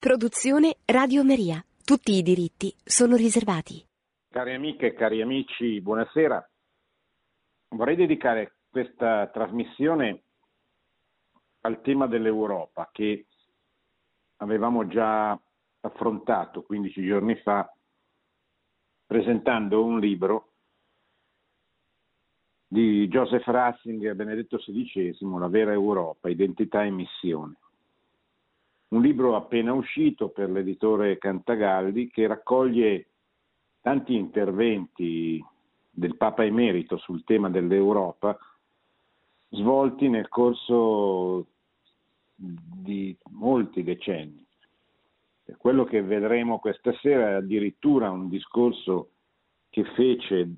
Produzione 0.00 0.76
Radio 0.86 1.22
Maria. 1.22 1.62
Tutti 1.84 2.12
i 2.12 2.22
diritti 2.22 2.74
sono 2.82 3.16
riservati. 3.16 3.84
Cari 4.30 4.54
amiche 4.54 4.86
e 4.86 4.94
cari 4.94 5.20
amici, 5.20 5.78
buonasera. 5.82 6.50
Vorrei 7.68 7.96
dedicare 7.96 8.60
questa 8.70 9.26
trasmissione 9.26 10.22
al 11.60 11.82
tema 11.82 12.06
dell'Europa 12.06 12.88
che 12.90 13.26
avevamo 14.36 14.86
già 14.88 15.38
affrontato 15.80 16.62
15 16.62 17.06
giorni 17.06 17.36
fa 17.36 17.70
presentando 19.04 19.84
un 19.84 20.00
libro 20.00 20.52
di 22.66 23.06
Joseph 23.08 23.44
Ratzinger, 23.44 24.14
Benedetto 24.14 24.56
XVI, 24.56 25.14
La 25.38 25.48
vera 25.48 25.72
Europa, 25.72 26.30
identità 26.30 26.84
e 26.84 26.90
missione 26.90 27.58
un 28.90 29.02
libro 29.02 29.36
appena 29.36 29.72
uscito 29.72 30.30
per 30.30 30.50
l'editore 30.50 31.18
Cantagalli 31.18 32.08
che 32.08 32.26
raccoglie 32.26 33.06
tanti 33.80 34.14
interventi 34.14 35.44
del 35.90 36.16
Papa 36.16 36.44
Emerito 36.44 36.96
sul 36.98 37.24
tema 37.24 37.48
dell'Europa 37.50 38.38
svolti 39.50 40.08
nel 40.08 40.28
corso 40.28 41.46
di 42.34 43.16
molti 43.30 43.82
decenni. 43.82 44.46
Quello 45.56 45.84
che 45.84 46.02
vedremo 46.02 46.58
questa 46.58 46.92
sera 47.00 47.30
è 47.30 47.34
addirittura 47.34 48.10
un 48.10 48.28
discorso 48.28 49.12
che 49.68 49.84
fece 49.94 50.50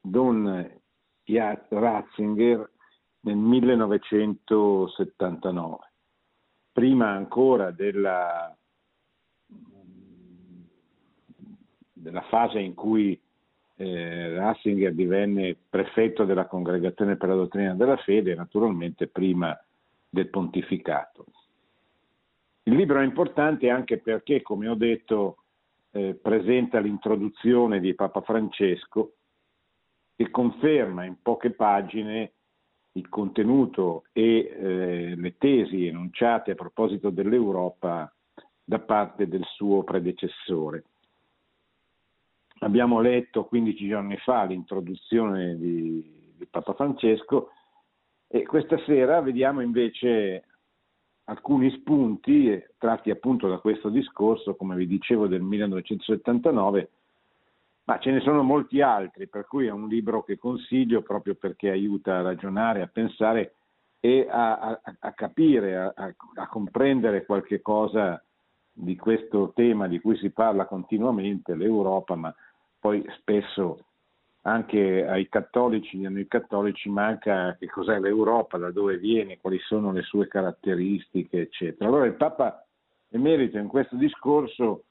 Don 0.00 0.78
Ratzinger 1.68 2.70
nel 3.20 3.36
1979 3.36 5.89
prima 6.80 7.10
ancora 7.10 7.72
della, 7.72 8.56
della 11.92 12.22
fase 12.22 12.58
in 12.58 12.72
cui 12.72 13.20
eh, 13.76 14.34
Ratzinger 14.34 14.94
divenne 14.94 15.54
prefetto 15.68 16.24
della 16.24 16.46
Congregazione 16.46 17.16
per 17.16 17.28
la 17.28 17.34
Dottrina 17.34 17.74
della 17.74 17.98
Fede, 17.98 18.34
naturalmente 18.34 19.08
prima 19.08 19.62
del 20.08 20.28
pontificato. 20.28 21.26
Il 22.62 22.76
libro 22.76 22.98
è 23.00 23.04
importante 23.04 23.68
anche 23.68 23.98
perché, 23.98 24.40
come 24.40 24.66
ho 24.66 24.74
detto, 24.74 25.42
eh, 25.90 26.14
presenta 26.14 26.78
l'introduzione 26.78 27.78
di 27.78 27.92
Papa 27.92 28.22
Francesco 28.22 29.16
che 30.16 30.30
conferma 30.30 31.04
in 31.04 31.16
poche 31.20 31.50
pagine 31.50 32.32
il 32.92 33.08
contenuto 33.08 34.04
e 34.12 34.38
eh, 34.38 35.14
le 35.16 35.36
tesi 35.38 35.86
enunciate 35.86 36.52
a 36.52 36.56
proposito 36.56 37.10
dell'Europa 37.10 38.12
da 38.64 38.78
parte 38.78 39.28
del 39.28 39.44
suo 39.44 39.84
predecessore. 39.84 40.84
Abbiamo 42.60 43.00
letto 43.00 43.44
15 43.44 43.88
giorni 43.88 44.16
fa 44.18 44.44
l'introduzione 44.44 45.56
di, 45.56 46.34
di 46.36 46.46
Papa 46.46 46.74
Francesco 46.74 47.50
e 48.26 48.42
questa 48.44 48.78
sera 48.84 49.20
vediamo 49.20 49.60
invece 49.60 50.44
alcuni 51.24 51.70
spunti 51.70 52.62
tratti 52.76 53.10
appunto 53.10 53.48
da 53.48 53.58
questo 53.58 53.88
discorso, 53.88 54.56
come 54.56 54.76
vi 54.76 54.86
dicevo, 54.86 55.26
del 55.26 55.42
1979 55.42 56.90
ma 57.90 57.98
ce 57.98 58.12
ne 58.12 58.20
sono 58.20 58.44
molti 58.44 58.80
altri, 58.80 59.26
per 59.26 59.48
cui 59.48 59.66
è 59.66 59.70
un 59.72 59.88
libro 59.88 60.22
che 60.22 60.38
consiglio 60.38 61.02
proprio 61.02 61.34
perché 61.34 61.70
aiuta 61.70 62.18
a 62.18 62.22
ragionare, 62.22 62.82
a 62.82 62.86
pensare 62.86 63.54
e 63.98 64.28
a, 64.30 64.58
a, 64.58 64.80
a 65.00 65.12
capire, 65.12 65.76
a, 65.76 65.92
a, 65.96 66.46
comprendere 66.46 67.26
qualche 67.26 67.60
cosa 67.60 68.22
di 68.72 68.94
questo 68.94 69.50
tema 69.56 69.88
di 69.88 69.98
cui 69.98 70.16
si 70.18 70.30
parla 70.30 70.66
continuamente, 70.66 71.56
l'Europa, 71.56 72.14
ma 72.14 72.32
poi 72.78 73.04
spesso 73.18 73.86
anche 74.42 75.04
ai 75.04 75.28
cattolici, 75.28 76.04
a 76.04 76.10
noi 76.10 76.28
cattolici 76.28 76.88
manca 76.88 77.56
che 77.58 77.66
cos'è 77.66 77.98
l'Europa, 77.98 78.56
da 78.56 78.70
dove 78.70 78.98
viene, 78.98 79.40
quali 79.40 79.58
sono 79.58 79.90
le 79.90 80.02
sue 80.02 80.28
caratteristiche, 80.28 81.40
eccetera. 81.40 81.88
Allora 81.90 82.06
il 82.06 82.14
Papa 82.14 82.64
Emerito 83.08 83.58
in 83.58 83.66
questo 83.66 83.96
discorso 83.96 84.84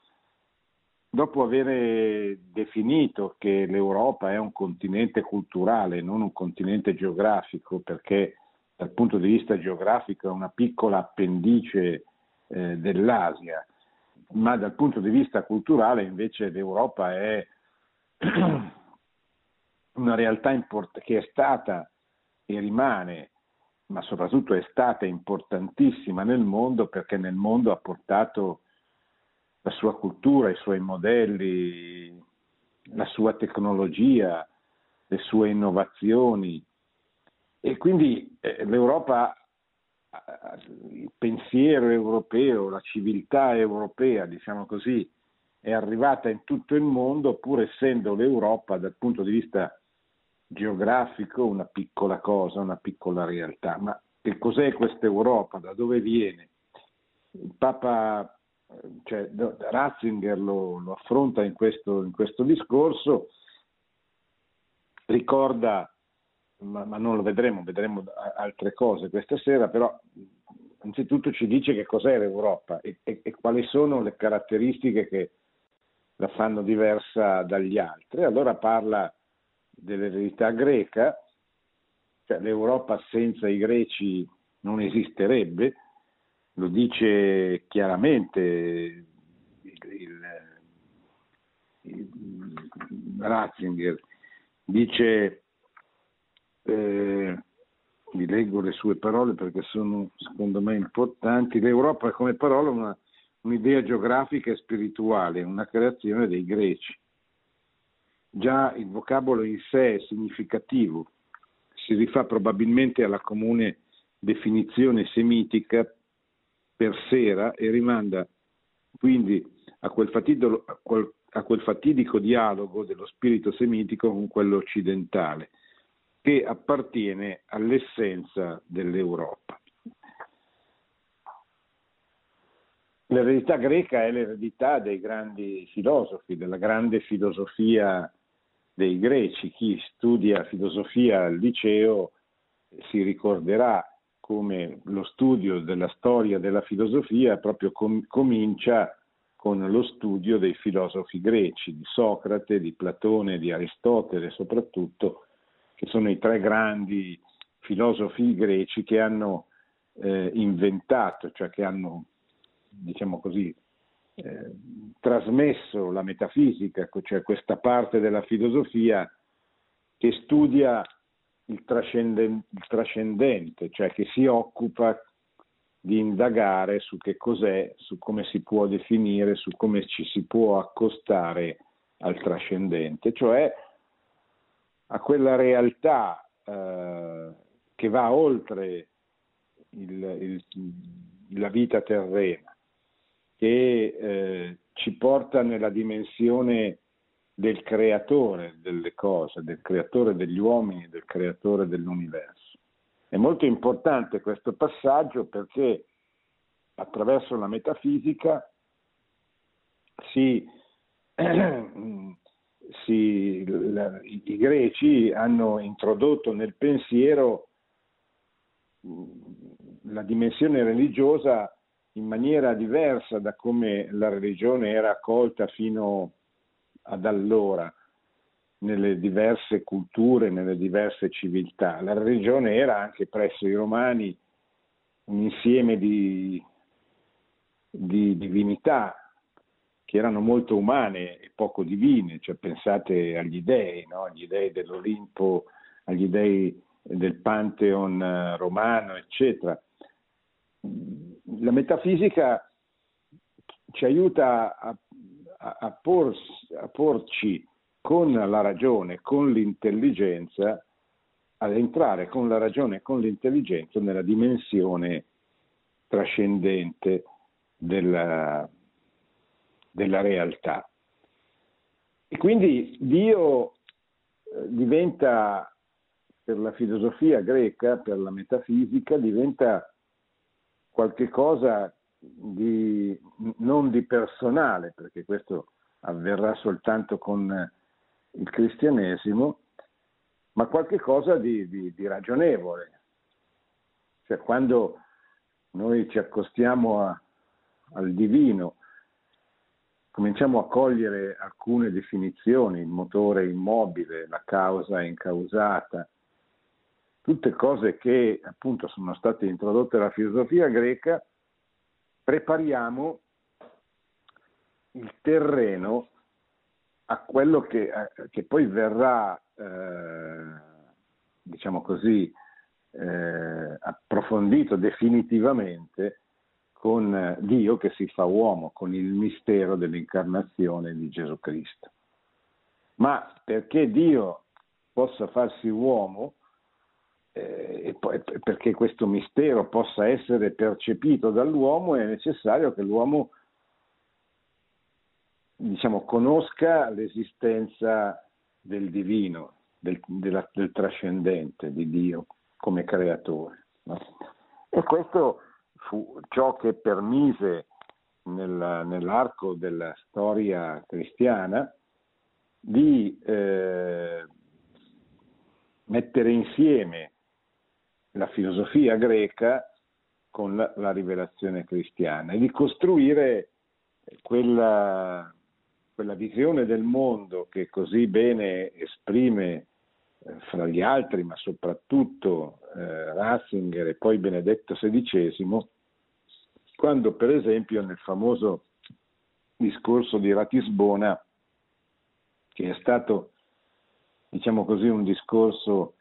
dopo 1.10 1.42
aver 1.42 2.38
definito 2.52 3.34
che 3.36 3.66
l'Europa 3.66 4.30
è 4.30 4.38
un 4.38 4.52
continente 4.52 5.22
culturale, 5.22 6.00
non 6.00 6.22
un 6.22 6.32
continente 6.32 6.94
geografico, 6.94 7.80
perché 7.80 8.36
dal 8.76 8.92
punto 8.92 9.18
di 9.18 9.26
vista 9.26 9.58
geografico 9.58 10.28
è 10.28 10.30
una 10.30 10.48
piccola 10.48 10.98
appendice 10.98 12.04
eh, 12.46 12.76
dell'Asia, 12.76 13.66
ma 14.32 14.56
dal 14.56 14.74
punto 14.74 15.00
di 15.00 15.10
vista 15.10 15.42
culturale 15.42 16.04
invece 16.04 16.48
l'Europa 16.48 17.12
è 17.12 17.46
una 19.94 20.14
realtà 20.14 20.52
import- 20.52 21.00
che 21.00 21.18
è 21.18 21.26
stata 21.30 21.90
e 22.46 22.58
rimane, 22.60 23.30
ma 23.86 24.00
soprattutto 24.02 24.54
è 24.54 24.64
stata 24.70 25.04
importantissima 25.04 26.22
nel 26.22 26.40
mondo 26.40 26.86
perché 26.86 27.16
nel 27.16 27.34
mondo 27.34 27.72
ha 27.72 27.76
portato 27.76 28.60
la 29.62 29.70
sua 29.70 29.96
cultura, 29.96 30.50
i 30.50 30.56
suoi 30.56 30.80
modelli, 30.80 32.18
la 32.94 33.04
sua 33.06 33.34
tecnologia, 33.34 34.46
le 35.06 35.18
sue 35.18 35.50
innovazioni. 35.50 36.64
E 37.60 37.76
quindi 37.76 38.36
eh, 38.40 38.64
l'Europa, 38.64 39.36
il 40.88 41.10
pensiero 41.16 41.90
europeo, 41.90 42.68
la 42.68 42.80
civiltà 42.80 43.56
europea, 43.56 44.26
diciamo 44.26 44.66
così, 44.66 45.08
è 45.60 45.72
arrivata 45.72 46.30
in 46.30 46.42
tutto 46.44 46.74
il 46.74 46.82
mondo, 46.82 47.34
pur 47.34 47.60
essendo 47.60 48.14
l'Europa 48.14 48.78
dal 48.78 48.94
punto 48.96 49.22
di 49.22 49.30
vista 49.30 49.78
geografico 50.46 51.44
una 51.44 51.66
piccola 51.66 52.18
cosa, 52.18 52.60
una 52.60 52.76
piccola 52.76 53.24
realtà. 53.24 53.76
Ma 53.78 54.00
che 54.22 54.38
cos'è 54.38 54.72
questa 54.72 55.06
Europa? 55.06 55.58
Da 55.58 55.74
dove 55.74 56.00
viene? 56.00 56.48
Il 57.32 57.54
Papa 57.56 58.39
cioè, 59.04 59.28
Ratzinger 59.70 60.38
lo, 60.38 60.78
lo 60.78 60.92
affronta 60.92 61.42
in 61.44 61.52
questo, 61.52 62.02
in 62.02 62.12
questo, 62.12 62.42
discorso, 62.44 63.28
ricorda, 65.06 65.92
ma, 66.58 66.84
ma, 66.84 66.98
non 66.98 67.16
lo 67.16 67.22
vedremo, 67.22 67.62
vedremo 67.62 68.04
altre 68.36 68.72
cose 68.72 69.10
questa 69.10 69.36
sera, 69.38 69.68
però 69.68 69.98
anzitutto 70.78 71.32
ci 71.32 71.46
dice 71.46 71.74
che 71.74 71.84
cos'è 71.84 72.18
l'Europa 72.18 72.80
e, 72.80 73.00
e, 73.02 73.20
e 73.22 73.30
quali 73.32 73.64
sono 73.66 74.00
le 74.00 74.16
caratteristiche 74.16 75.08
che 75.08 75.32
la 76.16 76.28
fanno 76.28 76.62
diversa 76.62 77.42
dagli 77.42 77.78
altri. 77.78 78.24
Allora 78.24 78.54
parla 78.54 79.12
dell'eredità 79.70 80.50
greca, 80.50 81.16
cioè 82.24 82.38
l'Europa 82.40 83.02
senza 83.10 83.48
i 83.48 83.58
greci 83.58 84.28
non 84.60 84.80
esisterebbe, 84.80 85.74
lo 86.60 86.68
dice 86.68 87.64
chiaramente 87.68 88.40
il, 88.40 89.06
il, 91.82 92.10
il 92.90 93.16
Ratzinger, 93.18 93.98
dice, 94.62 95.44
eh, 96.64 97.38
vi 98.12 98.26
leggo 98.26 98.60
le 98.60 98.72
sue 98.72 98.96
parole 98.96 99.32
perché 99.32 99.62
sono 99.62 100.10
secondo 100.16 100.60
me 100.60 100.76
importanti, 100.76 101.60
l'Europa 101.60 102.08
è 102.08 102.12
come 102.12 102.34
parola 102.34 102.68
una, 102.68 102.98
un'idea 103.40 103.82
geografica 103.82 104.50
e 104.50 104.56
spirituale, 104.56 105.42
una 105.42 105.66
creazione 105.66 106.28
dei 106.28 106.44
greci. 106.44 106.94
Già 108.32 108.74
il 108.74 108.86
vocabolo 108.86 109.44
in 109.44 109.58
sé 109.70 109.94
è 109.94 110.00
significativo, 110.00 111.10
si 111.86 111.94
rifà 111.94 112.24
probabilmente 112.24 113.02
alla 113.02 113.18
comune 113.18 113.78
definizione 114.18 115.06
semitica 115.06 115.90
per 116.80 116.96
sera 117.10 117.52
e 117.52 117.70
rimanda 117.70 118.26
quindi 118.98 119.44
a 119.80 119.90
quel, 119.90 120.08
fatidico, 120.08 120.64
a 120.64 121.42
quel 121.42 121.60
fatidico 121.60 122.18
dialogo 122.18 122.86
dello 122.86 123.04
spirito 123.04 123.52
semitico 123.52 124.10
con 124.10 124.28
quello 124.28 124.56
occidentale, 124.56 125.50
che 126.22 126.42
appartiene 126.42 127.42
all'essenza 127.48 128.62
dell'Europa. 128.64 129.60
L'eredità 133.08 133.56
greca 133.56 134.04
è 134.04 134.10
l'eredità 134.10 134.78
dei 134.78 135.00
grandi 135.00 135.68
filosofi, 135.72 136.38
della 136.38 136.56
grande 136.56 137.00
filosofia 137.00 138.10
dei 138.72 138.98
greci. 138.98 139.50
Chi 139.50 139.78
studia 139.92 140.44
filosofia 140.44 141.24
al 141.24 141.36
liceo 141.36 142.12
si 142.88 143.02
ricorderà 143.02 143.84
come 144.30 144.78
lo 144.84 145.02
studio 145.02 145.58
della 145.58 145.88
storia 145.96 146.38
della 146.38 146.60
filosofia 146.60 147.38
proprio 147.38 147.72
com- 147.72 148.06
comincia 148.06 148.96
con 149.34 149.68
lo 149.68 149.82
studio 149.82 150.38
dei 150.38 150.54
filosofi 150.54 151.20
greci, 151.20 151.74
di 151.74 151.82
Socrate, 151.82 152.60
di 152.60 152.72
Platone, 152.72 153.40
di 153.40 153.50
Aristotele 153.50 154.30
soprattutto, 154.30 155.26
che 155.74 155.86
sono 155.86 156.08
i 156.08 156.18
tre 156.18 156.38
grandi 156.38 157.20
filosofi 157.58 158.36
greci 158.36 158.84
che 158.84 159.00
hanno 159.00 159.46
eh, 159.94 160.30
inventato, 160.34 161.32
cioè 161.32 161.50
che 161.50 161.64
hanno, 161.64 162.04
diciamo 162.68 163.18
così, 163.18 163.52
trasmesso 165.00 165.90
la 165.90 166.02
metafisica, 166.02 166.88
cioè 167.02 167.22
questa 167.22 167.56
parte 167.56 167.98
della 167.98 168.22
filosofia 168.22 169.12
che 169.96 170.12
studia 170.22 170.84
il, 171.50 171.64
trascendente, 171.64 172.46
il 172.50 172.66
trascendente, 172.68 173.70
cioè 173.70 173.90
che 173.90 174.06
si 174.12 174.26
occupa 174.26 174.98
di 175.80 175.98
indagare 175.98 176.78
su 176.80 176.96
che 176.96 177.16
cos'è, 177.16 177.72
su 177.76 177.98
come 177.98 178.24
si 178.24 178.42
può 178.42 178.66
definire, 178.66 179.34
su 179.34 179.50
come 179.56 179.86
ci 179.86 180.04
si 180.04 180.24
può 180.24 180.58
accostare 180.58 181.58
al 181.98 182.16
trascendente, 182.20 183.12
cioè 183.12 183.52
a 184.92 185.00
quella 185.00 185.36
realtà 185.36 186.28
eh, 186.44 187.30
che 187.74 187.88
va 187.88 188.12
oltre 188.12 188.88
il, 189.70 190.02
il, 190.02 190.44
la 191.38 191.48
vita 191.48 191.80
terrena, 191.80 192.54
che 193.36 193.96
eh, 193.98 194.58
ci 194.74 194.96
porta 194.96 195.42
nella 195.42 195.70
dimensione 195.70 196.78
del 197.40 197.62
creatore 197.62 198.56
delle 198.58 198.92
cose, 198.92 199.42
del 199.42 199.62
creatore 199.62 200.14
degli 200.14 200.36
uomini, 200.38 200.90
del 200.90 201.06
creatore 201.06 201.66
dell'universo. 201.66 202.58
È 203.08 203.16
molto 203.16 203.46
importante 203.46 204.20
questo 204.20 204.52
passaggio 204.52 205.24
perché 205.24 205.86
attraverso 206.74 207.36
la 207.36 207.46
metafisica 207.46 208.46
si, 210.12 210.46
si, 212.84 213.44
la, 213.46 213.98
i 214.02 214.36
greci 214.36 215.10
hanno 215.10 215.60
introdotto 215.60 216.34
nel 216.34 216.54
pensiero 216.56 217.48
la 219.84 220.02
dimensione 220.02 220.62
religiosa 220.62 221.50
in 221.92 222.06
maniera 222.06 222.52
diversa 222.52 223.18
da 223.18 223.34
come 223.34 223.90
la 223.92 224.10
religione 224.10 224.72
era 224.72 224.90
accolta 224.90 225.46
fino 225.46 226.16
ad 226.90 227.06
allora 227.06 227.72
nelle 228.58 228.98
diverse 228.98 229.62
culture, 229.62 230.28
nelle 230.28 230.56
diverse 230.56 231.08
civiltà. 231.10 231.80
La 231.80 231.94
religione 231.94 232.56
era 232.56 232.78
anche 232.78 233.06
presso 233.06 233.46
i 233.46 233.54
romani 233.54 234.16
un 235.04 235.22
insieme 235.22 235.78
di, 235.78 236.42
di 237.70 238.16
divinità 238.16 238.94
che 239.84 239.96
erano 239.96 240.20
molto 240.20 240.56
umane 240.56 241.18
e 241.18 241.32
poco 241.34 241.64
divine, 241.64 242.18
cioè 242.20 242.36
pensate 242.36 243.16
agli 243.16 243.42
dei, 243.42 243.86
no? 243.88 244.04
agli 244.04 244.26
dei 244.26 244.52
dell'Olimpo, 244.52 245.46
agli 245.84 246.06
dei 246.06 246.62
del 246.82 247.16
Pantheon 247.16 248.02
eh, 248.02 248.36
romano, 248.36 248.94
eccetera. 248.96 249.60
La 251.40 251.50
metafisica 251.50 252.40
ci 253.72 253.84
aiuta 253.84 254.58
a, 254.58 254.76
a, 255.42 255.78
porsi, 255.80 256.54
a 256.54 256.68
porci 256.68 257.46
con 257.80 258.12
la 258.12 258.40
ragione, 258.40 259.00
con 259.00 259.32
l'intelligenza, 259.32 260.64
ad 261.38 261.52
entrare 261.56 262.08
con 262.08 262.28
la 262.28 262.36
ragione 262.36 262.76
e 262.76 262.82
con 262.82 263.00
l'intelligenza 263.00 263.80
nella 263.80 264.02
dimensione 264.02 265.06
trascendente 265.86 267.04
della, 267.56 268.48
della 269.70 270.00
realtà. 270.02 270.68
E 272.06 272.16
quindi 272.18 272.76
Dio 272.78 273.52
eh, 274.24 274.46
diventa, 274.48 275.50
per 276.22 276.38
la 276.38 276.52
filosofia 276.52 277.20
greca, 277.20 277.78
per 277.78 277.98
la 277.98 278.10
metafisica, 278.10 278.98
diventa 278.98 279.72
qualcosa 280.70 281.74
di, 282.00 282.98
non 283.38 283.70
di 283.70 283.82
personale, 283.82 284.72
perché 284.74 285.04
questo 285.04 285.52
avverrà 285.80 286.34
soltanto 286.36 286.98
con 286.98 287.52
il 288.12 288.30
cristianesimo, 288.30 289.38
ma 290.32 290.46
qualcosa 290.46 291.16
di, 291.16 291.48
di, 291.48 291.72
di 291.74 291.86
ragionevole. 291.86 292.80
Cioè 294.06 294.18
quando 294.18 294.78
noi 295.52 295.88
ci 295.90 295.98
accostiamo 295.98 296.82
a, 296.82 297.00
al 297.74 297.92
divino, 297.92 298.56
cominciamo 299.90 300.38
a 300.38 300.48
cogliere 300.48 301.16
alcune 301.20 301.70
definizioni, 301.70 302.60
il 302.60 302.66
motore 302.66 303.28
immobile, 303.28 304.08
la 304.08 304.22
causa 304.24 304.82
incausata, 304.82 305.88
tutte 307.02 307.30
cose 307.32 307.76
che 307.76 308.20
appunto 308.22 308.68
sono 308.68 308.94
state 308.94 309.26
introdotte 309.26 309.78
dalla 309.78 309.90
filosofia 309.90 310.48
greca, 310.48 311.02
prepariamo 312.10 312.98
il 314.72 314.94
terreno 315.00 315.90
a 316.86 316.98
quello 316.98 317.42
che, 317.42 317.70
che 318.10 318.24
poi 318.24 318.46
verrà, 318.46 319.16
eh, 319.36 320.24
diciamo 321.22 321.62
così, 321.62 322.12
eh, 322.72 323.56
approfondito 323.60 324.56
definitivamente 324.56 326.00
con 326.50 327.16
Dio 327.20 327.56
che 327.58 327.70
si 327.76 327.86
fa 327.86 328.06
uomo, 328.06 328.50
con 328.52 328.74
il 328.74 328.92
mistero 328.92 329.54
dell'incarnazione 329.54 330.74
di 330.74 330.88
Gesù 330.88 331.16
Cristo. 331.20 331.70
Ma 332.78 333.14
perché 333.22 333.70
Dio 333.70 334.24
possa 334.72 335.06
farsi 335.06 335.48
uomo, 335.48 336.14
eh, 337.12 337.74
poi, 337.78 338.00
perché 338.22 338.52
questo 338.52 338.86
mistero 338.86 339.48
possa 339.48 339.88
essere 339.88 340.30
percepito 340.30 341.10
dall'uomo, 341.10 341.74
è 341.74 341.84
necessario 341.84 342.52
che 342.52 342.62
l'uomo 342.62 343.10
diciamo, 345.36 345.84
conosca 345.84 346.68
l'esistenza 346.70 348.08
del 348.40 348.70
divino, 348.70 349.34
del, 349.58 349.80
della, 349.86 350.28
del 350.32 350.52
trascendente, 350.52 351.52
di 351.52 351.68
Dio 351.68 352.06
come 352.36 352.64
creatore. 352.64 353.46
No? 353.64 353.78
E 354.48 354.62
questo 354.62 355.20
fu 355.54 355.98
ciò 356.08 356.36
che 356.36 356.54
permise 356.54 357.46
nel, 358.04 358.62
nell'arco 358.66 359.34
della 359.34 359.74
storia 359.86 360.62
cristiana 360.66 361.52
di 362.38 362.98
eh, 363.04 364.06
mettere 365.64 366.10
insieme 366.10 366.89
la 367.92 368.06
filosofia 368.08 368.76
greca 368.76 369.44
con 370.10 370.36
la, 370.36 370.52
la 370.56 370.72
rivelazione 370.72 371.44
cristiana 371.44 372.12
e 372.12 372.18
di 372.18 372.30
costruire 372.30 373.30
quella 374.02 375.12
quella 375.80 375.94
visione 375.94 376.44
del 376.44 376.60
mondo 376.60 377.26
che 377.30 377.48
così 377.48 377.86
bene 377.86 378.52
esprime 378.52 379.46
eh, 380.00 380.14
fra 380.28 380.46
gli 380.46 380.60
altri, 380.60 381.02
ma 381.02 381.16
soprattutto 381.16 382.40
eh, 382.54 382.92
Ratzinger 382.92 383.68
e 383.68 383.74
poi 383.76 383.96
Benedetto 383.96 384.52
XVI, 384.52 385.48
quando 386.54 386.92
per 386.92 387.08
esempio 387.08 387.62
nel 387.62 387.78
famoso 387.78 388.44
discorso 389.34 389.96
di 389.96 390.12
Ratisbona, 390.12 391.02
che 392.28 392.50
è 392.50 392.54
stato, 392.60 393.12
diciamo 394.10 394.44
così, 394.44 394.68
un 394.68 394.84
discorso 394.84 395.76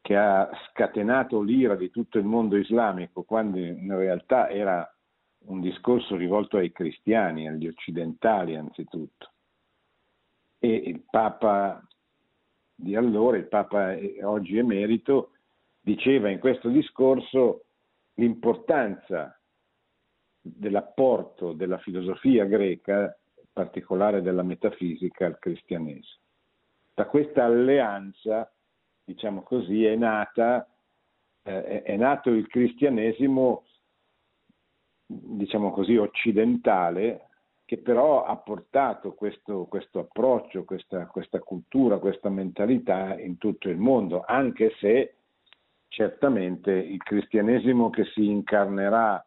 che 0.00 0.16
ha 0.16 0.50
scatenato 0.68 1.40
l'ira 1.42 1.74
di 1.74 1.90
tutto 1.90 2.18
il 2.18 2.24
mondo 2.24 2.56
islamico, 2.56 3.22
quando 3.22 3.58
in 3.58 3.94
realtà 3.94 4.48
era 4.48 4.88
un 5.46 5.60
discorso 5.60 6.16
rivolto 6.16 6.56
ai 6.56 6.72
cristiani, 6.72 7.48
agli 7.48 7.66
occidentali 7.66 8.56
anzitutto. 8.56 9.30
E 10.58 10.72
il 10.72 11.02
Papa 11.10 11.84
di 12.74 12.96
allora, 12.96 13.36
il 13.36 13.48
Papa 13.48 13.96
oggi 14.22 14.56
emerito, 14.58 15.32
diceva 15.80 16.30
in 16.30 16.38
questo 16.38 16.68
discorso 16.68 17.64
l'importanza 18.14 19.38
dell'apporto 20.40 21.52
della 21.52 21.78
filosofia 21.78 22.44
greca, 22.44 23.16
in 23.36 23.46
particolare 23.52 24.22
della 24.22 24.42
metafisica, 24.42 25.26
al 25.26 25.38
cristianesimo. 25.38 26.20
Da 26.94 27.06
questa 27.06 27.44
alleanza, 27.44 28.51
diciamo 29.04 29.42
così, 29.42 29.84
è, 29.84 29.96
nata, 29.96 30.66
eh, 31.42 31.82
è 31.82 31.96
nato 31.96 32.30
il 32.30 32.46
cristianesimo 32.46 33.64
diciamo 35.12 35.70
così, 35.70 35.96
occidentale 35.96 37.28
che 37.64 37.78
però 37.78 38.24
ha 38.24 38.36
portato 38.36 39.14
questo, 39.14 39.64
questo 39.64 40.00
approccio, 40.00 40.64
questa, 40.64 41.06
questa, 41.06 41.38
cultura, 41.38 41.98
questa 41.98 42.28
mentalità 42.28 43.18
in 43.18 43.38
tutto 43.38 43.68
il 43.68 43.78
mondo, 43.78 44.24
anche 44.26 44.74
se 44.78 45.16
certamente 45.88 46.72
il 46.72 47.02
cristianesimo 47.02 47.90
che 47.90 48.04
si 48.06 48.26
incarnerà 48.26 49.24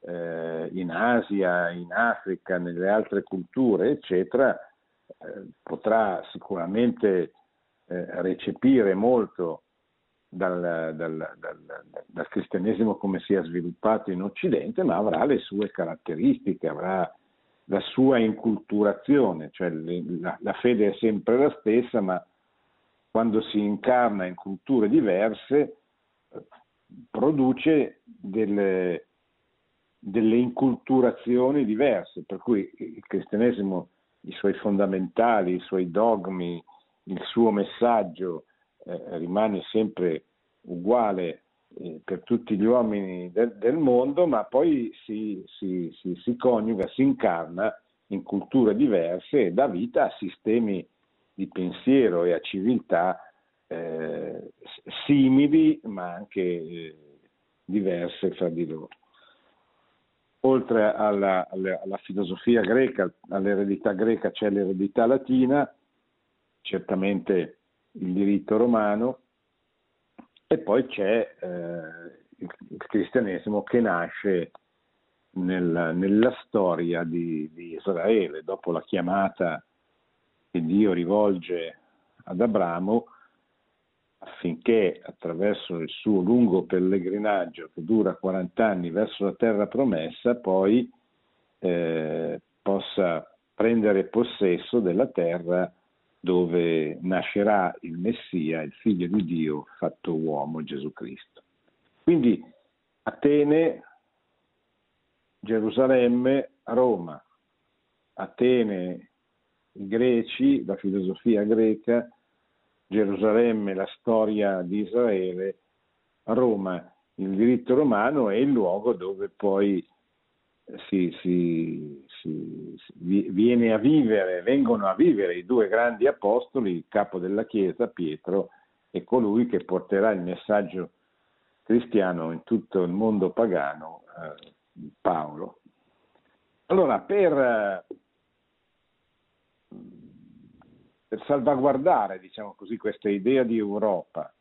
eh, 0.00 0.68
in 0.72 0.90
Asia, 0.90 1.70
in 1.70 1.92
Africa, 1.92 2.58
nelle 2.58 2.88
altre 2.88 3.22
culture, 3.22 3.90
eccetera, 3.90 4.58
eh, 5.06 5.46
potrà 5.62 6.22
sicuramente 6.30 7.32
recepire 8.20 8.94
molto 8.94 9.62
dal, 10.28 10.94
dal, 10.96 11.36
dal, 11.38 11.58
dal, 12.06 12.28
cristianesimo 12.28 12.96
come 12.96 13.20
si 13.20 13.34
è 13.34 13.42
sviluppato 13.42 14.10
in 14.10 14.22
Occidente, 14.22 14.82
ma 14.82 14.96
avrà 14.96 15.24
le 15.24 15.38
sue 15.38 15.70
caratteristiche, 15.70 16.68
avrà 16.68 17.14
la 17.66 17.80
sua 17.80 18.18
inculturazione, 18.18 19.50
cioè 19.52 19.70
la, 19.70 20.36
la 20.40 20.52
fede 20.54 20.92
è 20.92 20.96
sempre 20.96 21.36
la 21.36 21.54
stessa, 21.60 22.00
ma 22.00 22.24
quando 23.10 23.42
si 23.42 23.58
incarna 23.58 24.24
in 24.24 24.34
culture 24.34 24.88
diverse 24.88 25.76
produce 27.10 28.00
delle, 28.04 29.06
delle 29.98 30.36
inculturazioni 30.36 31.64
diverse, 31.66 32.24
per 32.26 32.38
cui 32.38 32.70
il 32.76 33.04
cristianesimo, 33.06 33.88
i 34.22 34.32
suoi 34.32 34.54
fondamentali, 34.54 35.56
i 35.56 35.60
suoi 35.60 35.90
dogmi, 35.90 36.62
il 37.04 37.20
suo 37.24 37.50
messaggio 37.50 38.44
eh, 38.84 39.18
rimane 39.18 39.62
sempre 39.70 40.24
uguale 40.62 41.44
eh, 41.78 42.00
per 42.04 42.22
tutti 42.22 42.56
gli 42.56 42.64
uomini 42.64 43.30
del, 43.32 43.56
del 43.56 43.76
mondo, 43.76 44.26
ma 44.26 44.44
poi 44.44 44.92
si, 45.04 45.42
si, 45.58 45.90
si, 46.00 46.14
si, 46.22 46.36
coniuga, 46.36 46.86
si 46.88 47.02
incarna 47.02 47.72
in 48.08 48.22
culture 48.22 48.76
diverse 48.76 49.46
e 49.46 49.52
dà 49.52 49.66
vita 49.66 50.04
a 50.04 50.14
sistemi 50.18 50.86
di 51.34 51.48
pensiero 51.48 52.24
e 52.24 52.32
a 52.34 52.40
civiltà 52.40 53.18
eh, 53.66 54.52
simili 55.06 55.80
ma 55.84 56.12
anche 56.12 56.40
eh, 56.40 56.96
diverse 57.64 58.32
fra 58.32 58.48
di 58.48 58.66
loro. 58.66 58.88
Oltre 60.44 60.92
alla, 60.92 61.48
alla, 61.48 61.80
alla, 61.82 61.96
filosofia 61.98 62.62
greca, 62.62 63.10
all'eredità 63.28 63.92
greca 63.92 64.32
c'è 64.32 64.50
l'eredità 64.50 65.06
latina, 65.06 65.72
certamente 66.62 67.58
il 67.92 68.12
diritto 68.12 68.56
romano 68.56 69.18
e 70.46 70.58
poi 70.58 70.86
c'è 70.86 71.34
eh, 71.40 71.46
il, 72.38 72.48
cristianesimo 72.78 73.62
che 73.62 73.80
nasce 73.80 74.50
nel, 75.32 75.92
nella 75.94 76.34
storia 76.44 77.04
di, 77.04 77.50
di 77.52 77.74
Israele, 77.74 78.42
dopo 78.42 78.72
la 78.72 78.82
chiamata 78.82 79.64
che 80.50 80.64
Dio 80.64 80.92
rivolge 80.92 81.78
ad 82.24 82.40
Abramo 82.40 83.06
affinché 84.18 85.00
attraverso 85.02 85.78
il 85.78 85.88
suo 85.88 86.20
lungo 86.20 86.64
pellegrinaggio 86.64 87.70
che 87.74 87.82
dura 87.82 88.14
40 88.14 88.64
anni 88.64 88.90
verso 88.90 89.24
la 89.24 89.34
terra 89.34 89.66
promessa 89.66 90.36
poi 90.36 90.88
eh, 91.58 92.40
possa 92.60 93.26
prendere 93.54 94.04
possesso 94.04 94.80
della 94.80 95.06
terra 95.08 95.72
dove 96.24 96.98
nascerà 97.02 97.74
il 97.80 97.98
Messia, 97.98 98.62
il 98.62 98.72
figlio 98.74 99.08
di 99.08 99.24
Dio 99.24 99.66
fatto 99.76 100.14
uomo, 100.14 100.62
Gesù 100.62 100.92
Cristo. 100.92 101.42
Quindi 102.04 102.40
Atene, 103.02 103.82
Gerusalemme, 105.40 106.50
Roma, 106.62 107.20
Atene, 108.14 109.10
i 109.72 109.88
greci, 109.88 110.64
la 110.64 110.76
filosofia 110.76 111.42
greca, 111.42 112.08
Gerusalemme 112.86 113.74
la 113.74 113.88
storia 113.98 114.62
di 114.62 114.82
Israele, 114.82 115.58
Roma 116.24 116.92
il 117.16 117.30
diritto 117.30 117.74
romano 117.74 118.30
è 118.30 118.36
il 118.36 118.50
luogo 118.50 118.94
dove 118.94 119.28
poi 119.28 119.86
si, 120.88 121.14
si, 121.20 122.06
si, 122.20 122.76
viene 122.98 123.72
a 123.72 123.78
vivere, 123.78 124.42
vengono 124.42 124.86
a 124.86 124.94
vivere 124.94 125.36
i 125.36 125.44
due 125.44 125.68
grandi 125.68 126.06
apostoli, 126.06 126.72
il 126.72 126.84
capo 126.88 127.18
della 127.18 127.44
Chiesa, 127.44 127.88
Pietro, 127.88 128.50
e 128.90 129.04
colui 129.04 129.46
che 129.46 129.64
porterà 129.64 130.10
il 130.10 130.20
messaggio 130.20 130.90
cristiano 131.62 132.32
in 132.32 132.42
tutto 132.42 132.82
il 132.82 132.90
mondo 132.90 133.30
pagano, 133.30 134.04
eh, 134.18 134.52
Paolo. 135.00 135.60
Allora, 136.66 137.00
per 137.00 137.84
per 141.12 141.22
salvaguardare, 141.26 142.18
diciamo 142.18 142.54
così, 142.54 142.78
questa 142.78 143.10
idea 143.10 143.42
di 143.42 143.58
Europa 143.58 144.32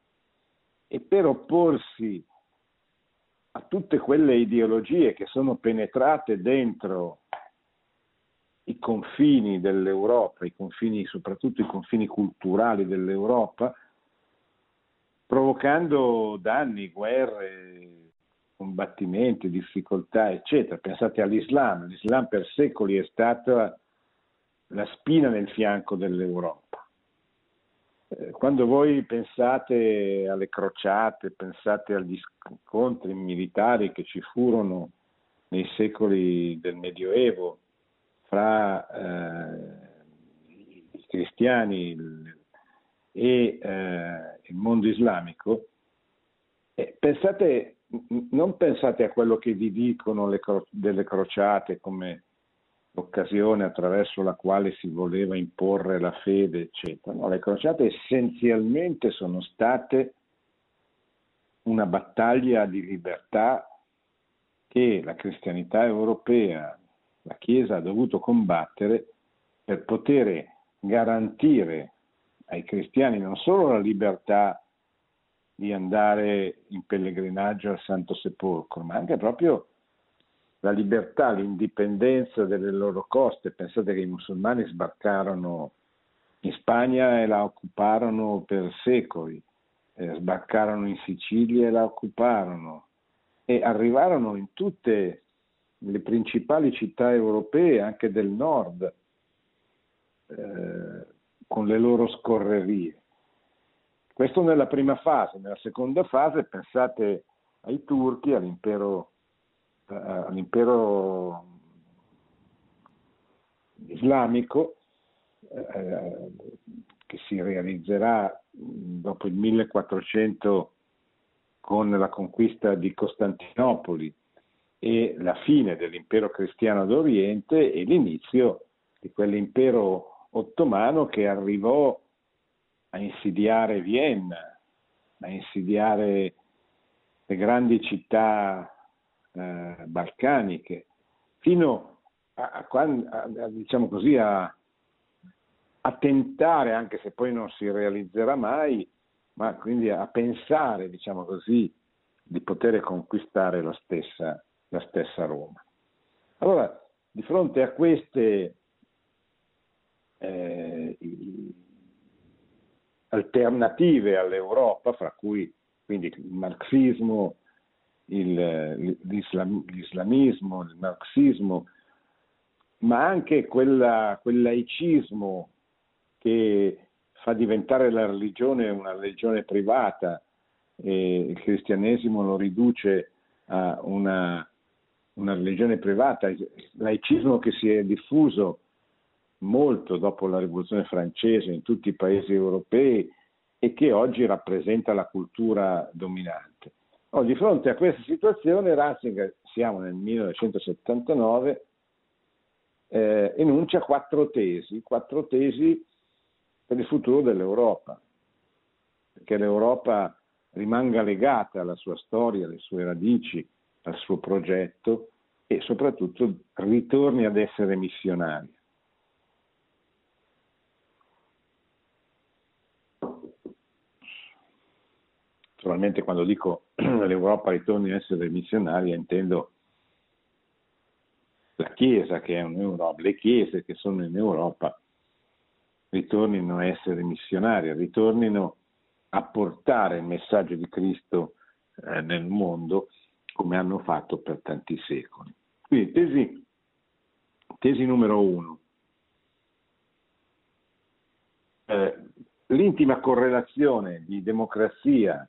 e 0.88 1.02
per 1.02 1.26
opporsi 1.26 2.26
a 3.54 3.62
tutte 3.68 3.98
quelle 3.98 4.36
ideologie 4.36 5.14
che 5.14 5.26
sono 5.26 5.56
penetrate 5.56 6.42
dentro 6.42 7.24
i 8.66 8.80
confini 8.80 9.60
dell'Europa, 9.60 10.46
i 10.46 10.54
confini, 10.56 11.06
soprattutto 11.06 11.62
i 11.62 11.68
confini 11.68 12.08
culturali 12.08 12.86
dell'Europa, 12.86 13.74
provocando 15.26 16.38
danni, 16.40 16.92
guerre, 16.92 18.12
combattimenti, 18.56 19.50
difficoltà, 19.50 20.32
eccetera. 20.32 20.78
Pensate 20.78 21.22
all'Islam, 21.22 21.88
l'Islam 21.88 22.28
per 22.28 22.46
secoli 22.48 22.98
è 22.98 23.04
stata 23.06 23.78
la 24.68 24.86
spina 24.94 25.30
nel 25.30 25.50
fianco 25.50 25.96
dell'Europa. 25.96 26.81
Eh, 28.18 28.32
quando 28.32 28.66
voi 28.66 29.04
pensate 29.04 30.28
alle 30.28 30.50
crociate, 30.50 31.32
pensate 31.32 31.94
agli 31.94 32.20
scontri 32.64 33.14
militari 33.14 33.92
che 33.92 34.04
ci 34.04 34.20
furono 34.20 34.92
nei 35.50 35.66
secoli 35.76 36.60
del 36.60 36.76
Medioevo 36.76 37.60
fra 38.28 38.88
eh, 38.88 39.80
i 40.48 41.06
cristiani 41.08 41.96
e 43.14 43.60
eh, 43.62 44.40
il 44.44 44.56
mondo 44.56 44.88
islamico, 44.88 45.68
eh, 46.76 46.96
pensate, 46.98 47.78
non 48.32 48.56
pensate 48.56 49.04
a 49.04 49.10
quello 49.10 49.38
che 49.38 49.54
vi 49.54 49.72
dicono 49.72 50.28
cro- 50.40 50.66
delle 50.70 51.04
crociate 51.04 51.80
come 51.80 52.24
l'occasione 52.92 53.64
attraverso 53.64 54.22
la 54.22 54.34
quale 54.34 54.74
si 54.76 54.88
voleva 54.88 55.38
imporre 55.38 56.00
la 56.00 56.12
fede, 56.24 56.62
eccetera. 56.62 57.16
No, 57.16 57.30
le 57.30 57.40
crociate 57.40 57.86
essenzialmente 57.86 59.12
sono 59.12 59.42
state 59.42 60.14
una 61.64 61.86
battaglia 61.86 62.66
di 62.66 62.82
libertà 62.82 63.66
che 64.68 65.02
la 65.04 65.16
cristianità 65.16 65.86
europea, 65.86 66.78
la 67.24 67.36
Chiesa 67.36 67.78
ha 67.78 67.82
dovuto 67.82 68.20
combattere 68.20 69.14
per 69.64 69.84
poter 69.86 70.48
garantire 70.80 71.94
ai 72.46 72.64
cristiani 72.64 73.20
non 73.20 73.36
solo 73.36 73.74
la 73.74 73.80
libertà 73.80 74.62
di 75.54 75.72
andare 75.72 76.64
in 76.70 76.84
pellegrinaggio 76.86 77.70
al 77.70 77.80
Santo 77.82 78.16
Sepolcro, 78.16 78.82
ma 78.82 78.96
anche 78.96 79.18
proprio 79.18 79.68
la 80.62 80.72
libertà, 80.72 81.32
l'indipendenza 81.32 82.46
delle 82.46 82.72
loro 82.72 83.06
coste. 83.08 83.52
Pensate 83.52 83.94
che 83.94 84.02
i 84.02 84.06
musulmani 84.06 84.66
sbarcarono 84.66 85.72
in 86.42 86.52
Spagna 86.54 87.22
e 87.22 87.28
la 87.28 87.44
occuparono 87.44 88.44
per 88.46 88.72
secoli, 88.84 89.42
eh, 89.96 90.16
sbarcarono 90.16 90.88
in 90.88 90.98
Sicilia 91.06 91.68
e 91.68 91.72
la 91.72 91.84
occuparono 91.84 92.88
e 93.46 93.62
arrivarono 93.64 94.36
in 94.36 94.54
tutte 94.54 95.24
le 95.78 96.00
principali 96.00 96.72
città 96.72 97.12
europee, 97.12 97.82
anche 97.82 98.12
del 98.12 98.30
nord, 98.30 98.94
eh, 100.28 101.06
con 101.48 101.66
le 101.66 101.78
loro 101.80 102.08
scorrerie. 102.08 102.98
Questo 104.14 104.44
nella 104.44 104.68
prima 104.68 104.96
fase. 104.98 105.40
Nella 105.40 105.58
seconda 105.58 106.04
fase 106.04 106.44
pensate 106.44 107.24
ai 107.62 107.84
turchi, 107.84 108.34
all'impero 108.34 109.10
all'impero 109.96 111.46
islamico 113.88 114.76
eh, 115.50 116.32
che 117.06 117.18
si 117.28 117.42
realizzerà 117.42 118.42
dopo 118.50 119.28
il 119.28 119.34
1400 119.34 120.72
con 121.60 121.90
la 121.90 122.10
conquista 122.10 122.76
di 122.76 122.94
Costantinopoli 122.94 124.14
e 124.80 125.16
la 125.20 125.36
fine 125.44 125.76
dell'impero 125.76 126.30
cristiano 126.30 126.86
d'Oriente 126.86 127.72
e 127.72 127.84
l'inizio 127.84 128.66
di 129.00 129.12
quell'impero 129.12 130.28
ottomano 130.32 131.06
che 131.06 131.28
arrivò 131.28 132.00
a 132.90 132.98
insidiare 132.98 133.82
Vienna, 133.82 134.60
a 135.20 135.28
insidiare 135.28 136.34
le 137.26 137.36
grandi 137.36 137.82
città 137.82 138.74
eh, 139.34 139.76
balcaniche, 139.86 140.86
fino 141.40 142.00
a, 142.36 142.52
a, 142.52 142.68
a, 142.70 143.48
diciamo 143.50 143.88
così, 143.88 144.18
a, 144.18 144.54
tentare, 146.00 146.74
anche 146.74 147.00
se 147.04 147.12
poi 147.12 147.34
non 147.34 147.50
si 147.52 147.70
realizzerà 147.70 148.36
mai, 148.36 148.90
ma 149.34 149.56
quindi 149.56 149.90
a 149.90 150.08
pensare, 150.08 150.90
diciamo 150.90 151.26
così, 151.26 151.74
di 152.24 152.42
poter 152.42 152.80
conquistare 152.82 153.62
la 153.62 153.74
stessa, 153.84 154.44
la 154.70 154.80
stessa 154.88 155.26
Roma. 155.26 155.64
Allora, 156.38 156.82
di 157.12 157.22
fronte 157.24 157.62
a 157.62 157.72
queste 157.72 158.56
eh, 160.18 160.98
alternative 163.10 164.18
all'Europa, 164.18 164.94
fra 164.94 165.12
cui 165.12 165.54
quindi 165.84 166.08
il 166.08 166.32
marxismo, 166.32 167.38
il, 168.12 168.98
l'islam, 169.04 169.64
l'islamismo, 169.68 170.64
il 170.64 170.76
marxismo, 170.80 171.68
ma 172.80 173.06
anche 173.06 173.46
quella, 173.46 174.20
quel 174.22 174.42
laicismo 174.42 175.50
che 176.18 176.88
fa 177.24 177.34
diventare 177.34 177.92
la 177.92 178.06
religione 178.06 178.70
una 178.70 178.94
religione 178.94 179.44
privata 179.44 180.22
e 180.76 181.20
il 181.20 181.40
cristianesimo 181.40 182.24
lo 182.24 182.38
riduce 182.38 183.12
a 183.46 183.80
una, 183.84 184.48
una 185.14 185.34
religione 185.34 185.78
privata, 185.78 186.28
il 186.28 186.50
laicismo 186.74 187.40
che 187.40 187.52
si 187.52 187.70
è 187.70 187.84
diffuso 187.84 188.60
molto 189.40 189.98
dopo 189.98 190.28
la 190.28 190.40
rivoluzione 190.40 190.84
francese 190.86 191.52
in 191.52 191.62
tutti 191.62 191.90
i 191.90 191.96
paesi 191.96 192.34
europei 192.34 193.08
e 193.60 193.74
che 193.74 193.92
oggi 193.92 194.26
rappresenta 194.26 194.94
la 194.94 195.06
cultura 195.06 195.88
dominante. 195.94 196.72
Oh, 197.14 197.24
di 197.24 197.36
fronte 197.36 197.70
a 197.70 197.76
questa 197.76 198.02
situazione 198.04 198.74
Ratzinger, 198.74 199.36
siamo 199.54 199.80
nel 199.80 199.94
1979, 199.94 201.66
eh, 202.88 203.34
enuncia 203.36 203.82
quattro 203.82 204.30
tesi, 204.30 204.82
quattro 204.82 205.28
tesi 205.28 205.86
per 206.66 206.80
il 206.80 206.86
futuro 206.86 207.22
dell'Europa, 207.22 208.00
perché 209.12 209.36
l'Europa 209.36 210.18
rimanga 210.52 211.02
legata 211.02 211.60
alla 211.60 211.76
sua 211.76 211.98
storia, 211.98 212.46
alle 212.46 212.60
sue 212.60 212.86
radici, 212.86 213.46
al 213.84 213.98
suo 213.98 214.18
progetto 214.18 215.10
e 215.48 215.60
soprattutto 215.62 216.34
ritorni 216.54 217.26
ad 217.26 217.36
essere 217.36 217.76
missionaria. 217.76 218.48
Naturalmente 225.64 226.02
quando 226.02 226.24
dico 226.24 226.64
l'Europa 226.74 227.52
ritorni 227.52 227.92
ad 227.92 228.02
essere 228.02 228.30
missionaria 228.30 228.96
intendo 228.96 229.52
la 231.58 231.72
Chiesa 231.74 232.20
che 232.20 232.40
è 232.40 232.42
un'Europa, 232.42 233.00
le 233.00 233.16
chiese 233.16 233.64
che 233.64 233.76
sono 233.76 234.04
in 234.04 234.18
Europa 234.18 234.76
ritornino 235.90 236.58
a 236.58 236.66
essere 236.66 237.04
missionarie, 237.04 237.76
ritornino 237.76 238.56
a 239.10 239.22
portare 239.22 239.98
il 239.98 240.04
messaggio 240.04 240.56
di 240.56 240.68
Cristo 240.68 241.34
eh, 241.76 242.02
nel 242.02 242.26
mondo 242.26 242.88
come 243.32 243.56
hanno 243.56 243.78
fatto 243.80 244.18
per 244.18 244.40
tanti 244.42 244.80
secoli. 244.88 245.32
Quindi 245.62 245.92
tesi, 245.92 246.46
tesi 247.60 247.86
numero 247.86 248.20
uno. 248.20 248.60
Eh, 251.66 251.98
l'intima 252.48 253.00
correlazione 253.00 254.04
di 254.08 254.24
democrazia 254.24 255.28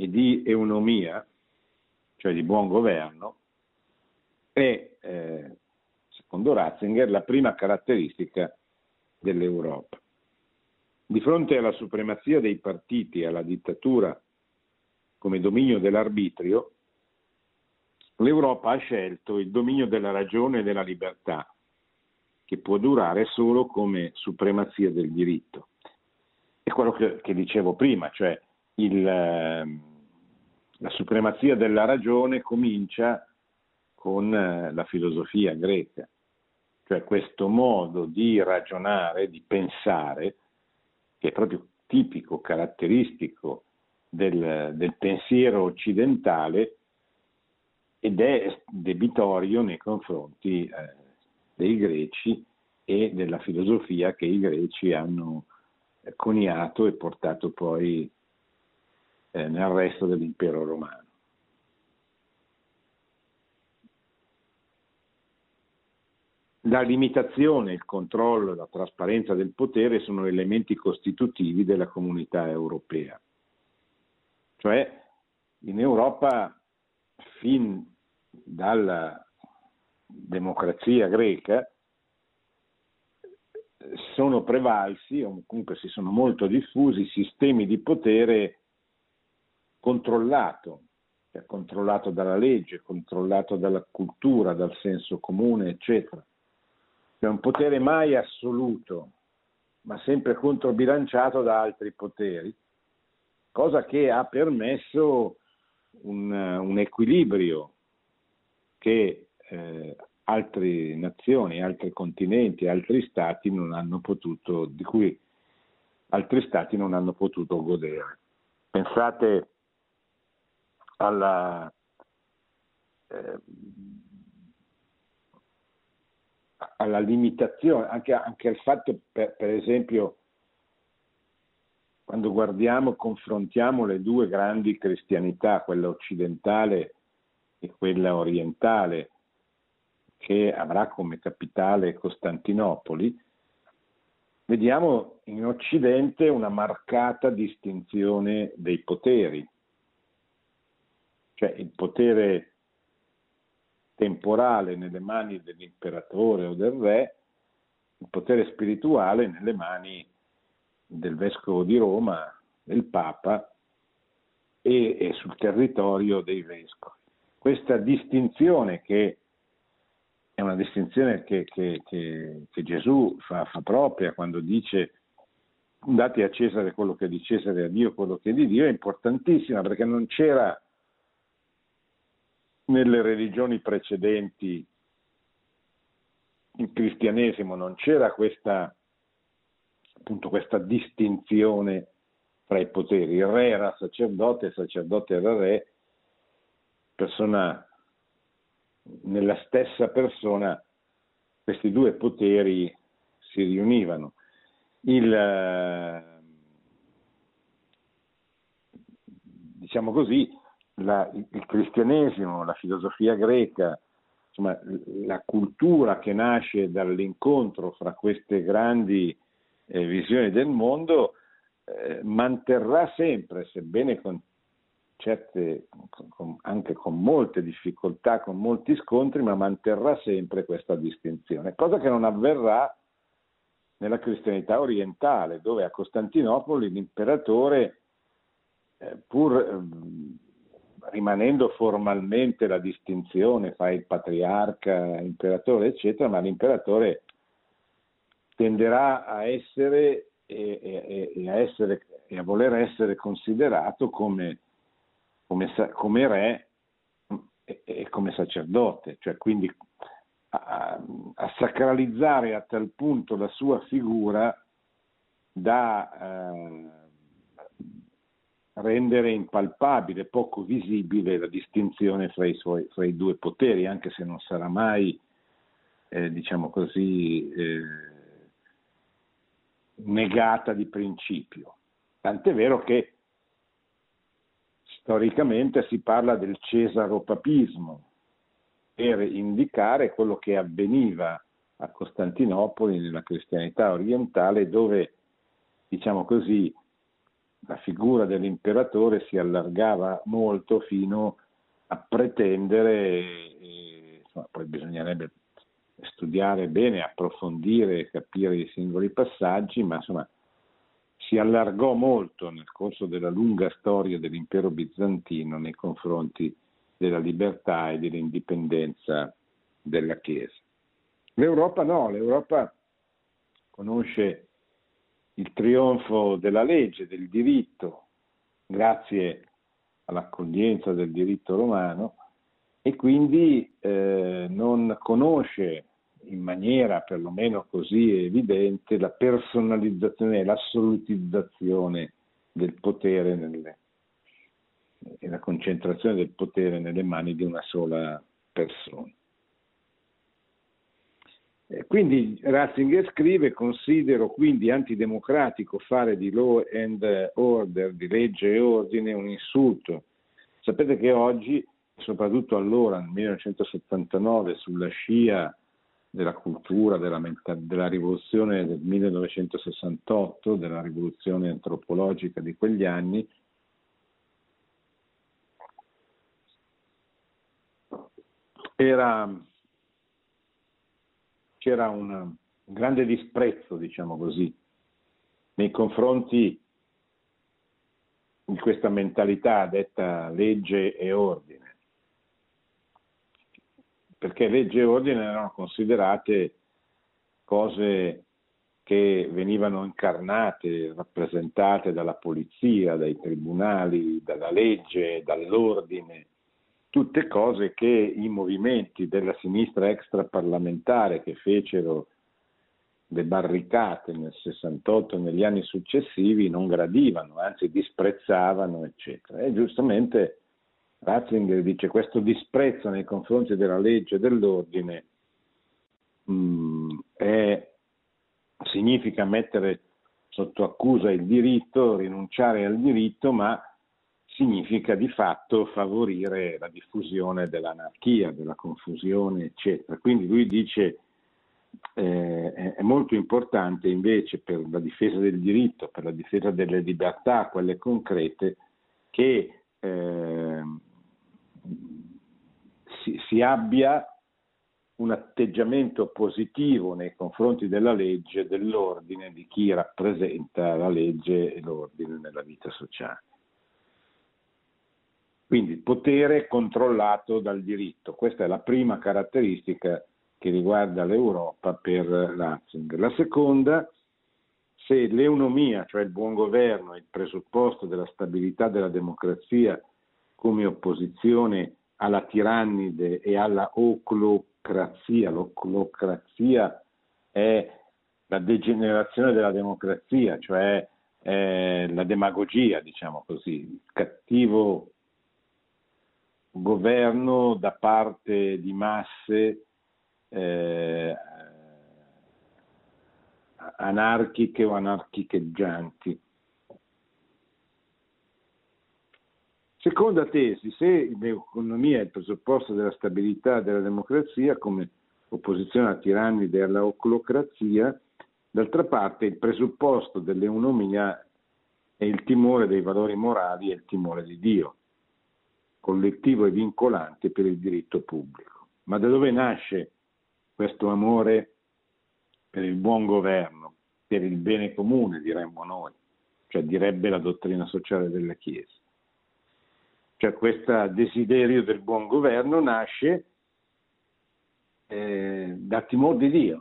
e 0.00 0.08
di 0.08 0.44
eunomia, 0.46 1.26
cioè 2.18 2.32
di 2.32 2.44
buon 2.44 2.68
governo, 2.68 3.36
è, 4.52 4.90
eh, 5.00 5.56
secondo 6.06 6.52
Ratzinger, 6.52 7.10
la 7.10 7.22
prima 7.22 7.56
caratteristica 7.56 8.56
dell'Europa. 9.18 9.98
Di 11.04 11.20
fronte 11.20 11.56
alla 11.56 11.72
supremazia 11.72 12.38
dei 12.38 12.58
partiti 12.58 13.22
e 13.22 13.26
alla 13.26 13.42
dittatura 13.42 14.16
come 15.18 15.40
dominio 15.40 15.80
dell'arbitrio, 15.80 16.74
l'Europa 18.18 18.70
ha 18.70 18.76
scelto 18.76 19.38
il 19.38 19.50
dominio 19.50 19.88
della 19.88 20.12
ragione 20.12 20.60
e 20.60 20.62
della 20.62 20.82
libertà, 20.82 21.52
che 22.44 22.58
può 22.58 22.78
durare 22.78 23.24
solo 23.24 23.66
come 23.66 24.12
supremazia 24.14 24.92
del 24.92 25.10
diritto. 25.10 25.70
È 26.62 26.70
quello 26.70 26.92
che, 26.92 27.20
che 27.20 27.34
dicevo 27.34 27.74
prima, 27.74 28.10
cioè 28.10 28.40
il, 28.74 29.06
ehm, 29.06 29.87
la 30.78 30.90
supremazia 30.90 31.56
della 31.56 31.84
ragione 31.84 32.40
comincia 32.40 33.26
con 33.94 34.34
eh, 34.34 34.72
la 34.72 34.84
filosofia 34.84 35.54
greca, 35.54 36.08
cioè 36.86 37.04
questo 37.04 37.48
modo 37.48 38.04
di 38.04 38.40
ragionare, 38.42 39.28
di 39.28 39.42
pensare, 39.46 40.36
che 41.18 41.28
è 41.28 41.32
proprio 41.32 41.66
tipico, 41.86 42.40
caratteristico 42.40 43.64
del, 44.08 44.72
del 44.74 44.94
pensiero 44.96 45.62
occidentale 45.62 46.76
ed 47.98 48.20
è 48.20 48.62
debitorio 48.66 49.62
nei 49.62 49.78
confronti 49.78 50.64
eh, 50.64 50.70
dei 51.54 51.76
greci 51.76 52.44
e 52.84 53.10
della 53.12 53.38
filosofia 53.40 54.14
che 54.14 54.26
i 54.26 54.38
greci 54.38 54.92
hanno 54.92 55.44
coniato 56.16 56.86
e 56.86 56.92
portato 56.92 57.50
poi 57.50 58.10
eh, 59.30 59.48
nel 59.48 59.68
resto 59.68 60.06
dell'impero 60.06 60.64
romano. 60.64 61.06
La 66.62 66.82
limitazione, 66.82 67.72
il 67.72 67.84
controllo 67.84 68.52
e 68.52 68.56
la 68.56 68.68
trasparenza 68.70 69.34
del 69.34 69.54
potere 69.54 70.00
sono 70.00 70.26
elementi 70.26 70.74
costitutivi 70.74 71.64
della 71.64 71.86
comunità 71.86 72.46
europea. 72.48 73.18
Cioè 74.56 75.06
in 75.60 75.80
Europa, 75.80 76.54
fin 77.40 77.84
dalla 78.30 79.24
democrazia 80.06 81.08
greca, 81.08 81.68
sono 84.14 84.42
prevalsi, 84.42 85.22
o 85.22 85.42
comunque 85.46 85.76
si 85.76 85.88
sono 85.88 86.10
molto 86.10 86.46
diffusi, 86.46 87.06
sistemi 87.06 87.66
di 87.66 87.78
potere 87.78 88.58
controllato, 89.80 90.82
cioè 91.30 91.44
controllato 91.46 92.10
dalla 92.10 92.36
legge, 92.36 92.80
controllato 92.82 93.56
dalla 93.56 93.84
cultura, 93.90 94.54
dal 94.54 94.74
senso 94.80 95.18
comune, 95.18 95.70
eccetera. 95.70 96.24
Cioè 97.18 97.30
un 97.30 97.40
potere 97.40 97.78
mai 97.78 98.14
assoluto, 98.14 99.10
ma 99.82 99.98
sempre 100.00 100.34
controbilanciato 100.34 101.42
da 101.42 101.60
altri 101.60 101.92
poteri, 101.92 102.54
cosa 103.50 103.84
che 103.84 104.10
ha 104.10 104.24
permesso 104.24 105.36
un, 106.02 106.30
un 106.30 106.78
equilibrio 106.78 107.72
che 108.78 109.28
eh, 109.48 109.96
altre 110.24 110.94
nazioni, 110.94 111.62
altri 111.62 111.90
continenti, 111.90 112.68
altri 112.68 113.02
stati 113.08 113.50
non 113.50 113.72
hanno 113.72 114.00
potuto, 114.00 114.66
di 114.66 114.84
cui 114.84 115.18
altri 116.10 116.42
stati 116.46 116.76
non 116.76 116.92
hanno 116.92 117.12
potuto 117.12 117.62
godere. 117.62 118.18
Pensate 118.70 119.48
alla, 120.98 121.72
eh, 123.08 123.40
alla 126.76 126.98
limitazione, 126.98 127.88
anche, 127.88 128.12
anche, 128.12 128.48
al 128.48 128.56
fatto, 128.58 128.98
per, 129.10 129.34
per 129.36 129.50
esempio, 129.50 130.16
quando 132.04 132.32
guardiamo, 132.32 132.94
confrontiamo 132.94 133.84
le 133.84 134.02
due 134.02 134.28
grandi 134.28 134.78
cristianità, 134.78 135.62
quella 135.62 135.88
occidentale 135.88 136.94
e 137.58 137.70
quella 137.76 138.16
orientale, 138.16 139.10
che 140.16 140.52
avrà 140.52 140.88
come 140.88 141.18
capitale 141.18 141.94
Costantinopoli, 141.94 143.24
vediamo 144.46 145.20
in 145.24 145.44
Occidente 145.44 146.28
una 146.28 146.48
marcata 146.48 147.30
distinzione 147.30 148.52
dei 148.56 148.82
poteri 148.82 149.46
cioè 151.38 151.54
il 151.56 151.70
potere 151.72 152.54
temporale 153.94 154.74
nelle 154.74 154.98
mani 154.98 155.40
dell'imperatore 155.40 156.46
o 156.46 156.54
del 156.54 156.72
re, 156.72 157.16
il 157.98 158.08
potere 158.10 158.50
spirituale 158.50 159.28
nelle 159.28 159.52
mani 159.52 160.04
del 160.84 161.14
vescovo 161.14 161.62
di 161.62 161.76
Roma, 161.76 162.36
del 162.64 162.82
Papa 162.86 163.54
e, 164.62 164.96
e 164.98 165.12
sul 165.12 165.36
territorio 165.36 166.22
dei 166.22 166.42
vescovi. 166.42 166.96
Questa 167.38 167.76
distinzione 167.76 168.82
che 168.82 169.18
è 170.34 170.40
una 170.40 170.56
distinzione 170.56 171.22
che, 171.22 171.44
che, 171.44 171.82
che, 171.84 172.46
che 172.50 172.62
Gesù 172.64 173.16
fa, 173.20 173.44
fa, 173.44 173.60
propria 173.60 174.12
quando 174.12 174.40
dice 174.40 174.94
date 175.86 176.24
a 176.24 176.30
Cesare 176.30 176.72
quello 176.72 176.96
che 176.96 177.04
è 177.04 177.08
di 177.08 177.22
Cesare 177.22 177.60
e 177.60 177.64
a 177.66 177.68
Dio 177.68 177.94
quello 177.94 178.16
che 178.16 178.30
è 178.30 178.32
di 178.32 178.48
Dio, 178.48 178.64
è 178.64 178.68
importantissima 178.68 179.62
perché 179.62 179.84
non 179.84 180.04
c'era 180.08 180.60
nelle 182.68 183.02
religioni 183.02 183.60
precedenti 183.60 184.66
il 186.58 186.72
cristianesimo 186.72 187.54
non 187.54 187.74
c'era 187.76 188.12
questa, 188.12 188.74
appunto, 189.94 190.28
questa 190.28 190.58
distinzione 190.58 191.88
tra 192.46 192.58
i 192.58 192.68
poteri. 192.68 193.14
Il 193.14 193.26
re 193.26 193.48
era 193.48 193.74
sacerdote, 193.78 194.46
il 194.46 194.52
sacerdote 194.54 195.14
era 195.14 195.36
re, 195.36 195.72
persona, 196.94 197.64
nella 199.02 199.36
stessa 199.46 199.88
persona 199.88 200.60
questi 201.44 201.70
due 201.70 201.92
poteri 201.92 202.76
si 203.18 203.44
riunivano. 203.44 204.14
Il, 204.80 206.20
diciamo 209.54 209.92
così, 209.92 210.28
la, 210.78 211.08
il 211.12 211.46
cristianesimo, 211.46 212.44
la 212.44 212.54
filosofia 212.54 213.14
greca, 213.14 213.78
insomma, 214.28 214.58
la 215.06 215.22
cultura 215.24 215.98
che 215.98 216.12
nasce 216.12 216.70
dall'incontro 216.70 217.72
fra 217.72 217.92
queste 217.92 218.42
grandi 218.42 219.16
eh, 219.66 219.84
visioni 219.86 220.30
del 220.30 220.46
mondo 220.46 221.14
eh, 221.64 222.00
manterrà 222.02 222.92
sempre, 222.96 223.44
sebbene 223.46 224.00
con 224.00 224.20
certe, 224.96 225.68
con, 226.08 226.36
anche 226.42 226.72
con 226.72 227.00
molte 227.00 227.42
difficoltà, 227.42 228.20
con 228.20 228.38
molti 228.38 228.74
scontri, 228.76 229.22
ma 229.22 229.34
manterrà 229.34 229.96
sempre 230.02 230.44
questa 230.44 230.74
distinzione, 230.74 231.54
cosa 231.54 231.78
che 231.78 231.88
non 231.88 232.04
avverrà 232.04 232.72
nella 233.78 233.98
cristianità 234.00 234.60
orientale, 234.60 235.40
dove 235.40 235.62
a 235.64 235.70
Costantinopoli 235.70 236.68
l'imperatore, 236.68 237.82
eh, 238.78 238.96
pur 239.06 239.64
rimanendo 240.90 241.48
formalmente 241.50 242.46
la 242.46 242.58
distinzione 242.58 243.52
fra 243.52 243.70
il 243.70 243.84
patriarca, 243.86 245.00
imperatore, 245.00 245.68
eccetera, 245.68 246.08
ma 246.08 246.18
l'imperatore 246.20 247.02
tenderà 248.36 249.04
a 249.04 249.24
essere 249.24 250.10
e, 250.30 250.60
e, 250.62 251.12
e, 251.14 251.30
a, 251.30 251.36
essere, 251.36 251.86
e 252.06 252.18
a, 252.18 252.22
voler 252.22 252.52
essere 252.52 252.94
considerato 252.94 253.88
come, 253.88 254.40
come, 255.26 255.50
come 255.72 256.06
re 256.06 256.48
e, 257.44 257.88
come 257.88 258.12
sacerdote, 258.12 258.98
cioè 259.00 259.16
quindi 259.16 259.50
a, 260.30 260.78
a, 261.14 261.34
sacralizzare 261.38 262.34
a 262.34 262.42
tal 262.42 262.70
punto 262.76 263.16
la 263.16 263.28
sua 263.28 263.60
figura 263.60 264.38
da 265.32 266.32
eh, 266.32 266.87
rendere 268.60 269.10
impalpabile, 269.10 270.04
poco 270.04 270.42
visibile 270.42 271.18
la 271.18 271.26
distinzione 271.26 272.08
fra 272.08 272.26
i, 272.26 272.34
suoi, 272.34 272.66
fra 272.70 272.84
i 272.84 272.96
due 272.96 273.14
poteri, 273.14 273.66
anche 273.66 273.90
se 273.90 274.04
non 274.04 274.18
sarà 274.20 274.48
mai, 274.48 274.98
eh, 275.88 276.10
diciamo 276.12 276.50
così, 276.50 277.30
eh, 277.30 277.62
negata 279.76 280.52
di 280.52 280.66
principio. 280.66 281.54
Tant'è 282.00 282.34
vero 282.34 282.62
che 282.62 282.92
storicamente 284.80 285.66
si 285.68 285.80
parla 285.80 286.16
del 286.16 286.36
cesaropapismo 286.40 287.82
per 288.74 289.00
indicare 289.00 289.92
quello 289.92 290.16
che 290.16 290.36
avveniva 290.36 291.22
a 291.56 291.68
Costantinopoli 291.68 292.78
nella 292.78 293.02
cristianità 293.02 293.72
orientale 293.72 294.48
dove, 294.48 294.92
diciamo 295.68 296.04
così, 296.04 296.54
la 297.48 297.56
figura 297.56 298.04
dell'imperatore 298.04 299.06
si 299.08 299.16
allargava 299.16 300.02
molto 300.04 300.60
fino 300.60 301.16
a 301.68 301.76
pretendere, 301.76 303.00
e, 303.40 304.00
insomma, 304.04 304.28
poi 304.30 304.44
bisognerebbe 304.44 305.10
studiare 305.92 306.48
bene, 306.48 306.82
approfondire, 306.82 307.88
capire 307.90 308.36
i 308.36 308.48
singoli 308.48 308.90
passaggi, 308.90 309.62
ma 309.62 309.76
insomma 309.76 310.06
si 310.96 311.16
allargò 311.16 311.72
molto 311.72 312.28
nel 312.30 312.50
corso 312.52 312.84
della 312.84 313.08
lunga 313.08 313.48
storia 313.58 313.98
dell'impero 313.98 314.50
bizantino 314.50 315.38
nei 315.38 315.54
confronti 315.54 316.34
della 316.76 316.98
libertà 316.98 317.70
e 317.70 317.78
dell'indipendenza 317.78 319.14
della 319.62 319.96
Chiesa. 320.00 320.34
L'Europa 321.14 321.62
no, 321.62 321.88
l'Europa 321.88 322.52
conosce 323.50 324.27
il 325.18 325.32
trionfo 325.32 326.16
della 326.16 326.44
legge, 326.44 326.86
del 326.86 327.08
diritto, 327.08 327.86
grazie 328.46 329.24
all'accoglienza 329.84 330.72
del 330.72 330.92
diritto 330.92 331.34
romano 331.36 331.96
e 332.62 332.76
quindi 332.76 333.52
eh, 333.58 334.26
non 334.28 334.76
conosce 334.80 335.64
in 336.04 336.20
maniera 336.20 336.80
perlomeno 336.80 337.46
così 337.50 338.04
evidente 338.04 338.78
la 338.78 338.90
personalizzazione 338.90 340.20
e 340.20 340.24
l'assolutizzazione 340.24 341.94
del 342.30 342.54
potere 342.54 343.16
nelle, 343.16 343.58
e 344.98 345.08
la 345.08 345.18
concentrazione 345.18 345.96
del 345.96 346.10
potere 346.10 346.60
nelle 346.60 346.84
mani 346.84 347.16
di 347.16 347.24
una 347.24 347.42
sola 347.42 348.00
persona. 348.30 348.92
Quindi 351.66 352.20
Ratzinger 352.22 352.90
scrive, 352.90 353.32
considero 353.32 354.10
quindi 354.10 354.50
antidemocratico 354.50 355.58
fare 355.58 355.96
di 355.96 356.10
law 356.10 356.44
and 356.52 357.12
order, 357.14 357.72
di 357.72 357.88
legge 357.88 358.34
e 358.34 358.38
ordine, 358.38 358.92
un 358.92 359.08
insulto. 359.08 359.84
Sapete 360.40 360.76
che 360.76 360.92
oggi, 360.92 361.42
soprattutto 361.78 362.36
allora, 362.36 362.78
nel 362.80 362.90
1979, 362.90 364.34
sulla 364.34 364.68
scia 364.68 365.34
della 365.88 366.12
cultura, 366.12 366.76
della, 366.76 367.00
della 367.38 367.68
rivoluzione 367.68 368.46
del 368.46 368.60
1968, 368.60 370.34
della 370.34 370.60
rivoluzione 370.60 371.30
antropologica 371.30 372.20
di 372.20 372.36
quegli 372.36 372.66
anni, 372.66 373.08
era 378.54 379.27
c'era 381.48 381.70
un 381.70 382.14
grande 382.44 382.84
disprezzo, 382.84 383.56
diciamo 383.56 383.96
così, 383.96 384.34
nei 385.34 385.50
confronti 385.50 386.38
di 388.24 388.38
questa 388.38 388.68
mentalità 388.68 389.46
detta 389.46 390.10
legge 390.10 390.76
e 390.76 390.92
ordine, 390.92 391.56
perché 393.96 394.28
legge 394.28 394.60
e 394.60 394.64
ordine 394.64 395.02
erano 395.02 395.30
considerate 395.30 396.34
cose 397.24 398.04
che 398.62 399.08
venivano 399.10 399.64
incarnate, 399.64 400.74
rappresentate 400.74 401.72
dalla 401.72 401.94
polizia, 401.94 402.76
dai 402.76 402.98
tribunali, 403.00 404.02
dalla 404.04 404.30
legge, 404.30 405.02
dall'ordine, 405.02 406.08
tutte 406.70 407.06
cose 407.08 407.54
che 407.54 407.66
i 407.66 408.08
movimenti 408.08 408.88
della 408.88 409.16
sinistra 409.20 409.70
extraparlamentare 409.70 411.02
che 411.02 411.14
fecero 411.14 411.88
le 412.88 413.04
barricate 413.04 413.92
nel 413.92 414.12
68 414.14 414.96
e 414.96 414.98
negli 414.98 415.24
anni 415.24 415.42
successivi 415.42 416.30
non 416.30 416.46
gradivano, 416.46 417.18
anzi 417.18 417.50
disprezzavano, 417.50 418.64
eccetera. 418.64 419.20
E 419.20 419.32
giustamente 419.32 420.20
Ratzinger 420.80 421.42
dice 421.42 421.68
questo 421.68 422.00
disprezzo 422.00 422.68
nei 422.68 422.84
confronti 422.84 423.36
della 423.36 423.58
legge 423.58 423.96
e 423.96 423.98
dell'ordine 423.98 424.84
mh, 426.04 426.12
mm, 426.12 426.78
è, 426.94 427.50
significa 428.52 429.04
mettere 429.04 429.60
sotto 430.08 430.44
accusa 430.44 430.90
il 430.90 431.04
diritto, 431.04 431.76
rinunciare 431.76 432.46
al 432.46 432.58
diritto, 432.58 433.12
ma 433.12 433.40
significa 434.18 434.74
di 434.74 434.88
fatto 434.88 435.46
favorire 435.46 436.38
la 436.40 436.48
diffusione 436.48 437.28
dell'anarchia, 437.28 438.10
della 438.10 438.34
confusione, 438.34 439.26
eccetera. 439.26 439.78
Quindi 439.78 440.08
lui 440.08 440.26
dice 440.26 440.80
eh, 441.74 442.54
è 442.54 442.62
molto 442.62 442.96
importante 442.96 443.68
invece 443.68 444.18
per 444.18 444.44
la 444.50 444.58
difesa 444.58 444.98
del 444.98 445.20
diritto, 445.20 445.68
per 445.68 445.84
la 445.84 445.92
difesa 445.92 446.32
delle 446.32 446.58
libertà, 446.58 447.28
quelle 447.28 447.58
concrete, 447.58 448.36
che 448.90 449.42
eh, 449.60 450.42
si, 452.82 453.00
si 453.06 453.22
abbia 453.22 453.86
un 454.78 454.90
atteggiamento 454.90 455.86
positivo 455.92 456.74
nei 456.74 456.92
confronti 456.96 457.46
della 457.46 457.72
legge, 457.72 458.26
dell'ordine, 458.26 459.12
di 459.12 459.28
chi 459.28 459.52
rappresenta 459.52 460.56
la 460.56 460.68
legge 460.68 461.34
e 461.34 461.40
l'ordine 461.40 461.98
nella 461.98 462.22
vita 462.22 462.50
sociale. 462.50 463.04
Quindi 465.28 465.58
potere 465.58 466.26
controllato 466.26 467.20
dal 467.20 467.42
diritto. 467.42 467.92
Questa 467.92 468.24
è 468.24 468.26
la 468.26 468.38
prima 468.38 468.78
caratteristica 468.78 469.84
che 470.16 470.30
riguarda 470.30 470.86
l'Europa 470.86 471.52
per 471.52 471.84
Ratzinger. 471.84 472.78
La 472.80 472.90
seconda, 472.96 473.70
se 474.54 474.86
l'eunomia, 474.86 475.66
cioè 475.66 475.82
il 475.82 475.90
buon 475.90 476.14
governo, 476.14 476.72
è 476.72 476.78
il 476.78 476.86
presupposto 476.88 477.66
della 477.66 477.84
stabilità 477.92 478.48
della 478.48 478.70
democrazia 478.70 479.60
come 480.14 480.46
opposizione 480.46 481.56
alla 481.76 482.00
tirannide 482.06 483.00
e 483.00 483.18
alla 483.18 483.50
oclocrazia, 483.52 485.10
l'oclocrazia 485.10 486.64
è 487.10 487.54
la 488.06 488.18
degenerazione 488.18 489.12
della 489.12 489.30
democrazia, 489.30 490.18
cioè 490.18 490.66
la 491.00 491.84
demagogia, 491.84 492.60
diciamo 492.60 493.04
così, 493.06 493.40
il 493.40 493.60
cattivo 493.72 494.70
governo 496.42 497.34
da 497.34 497.52
parte 497.52 498.40
di 498.40 498.52
masse 498.52 499.46
eh, 500.08 500.96
anarchiche 503.56 504.44
o 504.44 504.54
anarchicheggianti. 504.54 506.00
Seconda 509.60 510.06
tesi, 510.06 510.50
se 510.52 510.96
l'economia 510.98 511.78
è 511.78 511.82
il 511.82 511.90
presupposto 511.90 512.54
della 512.54 512.70
stabilità 512.72 513.40
della 513.40 513.60
democrazia 513.60 514.38
come 514.38 514.70
opposizione 515.08 515.68
a 515.68 515.76
tiranni 515.76 516.28
della 516.28 516.64
oclocrazia, 516.64 517.78
d'altra 518.30 518.64
parte 518.64 519.06
il 519.06 519.16
presupposto 519.16 519.98
dell'economia 519.98 521.04
è 521.76 521.84
il 521.84 522.02
timore 522.04 522.46
dei 522.46 522.60
valori 522.60 522.94
morali 522.94 523.50
e 523.50 523.54
il 523.54 523.64
timore 523.64 524.04
di 524.04 524.18
Dio, 524.18 524.54
collettivo 525.60 526.26
e 526.26 526.30
vincolante 526.30 527.10
per 527.10 527.26
il 527.26 527.38
diritto 527.38 527.80
pubblico. 527.82 528.48
Ma 528.64 528.78
da 528.78 528.88
dove 528.88 529.10
nasce 529.10 529.72
questo 530.34 530.68
amore 530.68 531.34
per 532.30 532.44
il 532.44 532.54
buon 532.54 532.86
governo, 532.86 533.54
per 533.86 534.02
il 534.02 534.16
bene 534.16 534.54
comune, 534.54 535.00
diremmo 535.00 535.44
noi, 535.44 535.72
cioè 536.28 536.42
direbbe 536.42 536.88
la 536.88 536.98
dottrina 536.98 537.46
sociale 537.46 537.90
della 537.90 538.14
Chiesa? 538.14 538.52
Cioè 539.96 540.12
questo 540.12 540.68
desiderio 540.68 541.42
del 541.42 541.60
buon 541.60 541.88
governo 541.88 542.40
nasce 542.40 543.06
eh, 544.68 545.34
da 545.36 545.62
timore 545.62 545.98
di 545.98 546.10
Dio. 546.10 546.40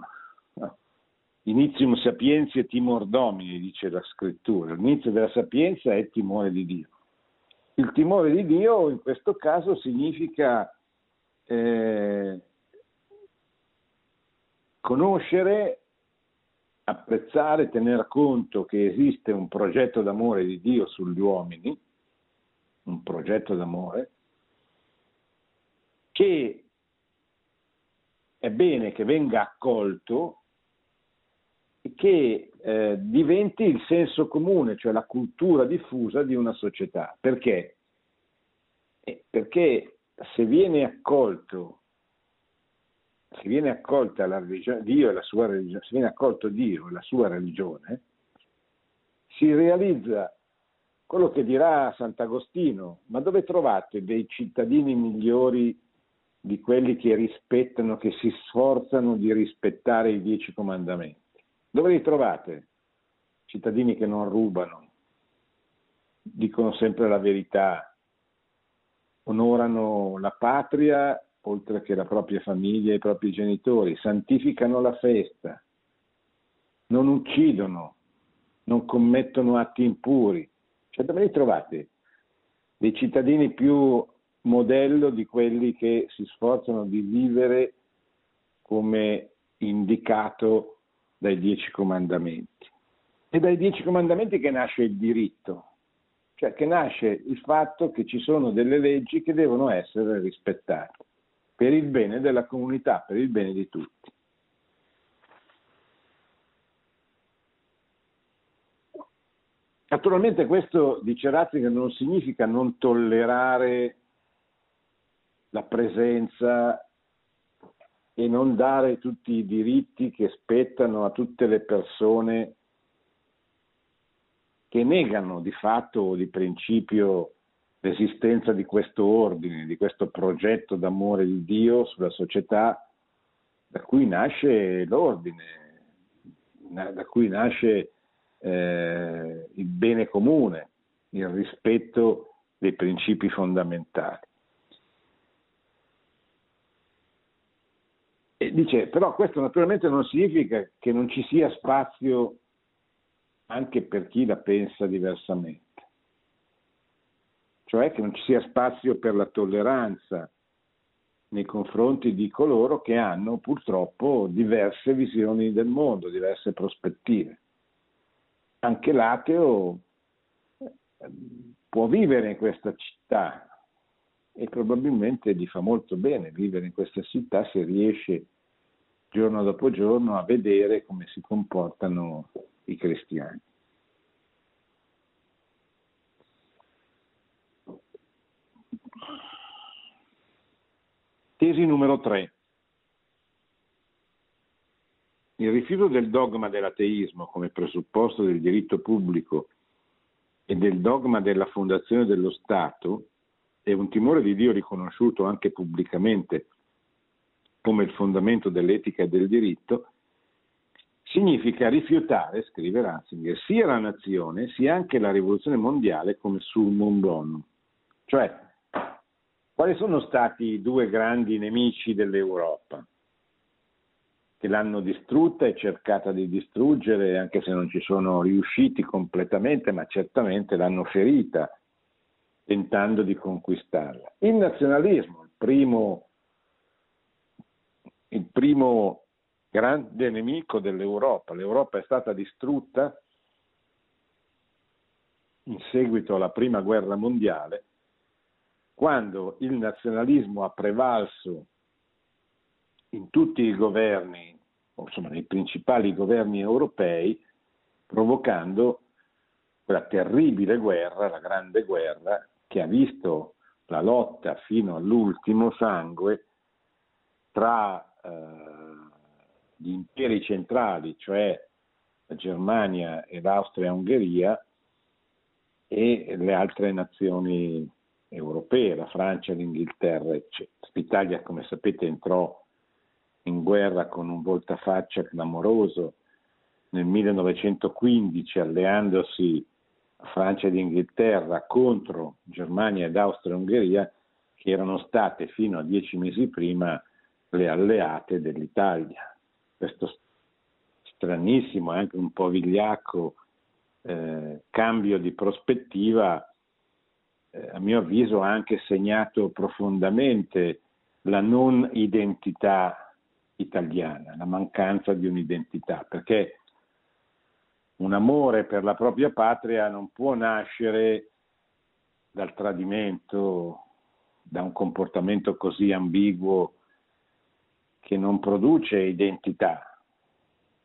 Inizium 1.47 1.95
sapienza 1.95 2.59
e 2.59 2.67
timor 2.67 3.05
domini, 3.05 3.57
dice 3.59 3.89
la 3.89 4.01
scrittura. 4.03 4.73
L'inizio 4.73 5.11
della 5.11 5.29
sapienza 5.29 5.95
è 5.95 6.09
timore 6.09 6.51
di 6.51 6.65
Dio. 6.65 6.89
Il 7.79 7.91
timore 7.93 8.31
di 8.31 8.43
Dio 8.45 8.89
in 8.89 9.01
questo 9.01 9.35
caso 9.35 9.75
significa 9.75 10.75
eh, 11.45 12.41
conoscere, 14.79 15.81
apprezzare, 16.85 17.69
tener 17.69 18.07
conto 18.07 18.65
che 18.65 18.87
esiste 18.87 19.31
un 19.31 19.47
progetto 19.47 20.01
d'amore 20.01 20.43
di 20.43 20.59
Dio 20.59 20.87
sugli 20.87 21.19
uomini 21.19 21.79
un 22.87 23.03
progetto 23.03 23.55
d'amore, 23.55 24.11
che 26.11 26.63
è 28.39 28.49
bene 28.49 28.91
che 28.91 29.03
venga 29.03 29.41
accolto 29.41 30.36
che 31.93 32.51
eh, 32.59 32.97
diventi 32.99 33.63
il 33.63 33.81
senso 33.87 34.27
comune, 34.27 34.75
cioè 34.77 34.91
la 34.91 35.05
cultura 35.05 35.65
diffusa 35.65 36.23
di 36.23 36.35
una 36.35 36.53
società. 36.53 37.15
Perché? 37.19 37.77
Eh, 39.03 39.23
perché 39.29 39.99
se 40.35 40.45
viene 40.45 40.83
accolto, 40.83 41.81
se 43.29 43.47
viene 43.47 43.69
accolta 43.69 44.25
la 44.25 44.39
religione, 44.39 44.83
Dio 44.83 45.09
e 45.09 45.13
la 45.13 45.21
sua 45.21 45.45
religione, 45.45 45.83
se 45.83 45.89
viene 45.91 46.07
accolto 46.07 46.49
Dio 46.49 46.87
e 46.87 46.91
la 46.91 47.01
sua 47.01 47.27
religione, 47.27 48.01
si 49.27 49.53
realizza 49.53 50.33
quello 51.05 51.29
che 51.29 51.43
dirà 51.43 51.93
Sant'Agostino, 51.95 52.99
ma 53.05 53.21
dove 53.21 53.43
trovate 53.43 54.03
dei 54.03 54.27
cittadini 54.27 54.93
migliori 54.93 55.79
di 56.39 56.59
quelli 56.59 56.97
che 56.97 57.15
rispettano, 57.15 57.97
che 57.97 58.11
si 58.19 58.29
sforzano 58.47 59.15
di 59.15 59.31
rispettare 59.31 60.11
i 60.11 60.21
dieci 60.21 60.53
comandamenti? 60.53 61.26
Dove 61.69 61.91
li 61.91 62.01
trovate? 62.01 62.67
Cittadini 63.45 63.95
che 63.95 64.05
non 64.05 64.29
rubano, 64.29 64.89
dicono 66.21 66.73
sempre 66.73 67.07
la 67.07 67.17
verità, 67.17 67.95
onorano 69.23 70.17
la 70.17 70.31
patria 70.31 71.21
oltre 71.41 71.81
che 71.81 71.95
la 71.95 72.05
propria 72.05 72.41
famiglia 72.41 72.91
e 72.91 72.95
i 72.95 72.99
propri 72.99 73.31
genitori, 73.31 73.95
santificano 73.97 74.81
la 74.81 74.93
festa, 74.95 75.61
non 76.87 77.07
uccidono, 77.07 77.95
non 78.63 78.85
commettono 78.85 79.57
atti 79.57 79.83
impuri, 79.83 80.49
cioè 80.89 81.05
dove 81.05 81.21
li 81.21 81.31
trovate? 81.31 81.89
Dei 82.77 82.93
cittadini 82.93 83.53
più 83.53 84.05
modello 84.41 85.09
di 85.09 85.25
quelli 85.25 85.73
che 85.73 86.07
si 86.09 86.25
sforzano 86.25 86.85
di 86.85 87.01
vivere 87.01 87.73
come 88.61 89.31
indicato 89.57 90.76
dai 91.17 91.39
dieci 91.39 91.71
comandamenti. 91.71 92.69
E 93.29 93.39
dai 93.39 93.57
dieci 93.57 93.83
comandamenti 93.83 94.39
che 94.39 94.51
nasce 94.51 94.83
il 94.83 94.95
diritto, 94.95 95.65
cioè 96.35 96.53
che 96.53 96.65
nasce 96.65 97.07
il 97.07 97.39
fatto 97.39 97.91
che 97.91 98.05
ci 98.05 98.19
sono 98.19 98.51
delle 98.51 98.79
leggi 98.79 99.21
che 99.23 99.33
devono 99.33 99.69
essere 99.69 100.19
rispettate 100.19 101.05
per 101.55 101.73
il 101.73 101.85
bene 101.85 102.19
della 102.19 102.45
comunità, 102.45 103.03
per 103.05 103.17
il 103.17 103.29
bene 103.29 103.51
di 103.51 103.67
tutti. 103.67 104.11
Naturalmente 109.89 110.45
questo, 110.45 110.99
dice 111.01 111.29
Ratzinger, 111.29 111.71
non 111.71 111.89
significa 111.91 112.45
non 112.45 112.77
tollerare 112.77 113.95
la 115.49 115.63
presenza 115.63 116.86
e 118.19 118.27
non 118.27 118.55
dare 118.55 118.97
tutti 118.97 119.33
i 119.33 119.45
diritti 119.45 120.09
che 120.09 120.29
spettano 120.29 121.05
a 121.05 121.11
tutte 121.11 121.45
le 121.45 121.59
persone 121.59 122.55
che 124.67 124.83
negano 124.83 125.39
di 125.39 125.51
fatto 125.51 125.99
o 125.99 126.15
di 126.15 126.25
principio 126.25 127.33
l'esistenza 127.81 128.53
di 128.53 128.65
questo 128.65 129.05
ordine, 129.05 129.67
di 129.67 129.77
questo 129.77 130.07
progetto 130.07 130.75
d'amore 130.75 131.27
di 131.27 131.45
Dio 131.45 131.85
sulla 131.85 132.09
società 132.09 132.89
da 133.67 133.81
cui 133.81 134.07
nasce 134.07 134.83
l'ordine, 134.85 135.43
da 136.71 137.05
cui 137.05 137.27
nasce 137.27 137.91
eh, 138.39 139.47
il 139.53 139.65
bene 139.65 140.07
comune, 140.07 140.69
il 141.09 141.27
rispetto 141.27 142.33
dei 142.57 142.73
principi 142.73 143.29
fondamentali. 143.29 144.25
E 148.37 148.53
dice, 148.53 148.87
però 148.87 149.15
questo 149.15 149.41
naturalmente 149.41 149.89
non 149.89 150.03
significa 150.05 150.69
che 150.77 150.91
non 150.91 151.09
ci 151.09 151.23
sia 151.23 151.49
spazio 151.51 152.37
anche 153.47 153.81
per 153.81 154.07
chi 154.07 154.25
la 154.25 154.35
pensa 154.35 154.85
diversamente, 154.85 155.87
cioè 157.63 157.91
che 157.91 158.01
non 158.01 158.13
ci 158.13 158.21
sia 158.23 158.41
spazio 158.41 158.97
per 158.97 159.15
la 159.15 159.25
tolleranza 159.25 160.29
nei 161.29 161.45
confronti 161.45 162.13
di 162.13 162.29
coloro 162.29 162.81
che 162.81 162.95
hanno 162.95 163.37
purtroppo 163.37 164.27
diverse 164.29 164.93
visioni 164.93 165.51
del 165.51 165.65
mondo, 165.65 166.09
diverse 166.09 166.53
prospettive. 166.53 167.39
Anche 168.59 168.91
l'ateo 168.91 169.79
eh, 170.57 170.71
può 171.67 171.87
vivere 171.87 172.31
in 172.31 172.37
questa 172.37 172.73
città 172.75 173.46
e 174.39 174.47
probabilmente 174.47 175.33
gli 175.33 175.47
fa 175.47 175.61
molto 175.61 175.95
bene 175.95 176.29
vivere 176.29 176.67
in 176.67 176.71
questa 176.71 177.01
città 177.01 177.43
se 177.51 177.63
riesce 177.63 178.25
giorno 179.09 179.41
dopo 179.41 179.71
giorno 179.71 180.15
a 180.15 180.23
vedere 180.23 180.85
come 180.85 181.07
si 181.07 181.21
comportano 181.21 182.29
i 182.65 182.75
cristiani. 182.75 183.39
Tesi 191.35 191.65
numero 191.65 191.99
3. 191.99 192.33
Il 195.37 195.51
rifiuto 195.51 195.87
del 195.87 196.09
dogma 196.11 196.47
dell'ateismo 196.49 197.25
come 197.25 197.49
presupposto 197.49 198.23
del 198.23 198.39
diritto 198.39 198.79
pubblico 198.79 199.47
e 200.45 200.55
del 200.55 200.79
dogma 200.79 201.21
della 201.21 201.45
fondazione 201.47 202.05
dello 202.05 202.31
Stato 202.31 203.07
è 203.71 203.73
un 203.73 203.89
timore 203.89 204.21
di 204.21 204.35
Dio 204.35 204.51
riconosciuto 204.51 205.25
anche 205.25 205.51
pubblicamente 205.51 206.47
come 207.61 207.83
il 207.83 207.91
fondamento 207.91 208.49
dell'etica 208.49 209.03
e 209.03 209.09
del 209.09 209.27
diritto, 209.27 209.87
significa 211.03 211.67
rifiutare, 211.67 212.43
scrive 212.43 212.81
Ratzinger, 212.81 213.37
sia 213.39 213.65
la 213.65 213.79
nazione 213.79 214.47
sia 214.49 214.73
anche 214.73 214.99
la 214.99 215.11
rivoluzione 215.11 215.57
mondiale 215.57 216.17
come 216.17 216.39
summum 216.39 216.99
bonum. 217.01 217.43
Cioè, 218.05 218.33
quali 219.53 219.75
sono 219.75 219.99
stati 220.01 220.45
i 220.45 220.61
due 220.61 220.89
grandi 220.89 221.37
nemici 221.37 221.93
dell'Europa? 221.93 222.85
che 224.39 224.47
l'hanno 224.47 224.81
distrutta 224.81 225.47
e 225.47 225.55
cercata 225.55 226.11
di 226.11 226.29
distruggere, 226.29 227.17
anche 227.17 227.41
se 227.41 227.49
non 227.49 227.67
ci 227.69 227.81
sono 227.81 228.21
riusciti 228.21 228.83
completamente, 228.83 229.71
ma 229.71 229.87
certamente 229.87 230.55
l'hanno 230.55 230.83
ferita, 230.83 231.49
tentando 232.47 233.03
di 233.03 233.13
conquistarla. 233.13 234.13
Il 234.19 234.35
nazionalismo, 234.35 235.23
il 235.23 235.31
primo, 235.37 236.07
il 238.07 238.23
primo 238.31 239.03
grande 239.49 240.09
nemico 240.09 240.59
dell'Europa. 240.59 241.33
L'Europa 241.33 241.77
è 241.77 241.83
stata 241.83 242.13
distrutta 242.13 242.97
in 245.43 245.59
seguito 245.71 246.15
alla 246.15 246.29
prima 246.29 246.61
guerra 246.61 246.95
mondiale, 246.95 247.65
quando 248.73 249.35
il 249.41 249.51
nazionalismo 249.53 250.45
ha 250.45 250.49
prevalso 250.49 251.47
in 252.91 253.09
tutti 253.09 253.41
i 253.41 253.55
governi, 253.57 254.39
insomma 254.75 255.09
nei 255.09 255.23
principali 255.23 255.93
governi 255.93 256.39
europei, 256.39 257.21
provocando 257.85 258.83
quella 259.65 259.83
terribile 259.83 260.57
guerra, 260.57 261.09
la 261.09 261.19
grande 261.19 261.63
guerra, 261.63 262.25
che 262.47 262.61
ha 262.61 262.65
visto 262.65 263.35
la 263.65 263.81
lotta 263.81 264.35
fino 264.45 264.75
all'ultimo 264.75 265.51
sangue 265.51 266.27
tra 267.31 267.83
eh, 268.01 268.09
gli 269.55 269.69
imperi 269.69 270.21
centrali, 270.21 270.95
cioè 270.97 271.39
la 272.07 272.15
Germania 272.15 273.05
e 273.05 273.21
l'Austria-Ungheria, 273.21 274.41
e 275.67 276.15
le 276.17 276.33
altre 276.33 276.71
nazioni 276.71 277.69
europee, 278.07 278.75
la 278.75 278.87
Francia, 278.87 279.33
l'Inghilterra, 279.33 280.15
eccetera. 280.15 280.55
L'Italia, 280.71 281.21
come 281.21 281.43
sapete, 281.43 281.85
entrò 281.85 282.45
in 283.23 283.43
guerra 283.43 283.87
con 283.87 284.09
un 284.09 284.21
voltafaccia 284.21 285.03
clamoroso 285.03 285.95
nel 286.69 286.85
1915 286.85 288.39
alleandosi 288.39 289.45
Francia 289.97 290.47
ed 290.47 290.55
Inghilterra 290.55 291.45
contro 291.47 292.17
Germania 292.23 292.85
ed 292.85 292.95
Austria-Ungheria 292.95 293.91
che 294.35 294.51
erano 294.51 294.77
state 294.79 295.27
fino 295.27 295.59
a 295.59 295.63
dieci 295.63 295.97
mesi 295.97 296.27
prima 296.27 296.81
le 297.29 297.49
alleate 297.49 298.21
dell'Italia. 298.21 299.01
Questo 299.57 299.99
stranissimo 300.83 301.73
e 301.73 301.77
anche 301.79 301.97
un 301.97 302.11
po' 302.11 302.29
vigliacco 302.29 303.15
eh, 303.81 304.43
cambio 304.49 304.97
di 304.99 305.11
prospettiva 305.11 306.23
eh, 307.31 307.49
a 307.53 307.59
mio 307.59 307.79
avviso 307.79 308.21
ha 308.21 308.29
anche 308.29 308.59
segnato 308.67 309.29
profondamente 309.29 310.61
la 311.01 311.21
non 311.21 311.69
identità 311.73 312.93
italiana, 313.35 314.15
la 314.17 314.25
mancanza 314.25 314.93
di 314.93 315.07
un'identità, 315.07 315.85
perché 315.87 316.39
un 317.77 317.93
amore 317.93 318.45
per 318.45 318.63
la 318.63 318.73
propria 318.73 319.11
patria 319.11 319.67
non 319.67 319.89
può 319.91 320.13
nascere 320.13 321.11
dal 322.09 322.33
tradimento, 322.33 323.59
da 324.21 324.41
un 324.41 324.51
comportamento 324.51 325.37
così 325.37 325.71
ambiguo 325.71 326.53
che 327.79 327.97
non 327.97 328.19
produce 328.19 328.79
identità, 328.79 329.79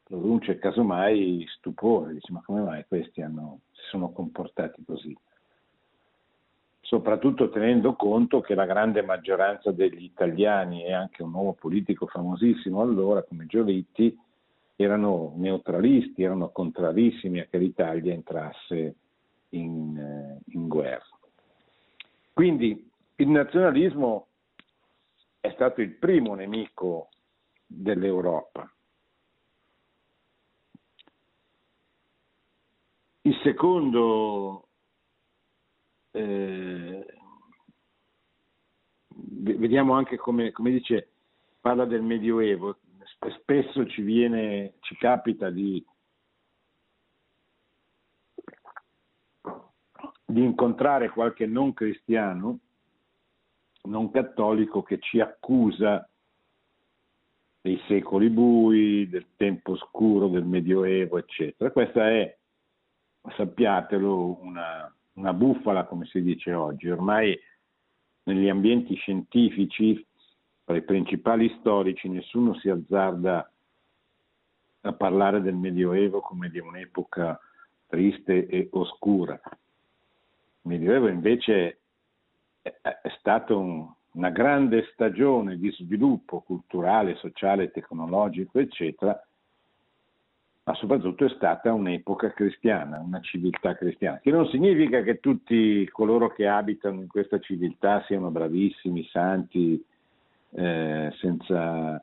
produce 0.02 0.58
casomai 0.58 1.46
stupore, 1.56 2.14
dice 2.14 2.32
ma 2.32 2.42
come 2.44 2.62
mai 2.62 2.84
questi 2.86 3.20
hanno, 3.22 3.60
si 3.72 3.82
sono 3.90 4.10
comportati 4.10 4.82
così? 4.84 5.16
Soprattutto 6.80 7.48
tenendo 7.50 7.94
conto 7.94 8.40
che 8.40 8.54
la 8.54 8.66
grande 8.66 9.02
maggioranza 9.02 9.70
degli 9.70 10.02
italiani 10.02 10.84
e 10.84 10.92
anche 10.92 11.22
un 11.22 11.32
uomo 11.32 11.52
politico 11.52 12.06
famosissimo 12.06 12.80
allora 12.80 13.22
come 13.22 13.46
Giolitti 13.46 14.18
erano 14.82 15.32
neutralisti, 15.36 16.22
erano 16.22 16.50
contrarissimi 16.50 17.40
a 17.40 17.46
che 17.46 17.58
l'Italia 17.58 18.12
entrasse 18.12 18.96
in, 19.50 19.96
eh, 19.96 20.40
in 20.52 20.68
guerra. 20.68 21.06
Quindi 22.32 22.90
il 23.16 23.28
nazionalismo 23.28 24.26
è 25.40 25.50
stato 25.54 25.80
il 25.80 25.90
primo 25.90 26.34
nemico 26.34 27.08
dell'Europa. 27.66 28.70
Il 33.24 33.38
secondo, 33.42 34.68
eh, 36.10 37.06
vediamo 39.16 39.92
anche 39.94 40.16
come, 40.16 40.50
come 40.50 40.70
dice, 40.70 41.08
parla 41.60 41.84
del 41.84 42.02
Medioevo, 42.02 42.78
spesso 43.30 43.86
ci 43.86 44.02
viene, 44.02 44.74
ci 44.80 44.96
capita 44.96 45.50
di, 45.50 45.84
di 50.24 50.42
incontrare 50.42 51.10
qualche 51.10 51.46
non 51.46 51.72
cristiano, 51.72 52.58
non 53.82 54.10
cattolico 54.10 54.82
che 54.82 54.98
ci 54.98 55.20
accusa 55.20 56.08
dei 57.60 57.80
secoli 57.86 58.28
bui, 58.28 59.08
del 59.08 59.26
tempo 59.36 59.76
scuro 59.76 60.28
del 60.28 60.44
Medioevo, 60.44 61.18
eccetera. 61.18 61.70
Questa 61.70 62.10
è, 62.10 62.36
sappiatelo, 63.36 64.42
una, 64.42 64.92
una 65.14 65.32
bufala, 65.32 65.84
come 65.84 66.06
si 66.06 66.22
dice 66.22 66.52
oggi. 66.52 66.90
Ormai 66.90 67.38
negli 68.24 68.48
ambienti 68.48 68.94
scientifici 68.96 70.04
tra 70.64 70.76
i 70.76 70.82
principali 70.82 71.54
storici 71.58 72.08
nessuno 72.08 72.54
si 72.54 72.68
azzarda 72.68 73.50
a 74.82 74.92
parlare 74.92 75.40
del 75.40 75.54
Medioevo 75.54 76.20
come 76.20 76.48
di 76.48 76.58
un'epoca 76.58 77.38
triste 77.86 78.46
e 78.46 78.68
oscura. 78.72 79.38
Il 79.44 80.70
Medioevo 80.70 81.08
invece 81.08 81.78
è, 82.62 82.98
stato 83.18 83.58
un, 83.58 83.88
una 84.12 84.30
grande 84.30 84.88
stagione 84.92 85.58
di 85.58 85.70
sviluppo 85.72 86.40
culturale, 86.40 87.16
sociale, 87.16 87.70
tecnologico, 87.70 88.58
eccetera, 88.58 89.20
ma 90.64 90.74
soprattutto 90.74 91.24
è 91.24 91.28
stata 91.30 91.72
un'epoca 91.72 92.32
cristiana, 92.32 93.00
una 93.00 93.20
civiltà 93.20 93.74
cristiana, 93.74 94.20
che 94.20 94.30
non 94.30 94.46
significa 94.46 95.02
che 95.02 95.18
tutti 95.18 95.88
coloro 95.90 96.30
che 96.32 96.46
abitano 96.46 97.00
in 97.00 97.08
questa 97.08 97.40
civiltà 97.40 98.02
siano 98.06 98.30
bravissimi, 98.30 99.04
santi, 99.10 99.84
eh, 100.54 101.12
senza 101.18 102.02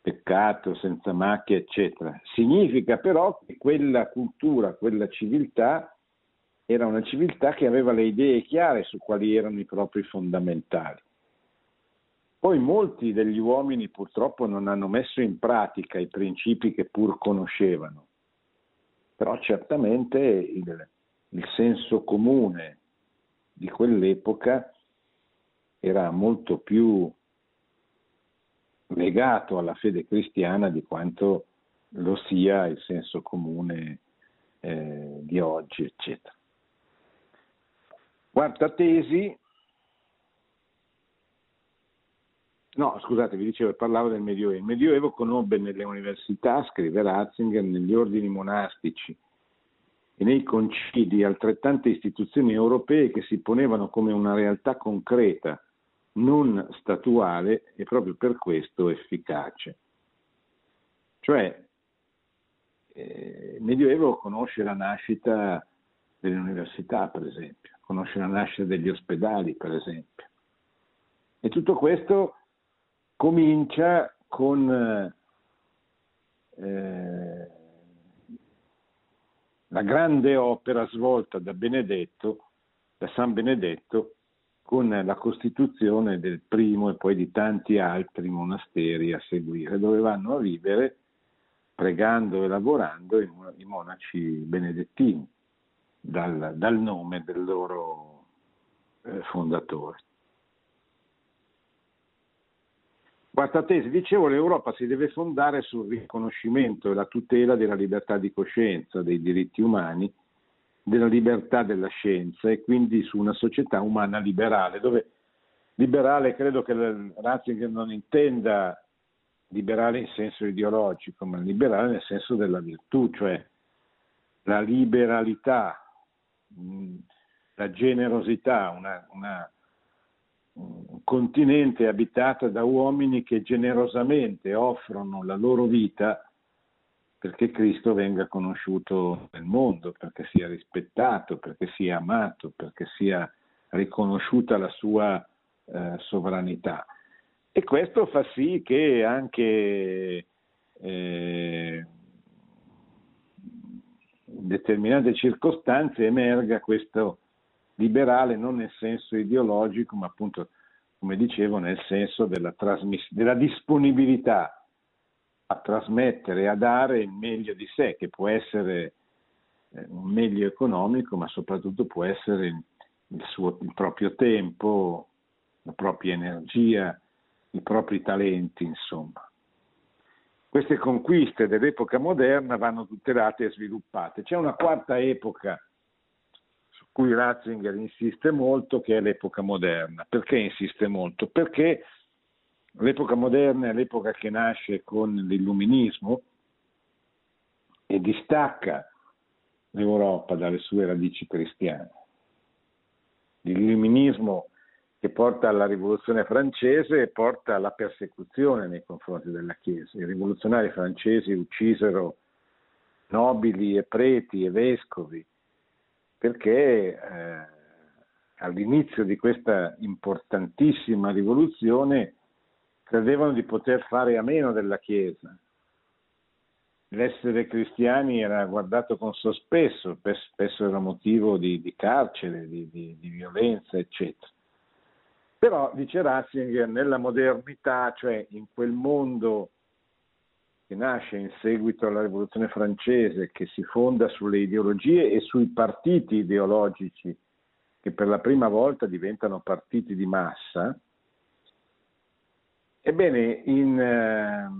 peccato, 0.00 0.74
senza 0.76 1.12
macchie, 1.12 1.58
eccetera. 1.58 2.18
Significa 2.34 2.96
però 2.98 3.38
che 3.46 3.56
quella 3.56 4.08
cultura, 4.08 4.74
quella 4.74 5.08
civiltà 5.08 5.94
era 6.64 6.86
una 6.86 7.02
civiltà 7.02 7.52
che 7.52 7.66
aveva 7.66 7.92
le 7.92 8.04
idee 8.04 8.42
chiare 8.42 8.84
su 8.84 8.98
quali 8.98 9.36
erano 9.36 9.58
i 9.58 9.64
propri 9.64 10.02
fondamentali. 10.04 11.00
Poi 12.38 12.58
molti 12.58 13.12
degli 13.12 13.38
uomini 13.38 13.88
purtroppo 13.88 14.46
non 14.46 14.66
hanno 14.68 14.88
messo 14.88 15.20
in 15.20 15.38
pratica 15.38 15.98
i 15.98 16.06
principi 16.06 16.72
che 16.72 16.86
pur 16.86 17.18
conoscevano, 17.18 18.06
però 19.14 19.38
certamente 19.40 20.18
il, 20.18 20.88
il 21.30 21.44
senso 21.54 22.02
comune 22.02 22.78
di 23.52 23.68
quell'epoca 23.68 24.72
era 25.80 26.10
molto 26.10 26.58
più 26.58 27.12
legato 28.94 29.58
alla 29.58 29.74
fede 29.74 30.06
cristiana 30.06 30.68
di 30.68 30.82
quanto 30.82 31.46
lo 31.94 32.16
sia 32.26 32.66
il 32.66 32.78
senso 32.80 33.22
comune 33.22 33.98
eh, 34.60 35.18
di 35.22 35.40
oggi, 35.40 35.84
eccetera. 35.84 36.34
Quarta 38.32 38.70
tesi, 38.70 39.36
no 42.74 42.98
scusate, 43.00 43.36
vi 43.36 43.44
dicevo, 43.44 43.74
parlavo 43.74 44.08
del 44.08 44.22
Medioevo. 44.22 44.56
Il 44.56 44.64
Medioevo 44.64 45.10
conobbe 45.10 45.58
nelle 45.58 45.84
università, 45.84 46.64
scrive 46.64 47.02
Ratzinger, 47.02 47.62
negli 47.62 47.92
ordini 47.94 48.28
monastici 48.28 49.16
e 50.16 50.24
nei 50.24 50.42
concili 50.42 51.24
altrettante 51.24 51.88
istituzioni 51.88 52.52
europee 52.52 53.10
che 53.10 53.22
si 53.22 53.38
ponevano 53.38 53.88
come 53.88 54.12
una 54.12 54.34
realtà 54.34 54.76
concreta 54.76 55.60
non 56.20 56.68
statuale 56.80 57.72
e 57.74 57.84
proprio 57.84 58.14
per 58.14 58.36
questo 58.36 58.88
efficace. 58.88 59.78
Cioè, 61.20 61.64
eh, 62.92 63.56
il 63.58 63.62
Medioevo 63.62 64.16
conosce 64.16 64.62
la 64.62 64.74
nascita 64.74 65.64
delle 66.18 66.36
università, 66.36 67.08
per 67.08 67.26
esempio, 67.26 67.70
conosce 67.80 68.18
la 68.18 68.26
nascita 68.26 68.64
degli 68.64 68.88
ospedali, 68.88 69.54
per 69.54 69.72
esempio. 69.72 70.28
E 71.40 71.48
tutto 71.48 71.74
questo 71.74 72.34
comincia 73.16 74.14
con 74.28 75.12
eh, 76.56 77.50
la 79.68 79.82
grande 79.82 80.36
opera 80.36 80.86
svolta 80.88 81.38
da 81.38 81.54
Benedetto, 81.54 82.50
da 82.98 83.08
San 83.14 83.32
Benedetto, 83.32 84.16
con 84.70 84.88
la 84.88 85.14
costituzione 85.16 86.20
del 86.20 86.42
primo 86.46 86.90
e 86.90 86.94
poi 86.94 87.16
di 87.16 87.32
tanti 87.32 87.78
altri 87.78 88.28
monasteri 88.28 89.12
a 89.12 89.18
seguire, 89.26 89.80
dove 89.80 89.98
vanno 89.98 90.36
a 90.36 90.38
vivere 90.38 90.96
pregando 91.74 92.44
e 92.44 92.46
lavorando 92.46 93.20
i 93.20 93.64
monaci 93.64 94.20
benedettini, 94.20 95.28
dal, 95.98 96.52
dal 96.54 96.78
nome 96.78 97.24
del 97.26 97.42
loro 97.42 98.26
eh, 99.02 99.22
fondatore. 99.32 99.98
Quarta 103.28 103.64
tesi, 103.64 103.90
dicevo, 103.90 104.28
l'Europa 104.28 104.72
si 104.74 104.86
deve 104.86 105.08
fondare 105.08 105.62
sul 105.62 105.88
riconoscimento 105.88 106.92
e 106.92 106.94
la 106.94 107.06
tutela 107.06 107.56
della 107.56 107.74
libertà 107.74 108.18
di 108.18 108.32
coscienza, 108.32 109.02
dei 109.02 109.20
diritti 109.20 109.62
umani 109.62 110.14
della 110.82 111.06
libertà 111.06 111.62
della 111.62 111.88
scienza 111.88 112.50
e 112.50 112.62
quindi 112.62 113.02
su 113.02 113.18
una 113.18 113.32
società 113.32 113.80
umana 113.80 114.18
liberale, 114.18 114.80
dove 114.80 115.10
liberale 115.74 116.34
credo 116.34 116.62
che 116.62 116.74
Ratzinger 117.16 117.68
non 117.68 117.92
intenda 117.92 118.82
liberale 119.48 120.00
in 120.00 120.08
senso 120.14 120.46
ideologico, 120.46 121.26
ma 121.26 121.38
liberale 121.38 121.92
nel 121.92 122.02
senso 122.02 122.34
della 122.34 122.60
virtù, 122.60 123.10
cioè 123.10 123.44
la 124.42 124.60
liberalità, 124.60 125.82
la 127.54 127.70
generosità, 127.70 128.70
una, 128.70 129.06
una, 129.12 129.52
un 130.54 131.04
continente 131.04 131.86
abitato 131.86 132.48
da 132.48 132.64
uomini 132.64 133.22
che 133.22 133.42
generosamente 133.42 134.54
offrono 134.54 135.22
la 135.24 135.36
loro 135.36 135.64
vita 135.64 136.29
perché 137.20 137.50
Cristo 137.50 137.92
venga 137.92 138.26
conosciuto 138.28 139.28
nel 139.32 139.44
mondo, 139.44 139.92
perché 139.92 140.26
sia 140.32 140.48
rispettato, 140.48 141.36
perché 141.36 141.66
sia 141.76 141.98
amato, 141.98 142.50
perché 142.56 142.86
sia 142.96 143.30
riconosciuta 143.68 144.56
la 144.56 144.70
sua 144.70 145.22
eh, 145.66 145.96
sovranità. 145.98 146.86
E 147.52 147.62
questo 147.62 148.06
fa 148.06 148.24
sì 148.32 148.62
che 148.64 149.04
anche 149.04 150.26
eh, 150.80 151.86
in 154.24 154.48
determinate 154.48 155.12
circostanze 155.12 156.06
emerga 156.06 156.58
questo 156.60 157.18
liberale 157.74 158.36
non 158.36 158.56
nel 158.56 158.72
senso 158.78 159.14
ideologico, 159.14 159.94
ma 159.94 160.06
appunto, 160.06 160.48
come 160.98 161.18
dicevo, 161.18 161.58
nel 161.58 161.78
senso 161.86 162.24
della, 162.24 162.52
trasmiss- 162.52 163.12
della 163.12 163.34
disponibilità 163.34 164.59
a 165.52 165.56
trasmettere, 165.56 166.48
a 166.48 166.54
dare 166.54 167.00
il 167.00 167.10
meglio 167.10 167.54
di 167.54 167.66
sé, 167.74 167.96
che 167.98 168.08
può 168.08 168.28
essere 168.28 168.92
eh, 169.70 169.84
un 169.88 170.04
meglio 170.04 170.46
economico, 170.46 171.16
ma 171.16 171.26
soprattutto 171.26 171.86
può 171.86 172.04
essere 172.04 172.46
il, 173.08 173.24
suo, 173.30 173.58
il 173.60 173.72
proprio 173.74 174.14
tempo, 174.14 175.08
la 175.62 175.72
propria 175.72 176.14
energia, 176.14 176.98
i 177.50 177.60
propri 177.62 178.00
talenti, 178.00 178.62
insomma. 178.62 179.28
Queste 180.48 180.78
conquiste 180.78 181.48
dell'epoca 181.48 181.98
moderna 181.98 182.56
vanno 182.56 182.86
tutelate 182.86 183.46
e 183.46 183.50
sviluppate. 183.50 184.22
C'è 184.22 184.36
una 184.36 184.54
quarta 184.54 185.00
epoca 185.00 185.60
su 186.68 186.86
cui 186.92 187.12
Ratzinger 187.12 187.74
insiste 187.74 188.30
molto, 188.30 188.80
che 188.80 188.96
è 188.96 189.00
l'epoca 189.00 189.42
moderna. 189.42 190.06
Perché 190.08 190.38
insiste 190.38 190.86
molto? 190.86 191.26
Perché 191.26 191.84
l'epoca 192.78 193.14
moderna 193.14 193.68
è 193.68 193.72
l'epoca 193.72 194.12
che 194.12 194.30
nasce 194.30 194.82
con 194.84 195.14
l'illuminismo 195.14 196.22
e 197.86 198.00
distacca 198.00 198.88
l'Europa 199.70 200.34
dalle 200.34 200.58
sue 200.58 200.86
radici 200.86 201.26
cristiane. 201.26 201.90
L'illuminismo 203.42 204.46
che 205.00 205.08
porta 205.08 205.48
alla 205.48 205.66
rivoluzione 205.66 206.24
francese 206.24 207.02
e 207.02 207.08
porta 207.08 207.54
alla 207.54 207.70
persecuzione 207.70 208.66
nei 208.66 208.84
confronti 208.84 209.30
della 209.30 209.54
Chiesa. 209.54 209.98
I 209.98 210.04
rivoluzionari 210.04 210.70
francesi 210.70 211.32
uccisero 211.32 212.16
nobili 213.08 213.76
e 213.76 213.82
preti 213.82 214.44
e 214.44 214.50
vescovi 214.50 215.24
perché 216.18 217.00
eh, 217.00 217.46
all'inizio 218.36 219.04
di 219.04 219.16
questa 219.16 219.74
importantissima 219.78 221.10
rivoluzione 221.10 222.16
credevano 222.90 223.30
di 223.30 223.44
poter 223.44 223.86
fare 223.86 224.18
a 224.18 224.22
meno 224.22 224.50
della 224.50 224.80
Chiesa. 224.80 225.32
L'essere 226.88 227.46
cristiani 227.46 228.20
era 228.20 228.44
guardato 228.46 228.96
con 228.96 229.14
sospeso, 229.14 229.96
spesso 230.32 230.66
era 230.66 230.80
motivo 230.80 231.38
di, 231.38 231.60
di 231.60 231.72
carcere, 231.76 232.48
di, 232.48 232.68
di, 232.68 232.96
di 232.98 233.08
violenza, 233.08 233.78
eccetera. 233.78 234.32
Però, 235.38 235.70
dice 235.72 236.02
Ratzinger, 236.02 236.66
nella 236.66 236.98
modernità, 236.98 237.94
cioè 237.96 238.26
in 238.30 238.46
quel 238.52 238.72
mondo 238.72 239.50
che 240.66 240.74
nasce 240.74 241.16
in 241.16 241.30
seguito 241.40 241.86
alla 241.86 242.02
rivoluzione 242.02 242.48
francese, 242.48 243.30
che 243.30 243.46
si 243.46 243.62
fonda 243.62 244.08
sulle 244.08 244.38
ideologie 244.38 245.12
e 245.12 245.20
sui 245.20 245.46
partiti 245.46 246.16
ideologici, 246.16 247.16
che 247.80 247.92
per 247.92 248.08
la 248.08 248.18
prima 248.18 248.48
volta 248.48 248.86
diventano 248.86 249.38
partiti 249.38 249.94
di 249.94 250.06
massa, 250.06 250.76
ebbene, 252.80 253.42
in 253.44 253.80
eh, 253.80 254.50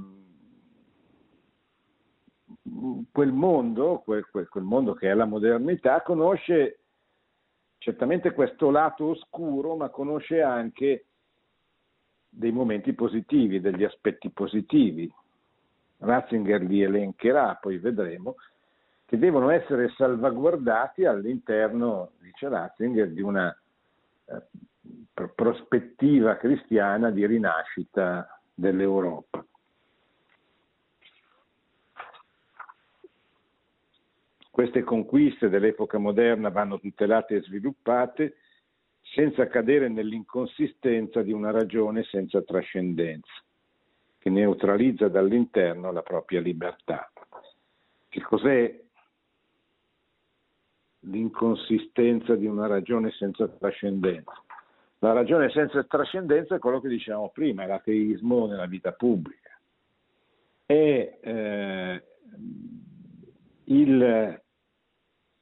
quel 3.11 3.33
mondo, 3.33 4.01
quel, 4.05 4.29
quel, 4.31 4.49
quel 4.49 4.65
mondo 4.65 4.95
che 4.95 5.11
è 5.11 5.15
la 5.15 5.25
modernità, 5.25 6.03
conosce 6.03 6.79
certamente 7.79 8.33
questo 8.33 8.71
lato 8.71 9.07
oscuro, 9.07 9.77
ma 9.77 9.89
conosce 9.89 10.43
anche 10.43 11.07
dei 12.29 12.53
momenti 12.53 12.93
positivi, 12.93 13.61
degli 13.61 13.85
aspetti 13.85 14.31
positivi. 14.31 15.13
Ratzinger 15.99 16.63
li 16.63 16.83
elencherà, 16.83 17.57
poi 17.57 17.79
vedremo, 17.79 18.37
che 19.05 19.19
devono 19.19 19.51
essere 19.51 19.89
salvaguardati 19.97 21.05
all'interno, 21.05 22.13
dice 22.21 22.49
Ratzinger, 22.49 23.11
di 23.11 23.23
una 23.23 23.55
eh, 24.27 24.43
prospettiva 25.35 26.37
cristiana 26.37 27.11
di 27.11 27.27
rinascita 27.27 28.41
dell'Europa. 28.55 29.45
Queste 34.51 34.83
conquiste 34.83 35.49
dell'epoca 35.49 35.99
moderna 35.99 36.51
vanno 36.51 36.79
tutelate 36.79 37.37
e 37.37 37.43
sviluppate 37.43 38.37
senza 39.01 39.47
cadere 39.47 39.89
nell'inconsistenza 39.89 41.23
di 41.23 41.33
una 41.33 41.51
ragione 41.51 42.05
senza 42.05 42.43
trascendenza, 42.43 43.33
che 44.19 44.29
neutralizza 44.29 45.09
dall'interno 45.09 45.93
la 45.93 46.03
propria 46.03 46.41
libertà. 46.41 47.11
Che 48.09 48.21
cos'è 48.21 48.81
l'inconsistenza 51.05 52.35
di 52.35 52.47
una 52.47 52.67
ragione 52.67 53.11
senza 53.13 53.49
trascendenza? 53.49 54.45
La 55.03 55.13
ragione 55.13 55.51
senza 55.51 55.83
trascendenza 55.85 56.55
è 56.55 56.59
quello 56.59 56.81
che 56.81 56.89
dicevamo 56.89 57.31
prima, 57.31 57.63
è 57.63 57.67
l'ateismo 57.67 58.47
nella 58.47 58.67
vita 58.67 58.93
pubblica. 58.93 59.59
È 60.67 61.19
eh, 61.21 62.05
il 63.65 64.43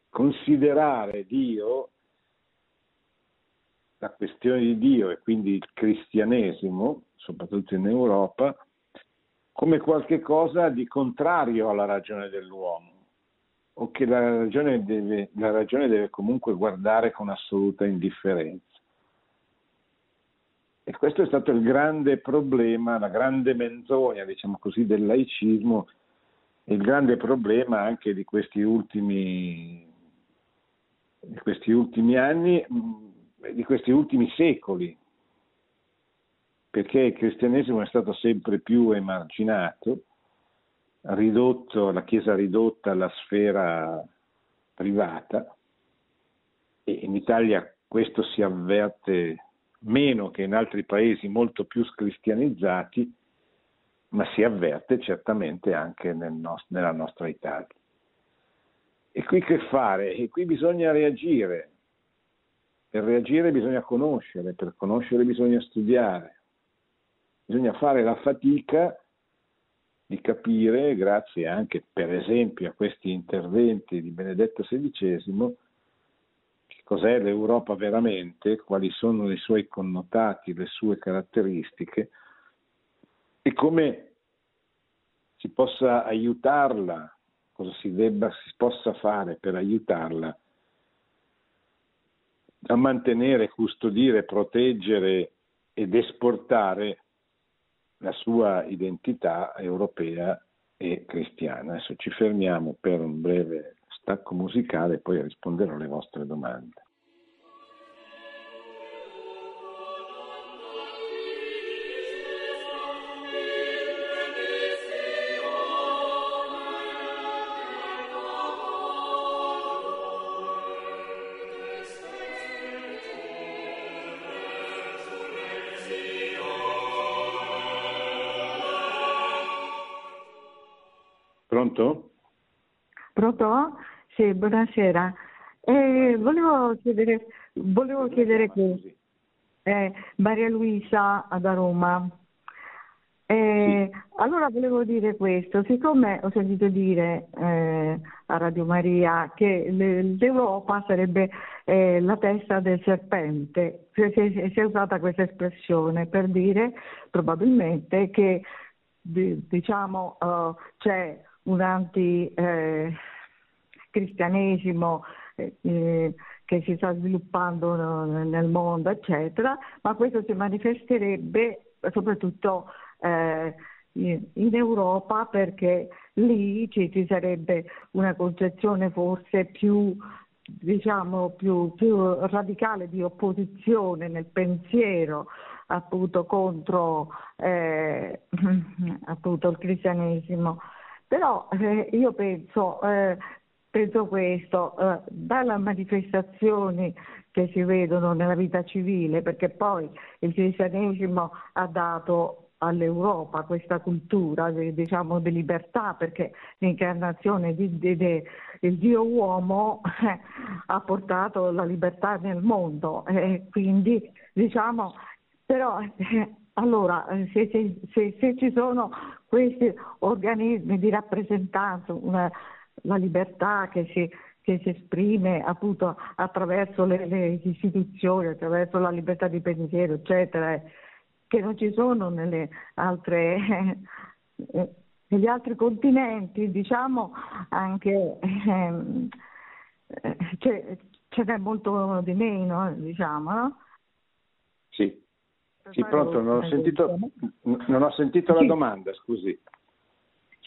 considerare 0.09 1.26
Dio, 1.26 1.90
la 3.98 4.11
questione 4.11 4.61
di 4.61 4.78
Dio 4.78 5.11
e 5.11 5.18
quindi 5.18 5.54
il 5.54 5.68
cristianesimo, 5.72 7.02
soprattutto 7.16 7.74
in 7.74 7.86
Europa, 7.88 8.56
come 9.50 9.78
qualcosa 9.78 10.68
di 10.68 10.86
contrario 10.86 11.68
alla 11.68 11.84
ragione 11.84 12.28
dell'uomo 12.28 12.92
o 13.80 13.90
che 13.90 14.06
la 14.06 14.38
ragione, 14.38 14.84
deve, 14.84 15.30
la 15.34 15.50
ragione 15.50 15.88
deve 15.88 16.11
comunque 16.11 16.54
guardare 16.54 17.11
con 17.11 17.28
assoluta 17.28 17.84
indifferenza. 17.84 18.67
E 20.89 20.93
questo 20.97 21.20
è 21.20 21.26
stato 21.26 21.51
il 21.51 21.61
grande 21.61 22.16
problema, 22.16 22.99
la 22.99 23.11
grande 23.11 23.53
menzogna, 23.53 24.24
diciamo 24.24 24.57
così, 24.59 24.86
del 24.86 25.05
laicismo, 25.05 25.86
il 26.64 26.78
grande 26.78 27.18
problema 27.18 27.82
anche 27.82 28.14
di 28.14 28.24
questi 28.24 28.62
ultimi 28.62 29.86
di 31.20 31.39
questi 31.41 31.72
ultimi 31.72 32.16
anni, 32.16 32.64
di 33.53 33.64
questi 33.64 33.91
ultimi 33.91 34.30
secoli, 34.30 34.97
perché 36.70 37.01
il 37.01 37.12
cristianesimo 37.12 37.82
è 37.82 37.86
stato 37.86 38.14
sempre 38.14 38.59
più 38.59 38.91
emarginato, 38.93 40.05
ridotto, 41.03 41.91
la 41.91 42.05
Chiesa 42.05 42.34
ridotta 42.34 42.93
alla 42.93 43.11
sfera 43.24 44.03
privata 44.72 45.55
e 46.84 46.93
in 46.93 47.14
Italia 47.14 47.70
questo 47.86 48.22
si 48.22 48.41
avverte 48.41 49.47
meno 49.81 50.31
che 50.31 50.43
in 50.43 50.55
altri 50.55 50.85
paesi 50.85 51.29
molto 51.29 51.64
più 51.64 51.85
cristianizzati, 51.85 53.14
ma 54.11 54.24
si 54.35 54.43
avverte 54.43 55.01
certamente 55.01 55.74
anche 55.74 56.12
nel 56.12 56.33
nost- 56.33 56.66
nella 56.68 56.93
nostra 56.93 57.29
Italia. 57.29 57.66
E 59.12 59.24
qui 59.24 59.43
che 59.43 59.59
fare? 59.68 60.14
E 60.14 60.29
qui 60.29 60.45
bisogna 60.45 60.93
reagire. 60.93 61.70
Per 62.89 63.05
reagire 63.05 63.51
bisogna 63.51 63.83
conoscere, 63.83 64.55
per 64.55 64.74
conoscere 64.76 65.24
bisogna 65.24 65.61
studiare. 65.61 66.43
Bisogna 67.45 67.72
fare 67.74 68.03
la 68.03 68.14
fatica 68.16 68.99
di 70.07 70.20
capire, 70.22 70.95
grazie 70.95 71.47
anche 71.47 71.85
per 71.93 72.12
esempio 72.14 72.70
a 72.70 72.72
questi 72.72 73.11
interventi 73.11 74.01
di 74.01 74.11
Benedetto 74.11 74.62
XVI, 74.62 75.55
cos'è 76.89 77.18
l'Europa 77.18 77.74
veramente, 77.74 78.57
quali 78.57 78.89
sono 78.89 79.30
i 79.30 79.36
suoi 79.36 79.68
connotati, 79.68 80.55
le 80.55 80.64
sue 80.64 80.97
caratteristiche 80.97 82.09
e 83.43 83.53
come 83.53 84.12
si 85.36 85.51
possa 85.51 86.07
aiutarla 86.07 87.14
cosa 87.53 87.74
si 87.82 87.93
debba, 87.93 88.30
si 88.30 88.55
possa 88.57 88.95
fare 88.95 89.36
per 89.36 89.55
aiutarla 89.55 90.39
a 92.68 92.74
mantenere, 92.74 93.51
custodire, 93.51 94.22
proteggere 94.22 95.32
ed 95.74 95.95
esportare 95.95 97.03
la 97.99 98.12
sua 98.12 98.64
identità 98.64 99.55
europea 99.59 100.43
e 100.78 101.05
cristiana. 101.05 101.72
Adesso 101.72 101.97
ci 101.97 102.09
fermiamo 102.12 102.76
per 102.80 102.99
un 103.01 103.20
breve 103.20 103.76
stacco 104.09 104.34
musicale 104.34 104.94
e 104.94 104.98
poi 105.00 105.20
risponderò 105.20 105.74
alle 105.74 105.86
vostre 105.86 106.24
domande. 106.24 106.82
Pronto? 131.46 132.12
Pronto? 133.12 133.78
Sì, 134.18 134.34
buonasera. 134.34 135.14
Eh, 135.60 136.16
volevo 136.18 136.76
chiedere, 136.82 137.26
volevo 137.52 138.08
chiedere 138.08 138.48
qui, 138.48 138.92
eh, 139.62 139.92
Maria 140.16 140.48
Luisa 140.48 141.24
da 141.40 141.54
Roma. 141.54 142.10
Eh, 143.26 143.88
sì. 143.92 143.98
Allora 144.16 144.48
volevo 144.48 144.82
dire 144.82 145.14
questo, 145.14 145.62
siccome 145.68 146.18
ho 146.20 146.30
sentito 146.32 146.66
dire 146.66 147.28
eh, 147.38 148.00
a 148.26 148.36
Radio 148.38 148.64
Maria 148.64 149.30
che 149.36 149.68
l'Europa 149.70 150.82
sarebbe 150.88 151.30
eh, 151.64 152.00
la 152.00 152.16
testa 152.16 152.58
del 152.58 152.82
serpente, 152.82 153.90
si, 153.92 154.02
si, 154.16 154.50
si, 154.52 154.58
è 154.58 154.64
usata 154.64 154.98
questa 154.98 155.22
espressione 155.22 156.06
per 156.06 156.26
dire 156.26 156.72
probabilmente 157.08 158.10
che 158.10 158.42
diciamo 159.00 160.16
uh, 160.20 160.54
c'è 160.78 161.22
un 161.44 161.60
anti-cristianesimo 161.60 162.34
eh, 162.34 163.16
eh, 165.36 166.14
che 166.44 166.62
si 166.62 166.74
sta 166.76 166.94
sviluppando 166.94 168.05
nel 168.24 168.49
mondo, 168.49 168.90
eccetera, 168.90 169.57
ma 169.82 169.94
questo 169.94 170.22
si 170.26 170.32
manifesterebbe 170.32 171.74
soprattutto 171.92 172.66
eh, 173.01 173.55
in 173.92 174.55
Europa 174.55 175.26
perché 175.26 175.88
lì 176.14 176.68
ci, 176.70 176.90
ci, 176.90 177.07
sarebbe 177.07 177.64
una 177.92 178.14
concezione 178.14 178.90
forse 178.90 179.46
più, 179.46 179.96
diciamo, 180.42 181.30
più, 181.30 181.74
più 181.74 182.14
radicale 182.26 182.88
di 182.88 183.03
opposizione 183.03 184.09
nel 184.09 184.26
pensiero 184.26 185.26
appunto 185.66 186.24
contro 186.24 187.09
eh, 187.36 188.20
appunto 189.07 189.49
il 189.49 189.59
cristianesimo. 189.59 190.61
Però 191.07 191.49
eh, 191.53 191.88
io 191.92 192.12
penso, 192.12 192.82
eh, 192.82 193.16
penso 193.70 194.06
questo, 194.06 194.76
eh, 194.78 195.00
dalle 195.08 195.56
manifestazioni 195.56 196.94
che 197.30 197.50
si 197.52 197.62
vedono 197.62 198.12
nella 198.12 198.34
vita 198.34 198.64
civile, 198.64 199.22
perché 199.22 199.50
poi 199.50 199.88
il 200.20 200.32
cristianesimo 200.32 201.32
ha 201.52 201.66
dato 201.66 202.48
all'Europa 202.58 203.42
questa 203.42 203.78
cultura 203.78 204.50
diciamo, 204.50 205.20
di 205.20 205.30
libertà 205.30 205.94
perché 205.94 206.32
l'incarnazione 206.58 207.54
di, 207.54 207.78
di, 207.78 207.96
di, 207.96 208.22
del 208.60 208.76
Dio 208.78 209.06
uomo 209.06 209.80
eh, 210.02 210.18
ha 210.66 210.80
portato 210.80 211.50
la 211.52 211.64
libertà 211.64 212.16
nel 212.16 212.42
mondo 212.42 213.06
e 213.06 213.46
quindi 213.50 214.10
diciamo 214.32 214.94
però 215.46 215.80
eh, 215.80 216.34
allora 216.54 217.06
se, 217.32 217.48
se, 217.52 217.80
se, 217.92 218.16
se, 218.18 218.36
ci 218.36 218.50
sono 218.52 218.90
questi 219.28 219.72
organismi 220.00 220.78
di 220.78 220.90
rappresentanza 220.90 221.94
una, 221.94 222.30
la 222.83 222.97
libertà 222.97 223.68
che 223.68 223.87
si, 223.93 224.11
che 224.41 224.61
si 224.62 224.68
esprime 224.70 225.43
appunto 225.43 225.97
attraverso 226.16 226.85
le, 226.85 227.07
le 227.07 227.41
istituzioni 227.43 228.29
attraverso 228.29 228.79
la 228.79 228.91
libertà 228.91 229.29
di 229.29 229.41
pensiero 229.41 229.95
eccetera 229.95 230.61
che 231.29 231.41
non 231.41 231.57
ci 231.57 231.72
sono 231.74 232.09
nelle 232.09 232.49
altre, 232.74 233.76
eh, 234.53 234.68
negli 235.09 235.26
altri 235.26 235.55
continenti, 235.55 236.51
diciamo 236.51 237.12
anche 237.51 238.18
ehm, 238.18 239.09
eh, 239.87 240.16
ce, 240.39 240.79
ce 241.09 241.24
n'è 241.24 241.37
molto 241.37 242.01
di 242.01 242.14
meno, 242.14 242.72
diciamo, 242.74 243.33
no? 243.33 243.57
Sì. 244.70 245.07
Sì, 245.70 245.85
pronto, 245.85 246.22
non 246.22 246.39
ho 246.39 246.49
sentito, 246.49 246.99
non 247.43 247.83
ho 247.83 247.91
sentito 247.91 248.33
la 248.33 248.47
domanda, 248.47 248.91
scusi. 248.95 249.39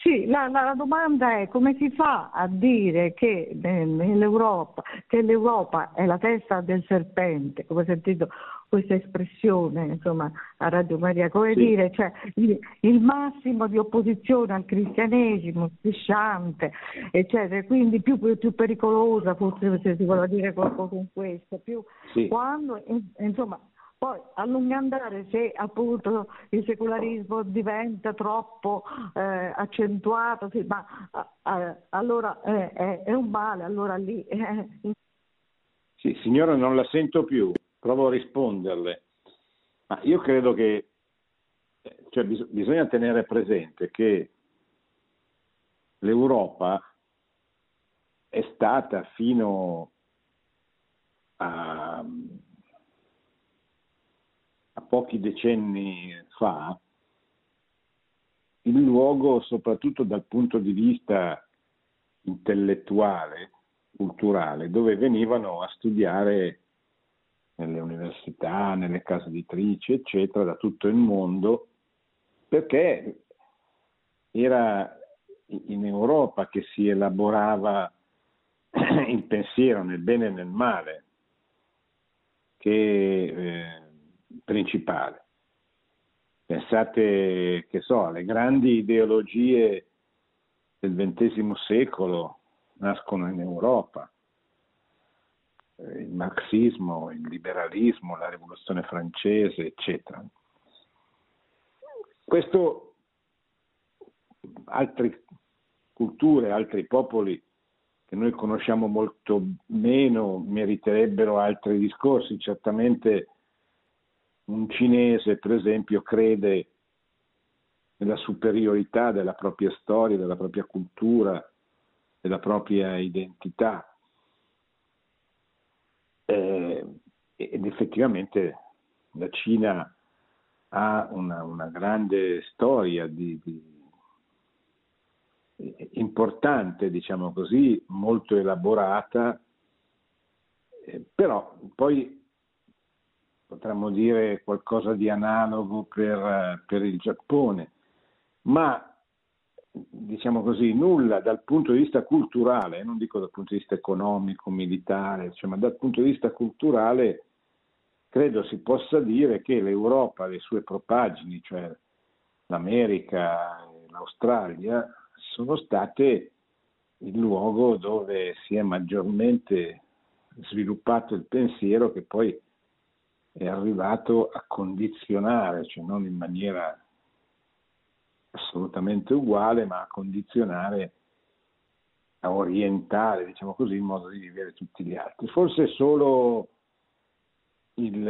Sì, 0.02 0.26
la, 0.26 0.48
la, 0.48 0.74
domanda 0.76 1.38
è 1.38 1.46
come 1.46 1.76
si 1.76 1.88
fa 1.90 2.30
a 2.32 2.48
dire 2.48 3.14
che, 3.14 3.52
nell'Europa, 3.54 4.82
che 5.06 5.22
l'Europa 5.22 5.92
è 5.94 6.06
la 6.06 6.18
testa 6.18 6.60
del 6.60 6.82
serpente, 6.88 7.64
come 7.66 7.82
ho 7.82 7.84
sentito 7.84 8.26
questa 8.68 8.94
espressione 8.94 9.84
insomma, 9.84 10.28
a 10.56 10.68
Radio 10.70 10.98
Maria, 10.98 11.28
come 11.28 11.52
sì. 11.52 11.66
dire, 11.66 11.92
cioè, 11.92 12.10
il, 12.34 12.58
il, 12.80 13.00
massimo 13.00 13.68
di 13.68 13.78
opposizione 13.78 14.54
al 14.54 14.64
cristianesimo, 14.64 15.70
strisciante, 15.76 16.72
eccetera, 17.12 17.62
quindi 17.62 18.00
più, 18.00 18.18
più 18.18 18.54
pericolosa 18.56 19.36
forse 19.36 19.78
se 19.84 19.94
si 19.94 20.04
vuole 20.04 20.26
dire 20.26 20.52
qualcosa 20.52 20.88
con 20.88 21.06
questo, 21.12 21.60
più 21.62 21.80
sì. 22.12 22.26
quando 22.26 22.82
insomma 23.18 23.56
poi 24.02 24.20
a 24.34 24.44
lungo 24.46 24.74
andare 24.74 25.26
se 25.30 25.52
appunto 25.54 26.26
il 26.48 26.64
secolarismo 26.64 27.44
diventa 27.44 28.12
troppo 28.12 28.82
eh, 29.14 29.20
accentuato, 29.54 30.50
sì, 30.50 30.64
ma 30.66 30.84
eh, 31.44 31.86
allora 31.90 32.42
eh, 32.42 33.04
è 33.04 33.12
un 33.12 33.30
male, 33.30 33.62
allora 33.62 33.94
lì... 33.94 34.24
Eh, 34.24 34.68
sì, 35.94 36.18
signora, 36.20 36.56
non 36.56 36.74
la 36.74 36.84
sento 36.86 37.22
più, 37.22 37.52
provo 37.78 38.08
a 38.08 38.10
risponderle. 38.10 39.02
Ma 39.86 40.00
io 40.02 40.18
credo 40.18 40.52
che 40.52 40.88
cioè, 42.08 42.24
bis- 42.24 42.48
bisogna 42.48 42.86
tenere 42.86 43.22
presente 43.22 43.88
che 43.92 44.30
l'Europa 46.00 46.82
è 48.28 48.42
stata 48.52 49.04
fino 49.14 49.92
a 51.36 51.91
pochi 54.92 55.18
decenni 55.20 56.14
fa, 56.36 56.78
il 58.64 58.78
luogo, 58.78 59.40
soprattutto 59.40 60.02
dal 60.02 60.24
punto 60.24 60.58
di 60.58 60.72
vista 60.72 61.42
intellettuale, 62.24 63.52
culturale, 63.96 64.68
dove 64.68 64.96
venivano 64.96 65.62
a 65.62 65.68
studiare 65.68 66.60
nelle 67.54 67.80
università, 67.80 68.74
nelle 68.74 69.00
case 69.00 69.28
editrici, 69.28 69.94
eccetera, 69.94 70.44
da 70.44 70.56
tutto 70.56 70.88
il 70.88 70.94
mondo, 70.94 71.68
perché 72.46 73.22
era 74.30 74.94
in 75.46 75.86
Europa 75.86 76.50
che 76.50 76.64
si 76.74 76.86
elaborava 76.86 77.90
il 79.08 79.22
pensiero 79.24 79.82
nel 79.82 80.00
bene 80.00 80.26
e 80.26 80.30
nel 80.30 80.44
male, 80.44 81.04
che 82.58 83.24
eh, 83.24 83.81
principale. 84.44 85.24
Pensate, 86.44 87.66
che 87.68 87.80
so, 87.80 88.06
alle 88.06 88.24
grandi 88.24 88.78
ideologie 88.78 89.86
del 90.78 90.94
XX 90.94 91.52
secolo 91.66 92.40
nascono 92.74 93.28
in 93.28 93.40
Europa, 93.40 94.10
il 95.76 96.10
marxismo, 96.10 97.10
il 97.10 97.26
liberalismo, 97.28 98.16
la 98.16 98.28
rivoluzione 98.28 98.82
francese, 98.82 99.66
eccetera. 99.66 100.22
Questo 102.24 102.94
altre 104.64 105.24
culture, 105.92 106.50
altri 106.50 106.86
popoli 106.86 107.42
che 108.04 108.16
noi 108.16 108.30
conosciamo 108.32 108.88
molto 108.88 109.42
meno 109.66 110.38
meriterebbero 110.38 111.38
altri 111.38 111.78
discorsi, 111.78 112.38
certamente 112.38 113.28
un 114.46 114.68
cinese, 114.70 115.38
per 115.38 115.52
esempio, 115.52 116.02
crede 116.02 116.66
nella 117.96 118.16
superiorità 118.16 119.12
della 119.12 119.34
propria 119.34 119.70
storia, 119.80 120.16
della 120.16 120.36
propria 120.36 120.64
cultura, 120.64 121.42
della 122.20 122.38
propria 122.38 122.96
identità. 122.98 123.86
Eh, 126.24 126.86
ed 127.36 127.66
effettivamente 127.66 128.56
la 129.12 129.28
Cina 129.30 129.96
ha 130.68 131.08
una, 131.10 131.44
una 131.44 131.66
grande 131.66 132.42
storia 132.52 133.06
di, 133.06 133.38
di, 133.42 133.72
importante, 135.92 136.90
diciamo 136.90 137.32
così, 137.32 137.82
molto 137.88 138.36
elaborata, 138.36 139.40
eh, 140.86 141.04
però 141.14 141.56
poi 141.74 142.21
potremmo 143.52 143.90
dire 143.90 144.42
qualcosa 144.42 144.94
di 144.94 145.10
analogo 145.10 145.82
per, 145.82 146.62
per 146.66 146.82
il 146.82 146.98
Giappone, 146.98 147.72
ma 148.42 148.96
diciamo 149.70 150.42
così, 150.42 150.72
nulla 150.72 151.20
dal 151.20 151.42
punto 151.42 151.72
di 151.72 151.80
vista 151.80 152.02
culturale, 152.02 152.82
non 152.82 152.96
dico 152.96 153.18
dal 153.18 153.30
punto 153.30 153.52
di 153.52 153.60
vista 153.60 153.74
economico, 153.74 154.50
militare, 154.50 155.32
cioè, 155.34 155.50
ma 155.50 155.56
dal 155.56 155.76
punto 155.76 156.00
di 156.00 156.10
vista 156.10 156.30
culturale 156.30 157.24
credo 158.08 158.42
si 158.44 158.56
possa 158.58 159.00
dire 159.00 159.42
che 159.42 159.60
l'Europa, 159.60 160.26
le 160.26 160.38
sue 160.38 160.62
propagini, 160.62 161.40
cioè 161.42 161.70
l'America, 162.46 163.68
l'Australia, 163.90 164.86
sono 165.34 165.56
state 165.56 166.32
il 166.98 167.18
luogo 167.18 167.76
dove 167.76 168.34
si 168.46 168.56
è 168.56 168.62
maggiormente 168.62 169.82
sviluppato 170.48 171.14
il 171.14 171.26
pensiero 171.26 171.92
che 171.92 172.02
poi 172.02 172.38
è 173.32 173.46
arrivato 173.46 174.28
a 174.28 174.44
condizionare, 174.46 175.64
cioè 175.66 175.82
non 175.84 176.04
in 176.04 176.16
maniera 176.16 176.78
assolutamente 178.30 179.14
uguale, 179.14 179.64
ma 179.64 179.80
a 179.80 179.86
condizionare, 179.86 180.92
a 182.20 182.30
orientare, 182.30 183.26
diciamo 183.26 183.54
così, 183.54 183.74
il 183.74 183.82
modo 183.82 184.08
di 184.08 184.18
vivere 184.18 184.52
tutti 184.52 184.84
gli 184.84 184.94
altri. 184.94 185.26
Forse 185.28 185.66
solo 185.68 186.48
il, 187.74 188.02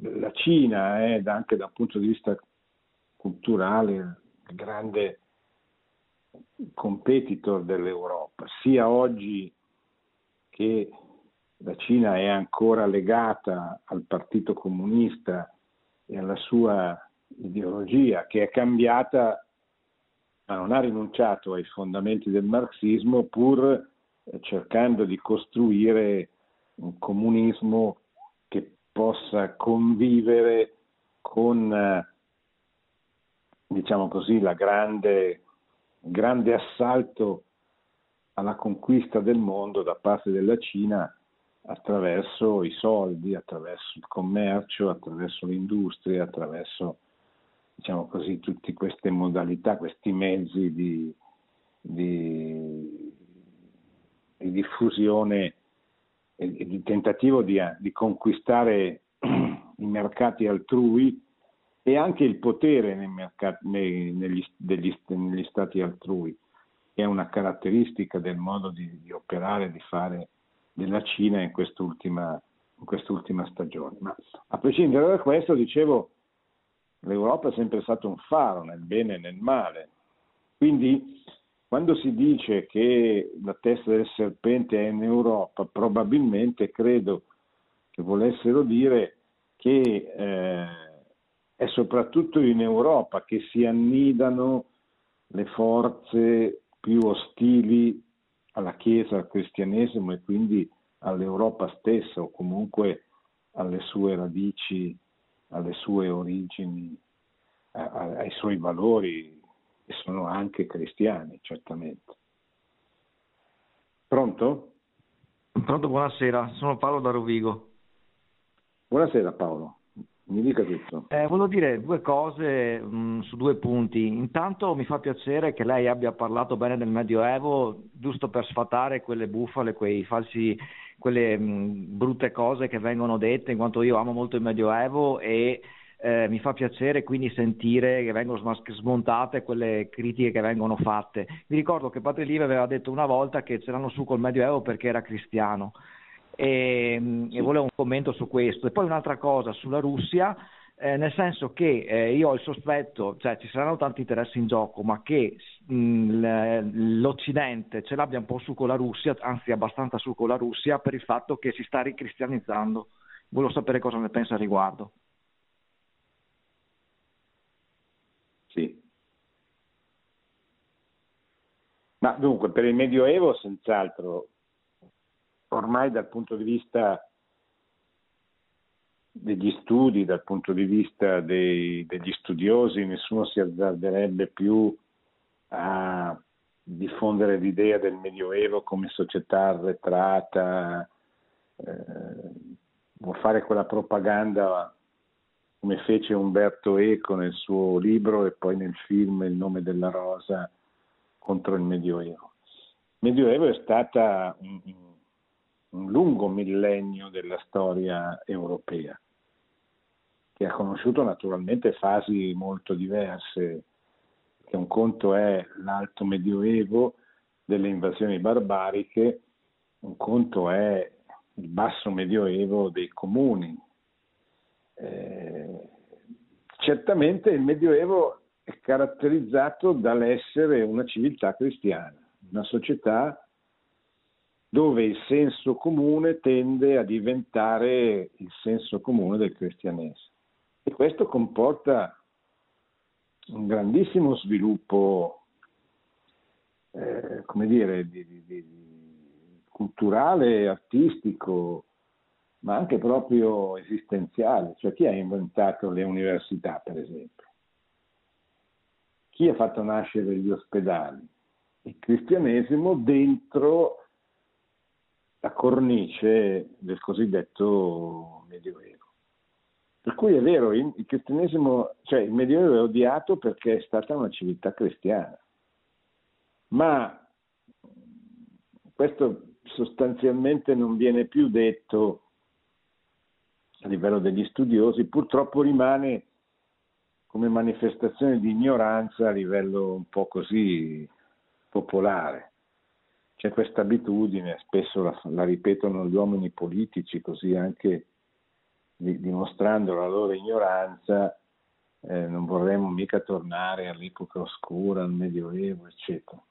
la 0.00 0.32
Cina 0.32 1.04
è 1.04 1.22
anche 1.24 1.56
dal 1.56 1.72
punto 1.72 1.98
di 1.98 2.08
vista 2.08 2.36
culturale 3.16 3.92
il 3.94 4.54
grande 4.54 5.18
competitor 6.74 7.64
dell'Europa, 7.64 8.44
sia 8.62 8.88
oggi 8.88 9.52
che 10.50 10.90
la 11.64 11.74
Cina 11.76 12.16
è 12.16 12.26
ancora 12.26 12.86
legata 12.86 13.80
al 13.84 14.02
Partito 14.02 14.52
Comunista 14.52 15.50
e 16.04 16.18
alla 16.18 16.36
sua 16.36 16.96
ideologia, 17.38 18.26
che 18.26 18.42
è 18.42 18.50
cambiata, 18.50 19.44
ma 20.44 20.56
non 20.56 20.72
ha 20.72 20.80
rinunciato 20.80 21.54
ai 21.54 21.64
fondamenti 21.64 22.30
del 22.30 22.44
marxismo, 22.44 23.24
pur 23.24 23.88
cercando 24.40 25.04
di 25.04 25.16
costruire 25.16 26.28
un 26.76 26.98
comunismo 26.98 27.98
che 28.48 28.76
possa 28.92 29.54
convivere 29.54 30.76
con, 31.22 32.06
diciamo 33.66 34.08
così, 34.08 34.38
la 34.38 34.52
grande, 34.52 35.44
grande 35.98 36.54
assalto 36.54 37.44
alla 38.34 38.54
conquista 38.54 39.20
del 39.20 39.38
mondo 39.38 39.82
da 39.82 39.94
parte 39.94 40.30
della 40.30 40.58
Cina 40.58 41.10
attraverso 41.66 42.62
i 42.62 42.70
soldi, 42.72 43.34
attraverso 43.34 43.98
il 43.98 44.06
commercio, 44.06 44.90
attraverso 44.90 45.46
l'industria, 45.46 46.24
attraverso 46.24 46.98
diciamo 47.74 48.06
così, 48.06 48.38
tutte 48.40 48.72
queste 48.74 49.10
modalità, 49.10 49.76
questi 49.76 50.12
mezzi 50.12 50.72
di, 50.72 51.14
di, 51.80 53.12
di 54.36 54.50
diffusione 54.50 55.54
e 56.36 56.66
di 56.66 56.82
tentativo 56.82 57.42
di, 57.42 57.58
di 57.78 57.92
conquistare 57.92 59.02
i 59.20 59.86
mercati 59.86 60.46
altrui 60.46 61.22
e 61.82 61.96
anche 61.96 62.24
il 62.24 62.36
potere 62.36 62.94
mercati, 62.94 63.68
nei, 63.68 64.12
negli, 64.12 64.44
degli, 64.56 64.96
negli, 65.08 65.44
stati 65.44 65.80
altrui, 65.80 66.36
che 66.92 67.02
è 67.02 67.04
una 67.04 67.28
caratteristica 67.28 68.18
del 68.18 68.36
modo 68.36 68.70
di, 68.70 69.00
di 69.00 69.12
operare, 69.12 69.70
di 69.70 69.80
fare 69.80 70.28
della 70.74 71.02
Cina 71.02 71.40
in 71.40 71.52
quest'ultima, 71.52 72.40
in 72.78 72.84
quest'ultima 72.84 73.46
stagione. 73.46 73.96
Ma 74.00 74.14
a 74.48 74.58
prescindere 74.58 75.06
da 75.06 75.18
questo, 75.18 75.54
dicevo, 75.54 76.10
l'Europa 77.00 77.48
è 77.48 77.52
sempre 77.52 77.80
stato 77.82 78.08
un 78.08 78.16
faro 78.28 78.64
nel 78.64 78.80
bene 78.80 79.14
e 79.14 79.18
nel 79.18 79.36
male. 79.36 79.88
Quindi 80.58 81.22
quando 81.66 81.94
si 81.96 82.14
dice 82.14 82.66
che 82.66 83.32
la 83.42 83.56
testa 83.60 83.90
del 83.90 84.06
serpente 84.14 84.76
è 84.76 84.90
in 84.90 85.02
Europa, 85.02 85.64
probabilmente 85.64 86.70
credo 86.70 87.22
che 87.90 88.02
volessero 88.02 88.62
dire 88.62 89.16
che 89.56 89.80
eh, 89.80 90.66
è 91.56 91.66
soprattutto 91.68 92.40
in 92.40 92.60
Europa 92.60 93.24
che 93.24 93.40
si 93.50 93.64
annidano 93.64 94.64
le 95.28 95.46
forze 95.46 96.62
più 96.80 97.00
ostili 97.04 98.02
alla 98.54 98.74
Chiesa, 98.74 99.16
al 99.16 99.28
cristianesimo 99.28 100.12
e 100.12 100.22
quindi 100.22 100.68
all'Europa 100.98 101.68
stessa 101.78 102.20
o 102.20 102.30
comunque 102.30 103.06
alle 103.52 103.80
sue 103.80 104.16
radici, 104.16 104.96
alle 105.48 105.72
sue 105.74 106.08
origini, 106.08 106.96
ai 107.72 108.30
suoi 108.32 108.56
valori 108.56 109.40
che 109.84 109.92
sono 110.02 110.26
anche 110.26 110.66
cristiani, 110.66 111.38
certamente. 111.42 112.16
Pronto? 114.06 114.72
Pronto, 115.52 115.88
buonasera, 115.88 116.52
sono 116.54 116.76
Paolo 116.78 117.00
da 117.00 117.10
Rovigo. 117.10 117.70
Buonasera 118.88 119.32
Paolo. 119.32 119.78
Mi 120.26 120.40
dica 120.40 120.62
tutto. 120.62 121.04
Eh, 121.08 121.26
volevo 121.26 121.46
dire 121.46 121.82
due 121.82 122.00
cose 122.00 122.80
mh, 122.80 122.96
mm, 122.96 123.20
su 123.20 123.36
due 123.36 123.56
punti. 123.56 124.06
Intanto 124.06 124.74
mi 124.74 124.84
fa 124.86 124.98
piacere 124.98 125.52
che 125.52 125.64
lei 125.64 125.86
abbia 125.86 126.12
parlato 126.12 126.56
bene 126.56 126.78
del 126.78 126.88
Medioevo, 126.88 127.82
giusto 127.92 128.28
per 128.28 128.46
sfatare 128.46 129.02
quelle 129.02 129.28
bufale, 129.28 129.76
falsi, 130.06 130.56
quelle 130.98 131.36
mh, 131.36 131.42
mm, 131.42 131.98
brutte 131.98 132.32
cose 132.32 132.68
che 132.68 132.78
vengono 132.78 133.18
dette, 133.18 133.50
in 133.50 133.58
quanto 133.58 133.82
io 133.82 133.96
amo 133.96 134.12
molto 134.12 134.36
il 134.36 134.42
Medioevo 134.42 135.20
e 135.20 135.60
eh, 135.98 136.26
mi 136.28 136.38
fa 136.38 136.54
piacere 136.54 137.02
quindi 137.02 137.28
sentire 137.30 138.02
che 138.02 138.12
vengono 138.12 138.54
smontate 138.66 139.42
quelle 139.42 139.88
critiche 139.90 140.30
che 140.30 140.40
vengono 140.40 140.76
fatte. 140.76 141.26
Vi 141.46 141.56
ricordo 141.56 141.90
che 141.90 142.00
Padre 142.00 142.24
Live 142.24 142.44
aveva 142.44 142.66
detto 142.66 142.90
una 142.90 143.06
volta 143.06 143.42
che 143.42 143.60
ce 143.60 143.70
l'hanno 143.70 143.90
su 143.90 144.04
col 144.04 144.20
Medioevo 144.20 144.62
perché 144.62 144.88
era 144.88 145.02
cristiano 145.02 145.72
e, 146.36 146.98
sì. 147.30 147.36
e 147.36 147.40
volevo 147.40 147.64
un 147.64 147.70
commento 147.74 148.12
su 148.12 148.28
questo. 148.28 148.66
E 148.66 148.70
poi 148.70 148.84
un'altra 148.84 149.16
cosa 149.18 149.52
sulla 149.52 149.80
Russia, 149.80 150.36
eh, 150.76 150.96
nel 150.96 151.12
senso 151.12 151.52
che 151.52 151.84
eh, 151.88 152.14
io 152.16 152.30
ho 152.30 152.34
il 152.34 152.40
sospetto, 152.40 153.16
cioè 153.18 153.36
ci 153.38 153.48
saranno 153.48 153.76
tanti 153.76 154.00
interessi 154.00 154.38
in 154.38 154.46
gioco, 154.46 154.82
ma 154.82 155.02
che 155.02 155.36
mh, 155.66 157.00
l'Occidente 157.00 157.82
ce 157.82 157.94
l'abbia 157.96 158.18
un 158.18 158.24
po' 158.26 158.38
su 158.38 158.54
con 158.54 158.68
la 158.68 158.76
Russia, 158.76 159.16
anzi 159.20 159.52
abbastanza 159.52 159.98
su 159.98 160.14
con 160.14 160.28
la 160.28 160.36
Russia, 160.36 160.78
per 160.78 160.94
il 160.94 161.02
fatto 161.02 161.36
che 161.36 161.52
si 161.52 161.62
sta 161.64 161.82
ricristianizzando. 161.82 162.88
Volevo 163.28 163.52
sapere 163.52 163.78
cosa 163.80 163.98
ne 163.98 164.08
pensa 164.10 164.34
a 164.34 164.38
riguardo. 164.38 164.92
Sì. 168.48 168.82
Ma 171.98 172.12
dunque, 172.12 172.50
per 172.50 172.64
il 172.64 172.74
Medioevo 172.74 173.34
senz'altro 173.34 174.28
ormai 175.54 175.90
dal 175.90 176.08
punto 176.08 176.36
di 176.36 176.44
vista 176.44 177.08
degli 179.10 179.56
studi, 179.62 180.04
dal 180.04 180.24
punto 180.24 180.52
di 180.52 180.64
vista 180.64 181.20
dei, 181.20 181.86
degli 181.86 182.12
studiosi, 182.12 182.84
nessuno 182.84 183.24
si 183.26 183.40
azzarderebbe 183.40 184.26
più 184.28 184.76
a 185.48 186.18
diffondere 186.62 187.36
l'idea 187.36 187.78
del 187.78 187.94
Medioevo 187.94 188.62
come 188.62 188.88
società 188.88 189.48
arretrata, 189.48 190.88
eh, 191.56 192.54
o 193.00 193.12
fare 193.14 193.42
quella 193.42 193.64
propaganda 193.64 194.74
come 195.60 195.78
fece 195.84 196.12
Umberto 196.14 196.76
Eco 196.76 197.14
nel 197.14 197.32
suo 197.32 197.78
libro 197.78 198.26
e 198.26 198.32
poi 198.32 198.56
nel 198.56 198.74
film 198.86 199.22
Il 199.22 199.34
nome 199.34 199.62
della 199.62 199.90
rosa 199.90 200.50
contro 201.18 201.54
il 201.54 201.62
Medioevo. 201.62 202.32
Medioevo 202.98 203.46
è 203.46 203.54
stata 203.62 204.34
un, 204.40 204.60
un 205.74 205.90
lungo 205.90 206.28
millennio 206.28 207.08
della 207.08 207.38
storia 207.46 208.22
europea, 208.24 208.98
che 210.32 210.46
ha 210.46 210.52
conosciuto 210.52 211.02
naturalmente 211.02 211.72
fasi 211.72 212.32
molto 212.34 212.74
diverse, 212.74 213.64
che 214.44 214.56
un 214.56 214.66
conto 214.68 215.14
è 215.14 215.44
l'alto 215.62 216.04
medioevo 216.04 216.94
delle 217.44 217.68
invasioni 217.68 218.18
barbariche, 218.20 219.20
un 219.80 219.96
conto 219.96 220.48
è 220.48 220.90
il 221.34 221.48
basso 221.48 221.90
medioevo 221.90 222.70
dei 222.70 222.88
comuni. 222.88 223.56
Eh, 224.74 225.68
certamente 226.58 227.30
il 227.30 227.40
medioevo 227.40 228.20
è 228.44 228.58
caratterizzato 228.60 229.72
dall'essere 229.72 230.62
una 230.62 230.84
civiltà 230.84 231.34
cristiana, 231.34 231.96
una 232.30 232.44
società 232.44 233.23
dove 234.54 234.84
il 234.84 234.96
senso 235.08 235.56
comune 235.56 236.20
tende 236.20 236.78
a 236.78 236.84
diventare 236.84 238.10
il 238.18 238.30
senso 238.40 238.80
comune 238.80 239.16
del 239.16 239.34
cristianesimo. 239.34 240.12
E 240.62 240.70
questo 240.70 241.08
comporta 241.08 242.00
un 243.32 243.48
grandissimo 243.48 244.14
sviluppo, 244.14 245.24
eh, 246.70 247.24
come 247.26 247.48
dire, 247.48 247.88
di, 247.88 248.06
di, 248.06 248.24
di, 248.24 249.42
culturale, 249.48 250.46
artistico, 250.46 251.64
ma 252.40 252.54
anche 252.54 252.78
proprio 252.78 253.56
esistenziale. 253.56 254.54
Cioè 254.58 254.72
chi 254.72 254.86
ha 254.86 254.92
inventato 254.92 255.68
le 255.68 255.82
università, 255.82 256.62
per 256.64 256.78
esempio? 256.78 257.26
Chi 259.08 259.28
ha 259.28 259.34
fatto 259.34 259.64
nascere 259.64 260.14
gli 260.14 260.30
ospedali? 260.30 261.04
Il 261.62 261.76
cristianesimo 261.80 262.74
dentro 262.74 263.78
la 265.24 265.32
cornice 265.32 266.50
del 266.58 266.78
cosiddetto 266.80 268.26
Medioevo. 268.28 268.92
Per 269.80 269.94
cui 269.94 270.14
è 270.14 270.20
vero, 270.20 270.52
il 270.52 270.84
cristianesimo, 270.86 271.76
cioè 271.84 272.00
il 272.00 272.12
Medioevo 272.12 272.56
è 272.56 272.60
odiato 272.60 273.16
perché 273.16 273.56
è 273.56 273.60
stata 273.62 273.96
una 273.96 274.10
civiltà 274.10 274.52
cristiana, 274.52 275.18
ma 276.48 277.08
questo 278.74 279.36
sostanzialmente 279.44 280.54
non 280.54 280.76
viene 280.76 281.06
più 281.06 281.30
detto 281.30 282.02
a 283.60 283.68
livello 283.68 284.00
degli 284.00 284.26
studiosi, 284.26 284.84
purtroppo 284.84 285.40
rimane 285.40 286.04
come 287.06 287.28
manifestazione 287.28 288.20
di 288.20 288.28
ignoranza 288.28 289.08
a 289.08 289.12
livello 289.12 289.72
un 289.72 289.88
po' 289.88 290.06
così 290.06 290.86
popolare. 291.48 292.33
C'è 293.24 293.30
questa 293.30 293.62
abitudine, 293.62 294.36
spesso 294.40 294.82
la, 294.82 295.00
la 295.04 295.24
ripetono 295.24 295.86
gli 295.86 295.94
uomini 295.94 296.28
politici, 296.28 297.00
così 297.00 297.34
anche 297.34 297.86
di, 298.76 299.00
dimostrando 299.00 299.72
la 299.72 299.88
loro 299.88 300.12
ignoranza, 300.12 301.18
eh, 301.80 302.06
non 302.06 302.26
vorremmo 302.26 302.68
mica 302.68 303.00
tornare 303.00 303.68
all'epoca 303.68 304.20
oscura, 304.20 304.82
al 304.82 304.92
Medioevo, 304.92 305.66
eccetera. 305.68 306.22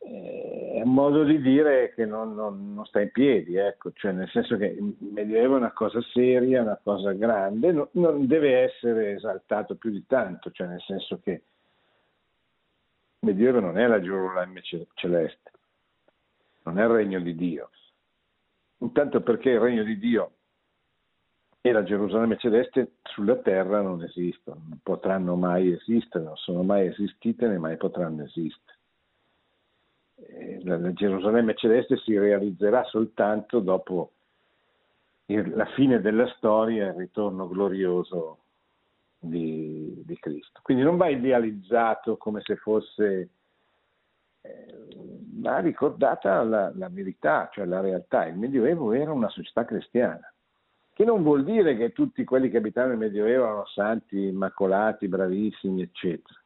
Eh, 0.00 0.72
è 0.74 0.82
un 0.82 0.92
modo 0.92 1.24
di 1.24 1.40
dire 1.40 1.94
che 1.94 2.04
non, 2.04 2.34
non, 2.34 2.74
non 2.74 2.84
sta 2.84 3.00
in 3.00 3.10
piedi, 3.10 3.56
ecco. 3.56 3.90
cioè, 3.94 4.12
nel 4.12 4.28
senso 4.28 4.58
che 4.58 4.66
il 4.66 4.94
Medioevo 4.98 5.54
è 5.54 5.56
una 5.56 5.72
cosa 5.72 6.02
seria, 6.12 6.60
una 6.60 6.78
cosa 6.82 7.12
grande, 7.12 7.72
no, 7.72 7.88
non 7.92 8.26
deve 8.26 8.58
essere 8.58 9.12
esaltato 9.12 9.76
più 9.76 9.88
di 9.88 10.04
tanto, 10.06 10.50
cioè 10.50 10.66
nel 10.66 10.82
senso 10.82 11.18
che 11.22 11.30
il 11.30 11.42
Medioevo 13.20 13.60
non 13.60 13.78
è 13.78 13.86
la 13.86 14.02
Gerusalemme 14.02 14.60
celeste, 14.92 15.52
non 16.64 16.78
è 16.78 16.82
il 16.82 16.90
regno 16.90 17.20
di 17.20 17.34
Dio. 17.34 17.70
Intanto 18.78 19.20
perché 19.22 19.50
il 19.50 19.60
regno 19.60 19.82
di 19.82 19.98
Dio 19.98 20.32
e 21.60 21.72
la 21.72 21.82
Gerusalemme 21.82 22.36
celeste 22.36 22.96
sulla 23.02 23.36
terra 23.36 23.80
non 23.80 24.02
esistono, 24.02 24.60
non 24.68 24.80
potranno 24.82 25.34
mai 25.34 25.72
esistere, 25.72 26.24
non 26.24 26.36
sono 26.36 26.62
mai 26.62 26.88
esistite 26.88 27.46
né 27.46 27.56
mai 27.56 27.78
potranno 27.78 28.24
esistere. 28.24 28.78
Eh, 30.16 30.60
la, 30.64 30.92
Gerusalemme 30.92 31.54
celeste 31.54 31.96
si 31.98 32.18
realizzerà 32.18 32.84
soltanto 32.84 33.60
dopo 33.60 34.12
la 35.26 35.64
fine 35.74 36.02
della 36.02 36.28
storia 36.36 36.84
e 36.84 36.90
il 36.90 36.96
ritorno 36.96 37.48
glorioso 37.48 38.40
di, 39.18 40.02
di, 40.04 40.18
Cristo. 40.18 40.60
Quindi 40.62 40.82
non 40.82 40.98
va 40.98 41.08
idealizzato 41.08 42.18
come 42.18 42.42
se 42.42 42.56
fosse, 42.56 43.30
va 45.40 45.58
ricordata 45.58 46.42
la, 46.42 46.72
la 46.74 46.88
verità, 46.88 47.48
cioè 47.52 47.64
la 47.66 47.80
realtà. 47.80 48.26
Il 48.26 48.36
Medioevo 48.36 48.92
era 48.92 49.12
una 49.12 49.28
società 49.28 49.64
cristiana 49.64 50.32
che 50.92 51.04
non 51.04 51.22
vuol 51.22 51.44
dire 51.44 51.76
che 51.76 51.92
tutti 51.92 52.22
quelli 52.24 52.48
che 52.48 52.58
abitavano 52.58 52.92
nel 52.92 53.00
Medioevo 53.00 53.44
erano 53.44 53.66
santi, 53.66 54.26
immacolati, 54.26 55.08
bravissimi, 55.08 55.82
eccetera 55.82 56.38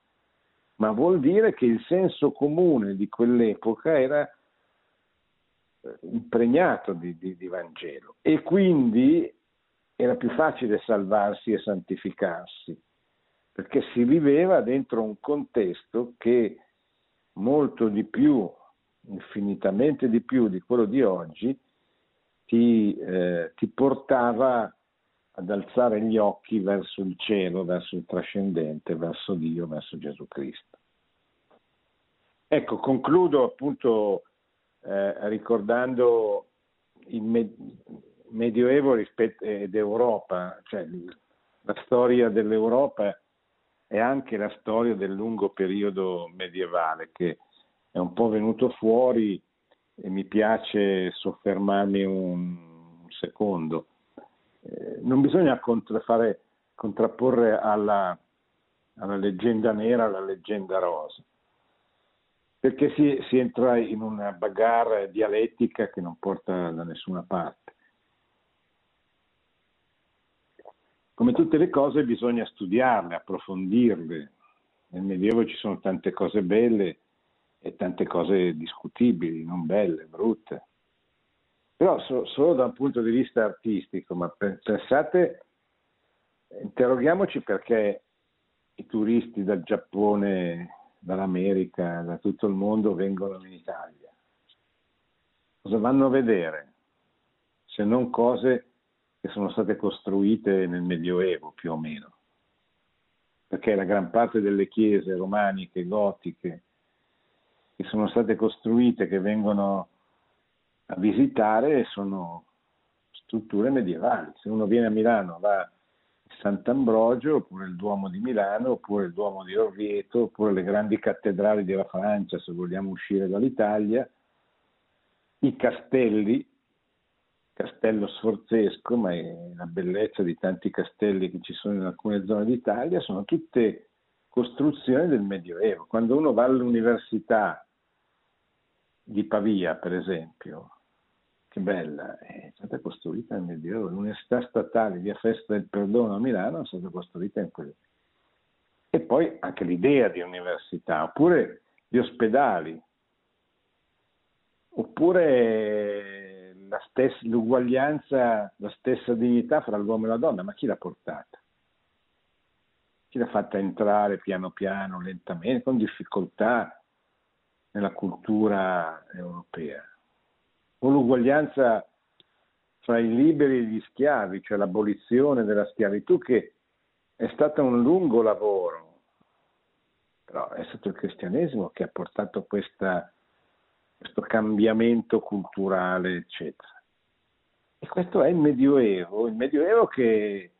ma 0.79 0.91
vuol 0.93 1.21
dire 1.21 1.55
che 1.55 1.67
il 1.67 1.81
senso 1.87 2.33
comune 2.33 2.95
di 2.95 3.09
quell'epoca 3.09 3.99
era 3.99 4.29
eh, 5.81 5.99
impregnato 6.03 6.93
di, 6.93 7.17
di, 7.17 7.37
di 7.37 7.47
Vangelo 7.49 8.17
e 8.23 8.43
quindi 8.43 9.33
era 9.97 10.15
più 10.15 10.31
facile 10.31 10.81
salvarsi 10.85 11.53
e 11.53 11.59
santificarsi, 11.59 12.81
perché 13.51 13.83
si 13.93 14.05
viveva 14.05 14.61
dentro 14.61 15.03
un 15.03 15.19
contesto 15.19 16.15
che 16.17 16.57
molto 17.39 17.89
di 17.89 18.05
più, 18.05 18.51
infinitamente 19.09 20.09
di 20.09 20.21
più 20.21 20.49
di 20.49 20.61
quello 20.61 20.85
di 20.85 21.03
oggi, 21.03 21.59
ti, 22.45 22.97
eh, 22.97 23.53
ti 23.57 23.67
portava 23.69 24.73
ad 25.33 25.51
alzare 25.51 26.01
gli 26.03 26.19
occhi 26.19 26.59
verso 26.59 27.03
il 27.03 27.15
cielo, 27.17 27.65
verso 27.65 27.97
il 27.97 28.05
trascendente, 28.07 28.97
verso 28.97 29.35
Dio, 29.35 29.67
verso 29.67 29.97
Gesù 29.99 30.27
Cristo. 30.27 30.79
Ecco, 32.49 32.79
concludo 32.79 33.45
appunto 33.45 34.23
eh, 34.81 35.29
ricordando 35.29 36.47
il 37.09 37.23
Medioevo 38.31 38.95
rispetto, 38.95 39.45
ed 39.45 39.75
Europa, 39.75 40.61
cioè 40.65 40.87
la 41.63 41.75
storia 41.85 42.31
dell'Europa 42.31 43.17
è 43.89 43.99
anche 43.99 44.37
la 44.37 44.55
storia 44.61 44.95
del 44.95 45.13
lungo 45.13 45.49
periodo 45.49 46.31
medievale 46.37 47.09
che 47.11 47.39
è 47.91 47.99
un 47.99 48.13
po' 48.13 48.29
venuto 48.29 48.69
fuori 48.71 49.43
e 49.95 50.09
mi 50.11 50.25
piace 50.25 51.11
soffermarmi 51.13 52.05
un, 52.05 53.07
secondo. 53.09 53.87
Eh, 54.61 55.01
non 55.01 55.23
bisogna 55.23 55.59
contraffare, 55.59 56.43
contrapporre 56.75 57.59
alla, 57.59 58.17
alla, 58.99 59.17
leggenda 59.17 59.73
nera 59.73 60.07
la 60.07 60.21
leggenda 60.21 60.79
rosa, 60.79 61.23
perché 62.61 62.93
si, 62.95 63.19
si 63.29 63.39
entra 63.39 63.79
in 63.79 64.03
una 64.03 64.33
bagarre 64.33 65.11
dialettica 65.11 65.89
che 65.89 66.03
non 66.03 66.19
porta 66.19 66.71
da 66.71 66.85
nessuna 66.85 67.25
parte. 67.27 67.75
Come 71.19 71.33
tutte 71.33 71.57
le 71.57 71.69
cose 71.69 72.05
bisogna 72.05 72.47
studiarle, 72.47 73.17
approfondirle. 73.17 74.33
Nel 74.91 75.03
Medioevo 75.03 75.45
ci 75.47 75.57
sono 75.57 75.81
tante 75.81 76.13
cose 76.13 76.43
belle 76.43 77.01
e 77.59 77.75
tante 77.75 78.07
cose 78.07 78.57
discutibili, 78.57 79.43
non 79.43 79.67
belle, 79.67 80.05
brutte. 80.05 80.69
Però 81.75 81.99
so, 82.03 82.25
solo 82.27 82.55
da 82.55 82.67
un 82.67 82.73
punto 82.73 83.03
di 83.03 83.11
vista 83.11 83.43
artistico, 83.43 84.15
ma 84.15 84.33
pensate, 84.63 85.47
interroghiamoci 86.63 87.41
perché 87.41 88.05
i 88.77 88.87
turisti 88.87 89.43
dal 89.43 89.65
Giappone, 89.65 90.69
dall'America, 91.01 92.03
da 92.03 92.19
tutto 92.19 92.47
il 92.47 92.55
mondo 92.55 92.95
vengono 92.95 93.45
in 93.45 93.55
Italia. 93.55 94.15
Cosa 95.63 95.79
vanno 95.79 96.07
a 96.07 96.11
vedere? 96.11 96.75
Se 97.65 97.83
non 97.83 98.09
cose 98.09 98.68
che 99.21 99.29
sono 99.29 99.51
state 99.51 99.77
costruite 99.77 100.67
nel 100.67 100.83
Medioevo 100.83 101.53
più 101.55 101.73
o 101.73 101.79
meno. 101.79 102.13
Perché 103.47 103.75
la 103.75 103.85
gran 103.85 104.11
parte 104.11 104.41
delle 104.41 104.69
chiese 104.69 105.17
romaniche, 105.17 105.87
gotiche, 105.87 106.63
che 107.75 107.85
sono 107.85 108.09
state 108.09 108.37
costruite, 108.37 109.09
che 109.09 109.21
vengono 109.21 109.89
a 110.87 110.97
visitare 110.97 111.85
sono 111.85 112.45
strutture 113.11 113.71
medievali. 113.71 114.33
Se 114.37 114.49
uno 114.49 114.67
viene 114.67 114.87
a 114.87 114.91
Milano 114.91 115.39
va 115.41 115.61
a 115.61 115.71
Sant'Ambrogio, 116.41 117.37
oppure 117.37 117.67
il 117.67 117.77
Duomo 117.77 118.09
di 118.09 118.21
Milano, 118.21 118.73
oppure 118.73 119.07
il 119.07 119.13
Duomo 119.13 119.45
di 119.45 119.57
Orvieto, 119.57 120.25
oppure 120.25 120.53
le 120.53 120.63
grandi 120.63 120.99
cattedrali 120.99 121.65
della 121.65 121.85
Francia, 121.85 122.39
se 122.39 122.53
vogliamo 122.53 122.91
uscire 122.91 123.29
dall'Italia, 123.29 124.09
i 125.41 125.57
castelli, 125.57 126.47
castello 127.59 128.07
sforzesco, 128.07 128.97
ma 128.97 129.13
è 129.13 129.53
la 129.57 129.67
bellezza 129.67 130.23
di 130.23 130.37
tanti 130.37 130.71
castelli 130.71 131.29
che 131.29 131.41
ci 131.41 131.53
sono 131.55 131.75
in 131.75 131.83
alcune 131.83 132.25
zone 132.25 132.45
d'Italia, 132.45 133.01
sono 133.01 133.25
tutte 133.25 133.91
costruzioni 134.29 135.09
del 135.09 135.23
Medioevo. 135.23 135.87
Quando 135.87 136.17
uno 136.17 136.33
va 136.33 136.45
all'università 136.45 137.67
di 139.03 139.25
Pavia, 139.25 139.75
per 139.75 139.93
esempio, 139.93 140.83
che 141.49 141.59
bella, 141.59 142.17
è 142.21 142.53
stata 142.55 142.79
costruita 142.79 143.35
nel 143.35 143.43
Medioevo. 143.57 143.89
L'Università 143.89 144.41
Statale 144.43 145.01
di 145.01 145.13
Festa 145.15 145.55
del 145.55 145.69
Perdono 145.69 146.15
a 146.15 146.21
Milano 146.21 146.63
è 146.63 146.67
stata 146.67 146.89
costruita 146.91 147.41
in 147.41 147.51
quel. 147.51 147.75
E 148.89 149.01
poi 149.01 149.37
anche 149.41 149.65
l'idea 149.65 150.09
di 150.09 150.21
università, 150.21 151.03
oppure 151.03 151.63
di 151.89 151.99
ospedali, 151.99 152.81
oppure 154.69 156.28
la 156.69 156.81
stessa, 156.89 157.19
l'uguaglianza, 157.23 158.53
la 158.57 158.71
stessa 158.71 159.15
dignità 159.15 159.61
fra 159.61 159.77
l'uomo 159.77 160.07
e 160.07 160.09
la 160.09 160.17
donna, 160.17 160.43
ma 160.43 160.55
chi 160.55 160.67
l'ha 160.67 160.77
portata? 160.77 161.41
Chi 163.09 163.19
l'ha 163.19 163.29
fatta 163.29 163.59
entrare 163.59 164.19
piano 164.19 164.51
piano, 164.51 165.01
lentamente, 165.01 165.65
con 165.65 165.77
difficoltà 165.77 166.81
nella 167.71 167.93
cultura 167.93 169.05
europea? 169.13 169.83
o 170.81 170.91
l'uguaglianza 170.91 171.87
fra 172.81 172.99
i 172.99 173.15
liberi 173.15 173.59
e 173.59 173.63
gli 173.65 173.81
schiavi, 173.89 174.43
cioè 174.43 174.57
l'abolizione 174.57 175.45
della 175.45 175.67
schiavitù, 175.67 176.19
che 176.19 176.55
è 177.17 177.29
stato 177.33 177.63
un 177.63 177.83
lungo 177.83 178.23
lavoro, 178.23 179.01
però 180.25 180.51
è 180.51 180.65
stato 180.65 180.89
il 180.89 180.95
cristianesimo 180.95 181.71
che 181.71 181.83
ha 181.83 181.91
portato 181.93 182.45
questa, 182.45 183.13
questo 183.99 184.21
cambiamento 184.23 185.21
culturale, 185.21 186.17
eccetera. 186.17 186.69
E 187.81 187.87
questo 187.87 188.23
è 188.23 188.29
il 188.29 188.37
Medioevo, 188.37 189.27
il 189.29 189.35
Medioevo 189.35 189.87
che, 189.87 190.53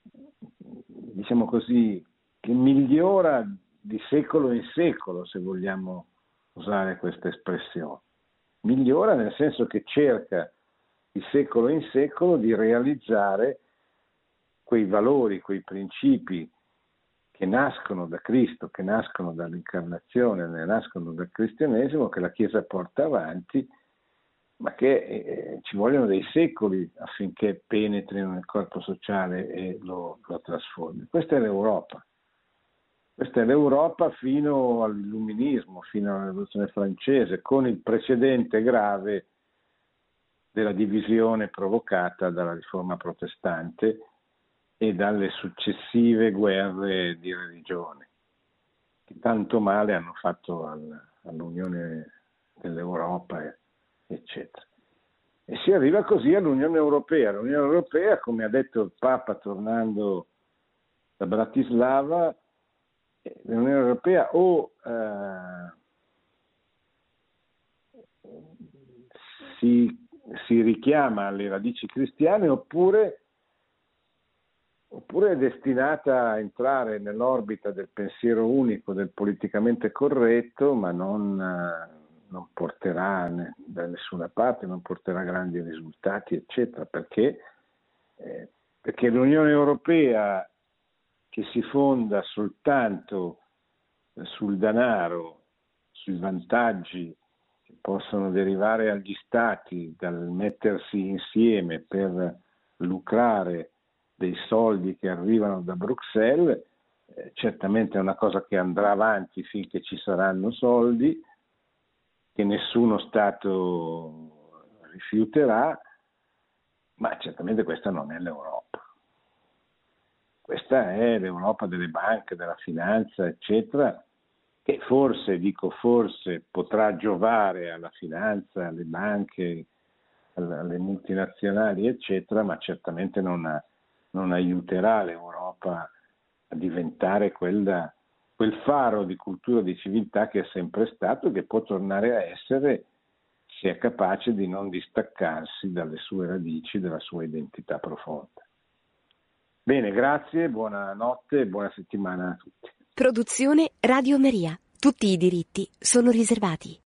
diciamo 0.00 1.44
così, 1.44 2.04
che 2.40 2.52
migliora 2.52 3.44
di 3.80 4.00
secolo 4.08 4.52
in 4.52 4.64
secolo, 4.72 5.24
se 5.24 5.38
vogliamo 5.38 6.06
usare 6.52 6.96
questa 6.98 7.28
espressione 7.28 8.00
migliora 8.62 9.14
nel 9.14 9.32
senso 9.34 9.66
che 9.66 9.82
cerca 9.84 10.52
di 11.10 11.22
secolo 11.30 11.68
in 11.68 11.82
secolo 11.90 12.36
di 12.36 12.54
realizzare 12.54 13.60
quei 14.62 14.84
valori, 14.84 15.40
quei 15.40 15.62
principi 15.62 16.48
che 17.42 17.48
nascono 17.48 18.06
da 18.06 18.18
Cristo, 18.18 18.68
che 18.68 18.84
nascono 18.84 19.32
dall'incarnazione, 19.32 20.44
che 20.44 20.64
nascono 20.64 21.10
dal 21.10 21.28
cristianesimo, 21.32 22.08
che 22.08 22.20
la 22.20 22.30
Chiesa 22.30 22.62
porta 22.62 23.02
avanti, 23.02 23.66
ma 24.58 24.76
che 24.76 24.94
eh, 24.94 25.58
ci 25.62 25.76
vogliono 25.76 26.06
dei 26.06 26.22
secoli 26.30 26.88
affinché 26.98 27.64
penetrino 27.66 28.30
nel 28.30 28.44
corpo 28.44 28.80
sociale 28.80 29.50
e 29.50 29.78
lo, 29.82 30.20
lo 30.24 30.40
trasformi. 30.40 31.08
Questa 31.10 31.34
è 31.34 31.40
l'Europa. 31.40 32.06
Questa 33.12 33.40
è 33.40 33.44
l'Europa 33.44 34.12
fino 34.12 34.84
all'illuminismo, 34.84 35.80
fino 35.80 36.14
alla 36.14 36.26
rivoluzione 36.26 36.68
francese, 36.68 37.42
con 37.42 37.66
il 37.66 37.82
precedente 37.82 38.62
grave 38.62 39.30
della 40.48 40.70
divisione 40.70 41.48
provocata 41.48 42.30
dalla 42.30 42.54
riforma 42.54 42.96
protestante 42.96 43.98
e 44.82 44.94
dalle 44.94 45.30
successive 45.30 46.32
guerre 46.32 47.16
di 47.20 47.32
religione, 47.32 48.08
che 49.04 49.16
tanto 49.20 49.60
male 49.60 49.94
hanno 49.94 50.12
fatto 50.14 50.66
all'Unione 51.22 52.22
dell'Europa, 52.60 53.44
eccetera. 54.08 54.66
E 55.44 55.56
si 55.58 55.70
arriva 55.70 56.02
così 56.02 56.34
all'Unione 56.34 56.78
Europea. 56.78 57.30
L'Unione 57.30 57.64
Europea, 57.64 58.18
come 58.18 58.42
ha 58.42 58.48
detto 58.48 58.80
il 58.80 58.92
Papa 58.98 59.36
tornando 59.36 60.26
da 61.16 61.26
Bratislava, 61.26 62.34
l'Unione 63.42 63.70
Europea 63.70 64.34
o 64.34 64.72
eh, 64.84 65.72
si, 69.60 70.08
si, 70.48 70.60
richiama 70.60 71.28
alle 71.28 71.48
radici 71.48 71.86
cristiane 71.86 72.48
oppure, 72.48 73.21
oppure, 74.94 75.32
è 75.32 75.36
destinata 75.36 76.30
a 76.30 76.38
entrare 76.38 76.98
nell'orbita 76.98 77.70
del 77.70 77.88
pensiero 77.92 78.46
unico, 78.46 78.92
del 78.92 79.10
politicamente 79.10 79.90
corretto, 79.90 80.74
ma 80.74 80.90
non, 80.90 81.36
non 82.28 82.48
porterà 82.52 83.30
da 83.56 83.86
nessuna 83.86 84.28
parte, 84.28 84.66
non 84.66 84.82
porterà 84.82 85.22
grandi 85.22 85.60
risultati, 85.60 86.34
eccetera, 86.34 86.84
perché, 86.84 87.38
eh, 88.16 88.48
perché 88.80 89.08
l'Unione 89.08 89.50
Europea 89.50 90.46
che 91.28 91.44
si 91.52 91.62
fonda 91.62 92.20
soltanto 92.22 93.38
sul 94.22 94.58
denaro, 94.58 95.44
sui 95.90 96.18
vantaggi 96.18 97.16
che 97.62 97.74
possono 97.80 98.30
derivare 98.30 98.90
agli 98.90 99.14
stati 99.24 99.94
dal 99.98 100.28
mettersi 100.28 101.08
insieme 101.08 101.80
per 101.80 102.36
lucrare 102.76 103.71
dei 104.22 104.36
soldi 104.46 104.96
che 104.98 105.08
arrivano 105.08 105.62
da 105.62 105.74
Bruxelles, 105.74 106.62
eh, 107.06 107.32
certamente 107.34 107.98
è 107.98 108.00
una 108.00 108.14
cosa 108.14 108.44
che 108.44 108.56
andrà 108.56 108.92
avanti 108.92 109.42
finché 109.42 109.82
ci 109.82 109.96
saranno 109.96 110.52
soldi, 110.52 111.20
che 112.32 112.44
nessuno 112.44 113.00
Stato 113.00 114.60
rifiuterà, 114.92 115.76
ma 116.94 117.18
certamente 117.18 117.64
questa 117.64 117.90
non 117.90 118.12
è 118.12 118.18
l'Europa. 118.20 118.80
Questa 120.40 120.92
è 120.92 121.18
l'Europa 121.18 121.66
delle 121.66 121.88
banche, 121.88 122.36
della 122.36 122.56
finanza, 122.58 123.26
eccetera, 123.26 124.04
che 124.62 124.78
forse, 124.86 125.40
dico 125.40 125.70
forse, 125.70 126.44
potrà 126.48 126.94
giovare 126.94 127.72
alla 127.72 127.90
finanza, 127.90 128.68
alle 128.68 128.84
banche, 128.84 129.66
alle 130.34 130.78
multinazionali, 130.78 131.88
eccetera, 131.88 132.44
ma 132.44 132.56
certamente 132.58 133.20
non, 133.20 133.44
ha, 133.46 133.62
non 134.12 134.32
aiuterà 134.32 135.02
l'Europa 135.02 135.90
a 136.48 136.56
diventare 136.56 137.32
quella, 137.32 137.92
quel 138.34 138.54
faro 138.64 139.04
di 139.04 139.16
cultura 139.16 139.60
e 139.60 139.64
di 139.64 139.76
civiltà 139.76 140.28
che 140.28 140.40
è 140.40 140.48
sempre 140.52 140.86
stato 140.94 141.28
e 141.28 141.32
che 141.32 141.44
può 141.44 141.62
tornare 141.62 142.16
a 142.16 142.22
essere 142.22 142.86
se 143.60 143.70
è 143.70 143.78
capace 143.78 144.34
di 144.34 144.48
non 144.48 144.70
distaccarsi 144.70 145.70
dalle 145.70 145.98
sue 145.98 146.26
radici, 146.26 146.80
dalla 146.80 146.98
sua 146.98 147.24
identità 147.24 147.78
profonda. 147.78 148.42
Bene, 149.62 149.90
grazie, 149.92 150.48
buonanotte 150.48 151.40
e 151.40 151.46
buona 151.46 151.70
settimana 151.74 152.30
a 152.30 152.34
tutti. 152.34 152.70
Produzione 152.92 153.70
Radio 153.80 154.18
Maria. 154.18 154.58
Tutti 154.78 155.06
i 155.06 155.16
diritti 155.16 155.68
sono 155.78 156.10
riservati. 156.10 156.78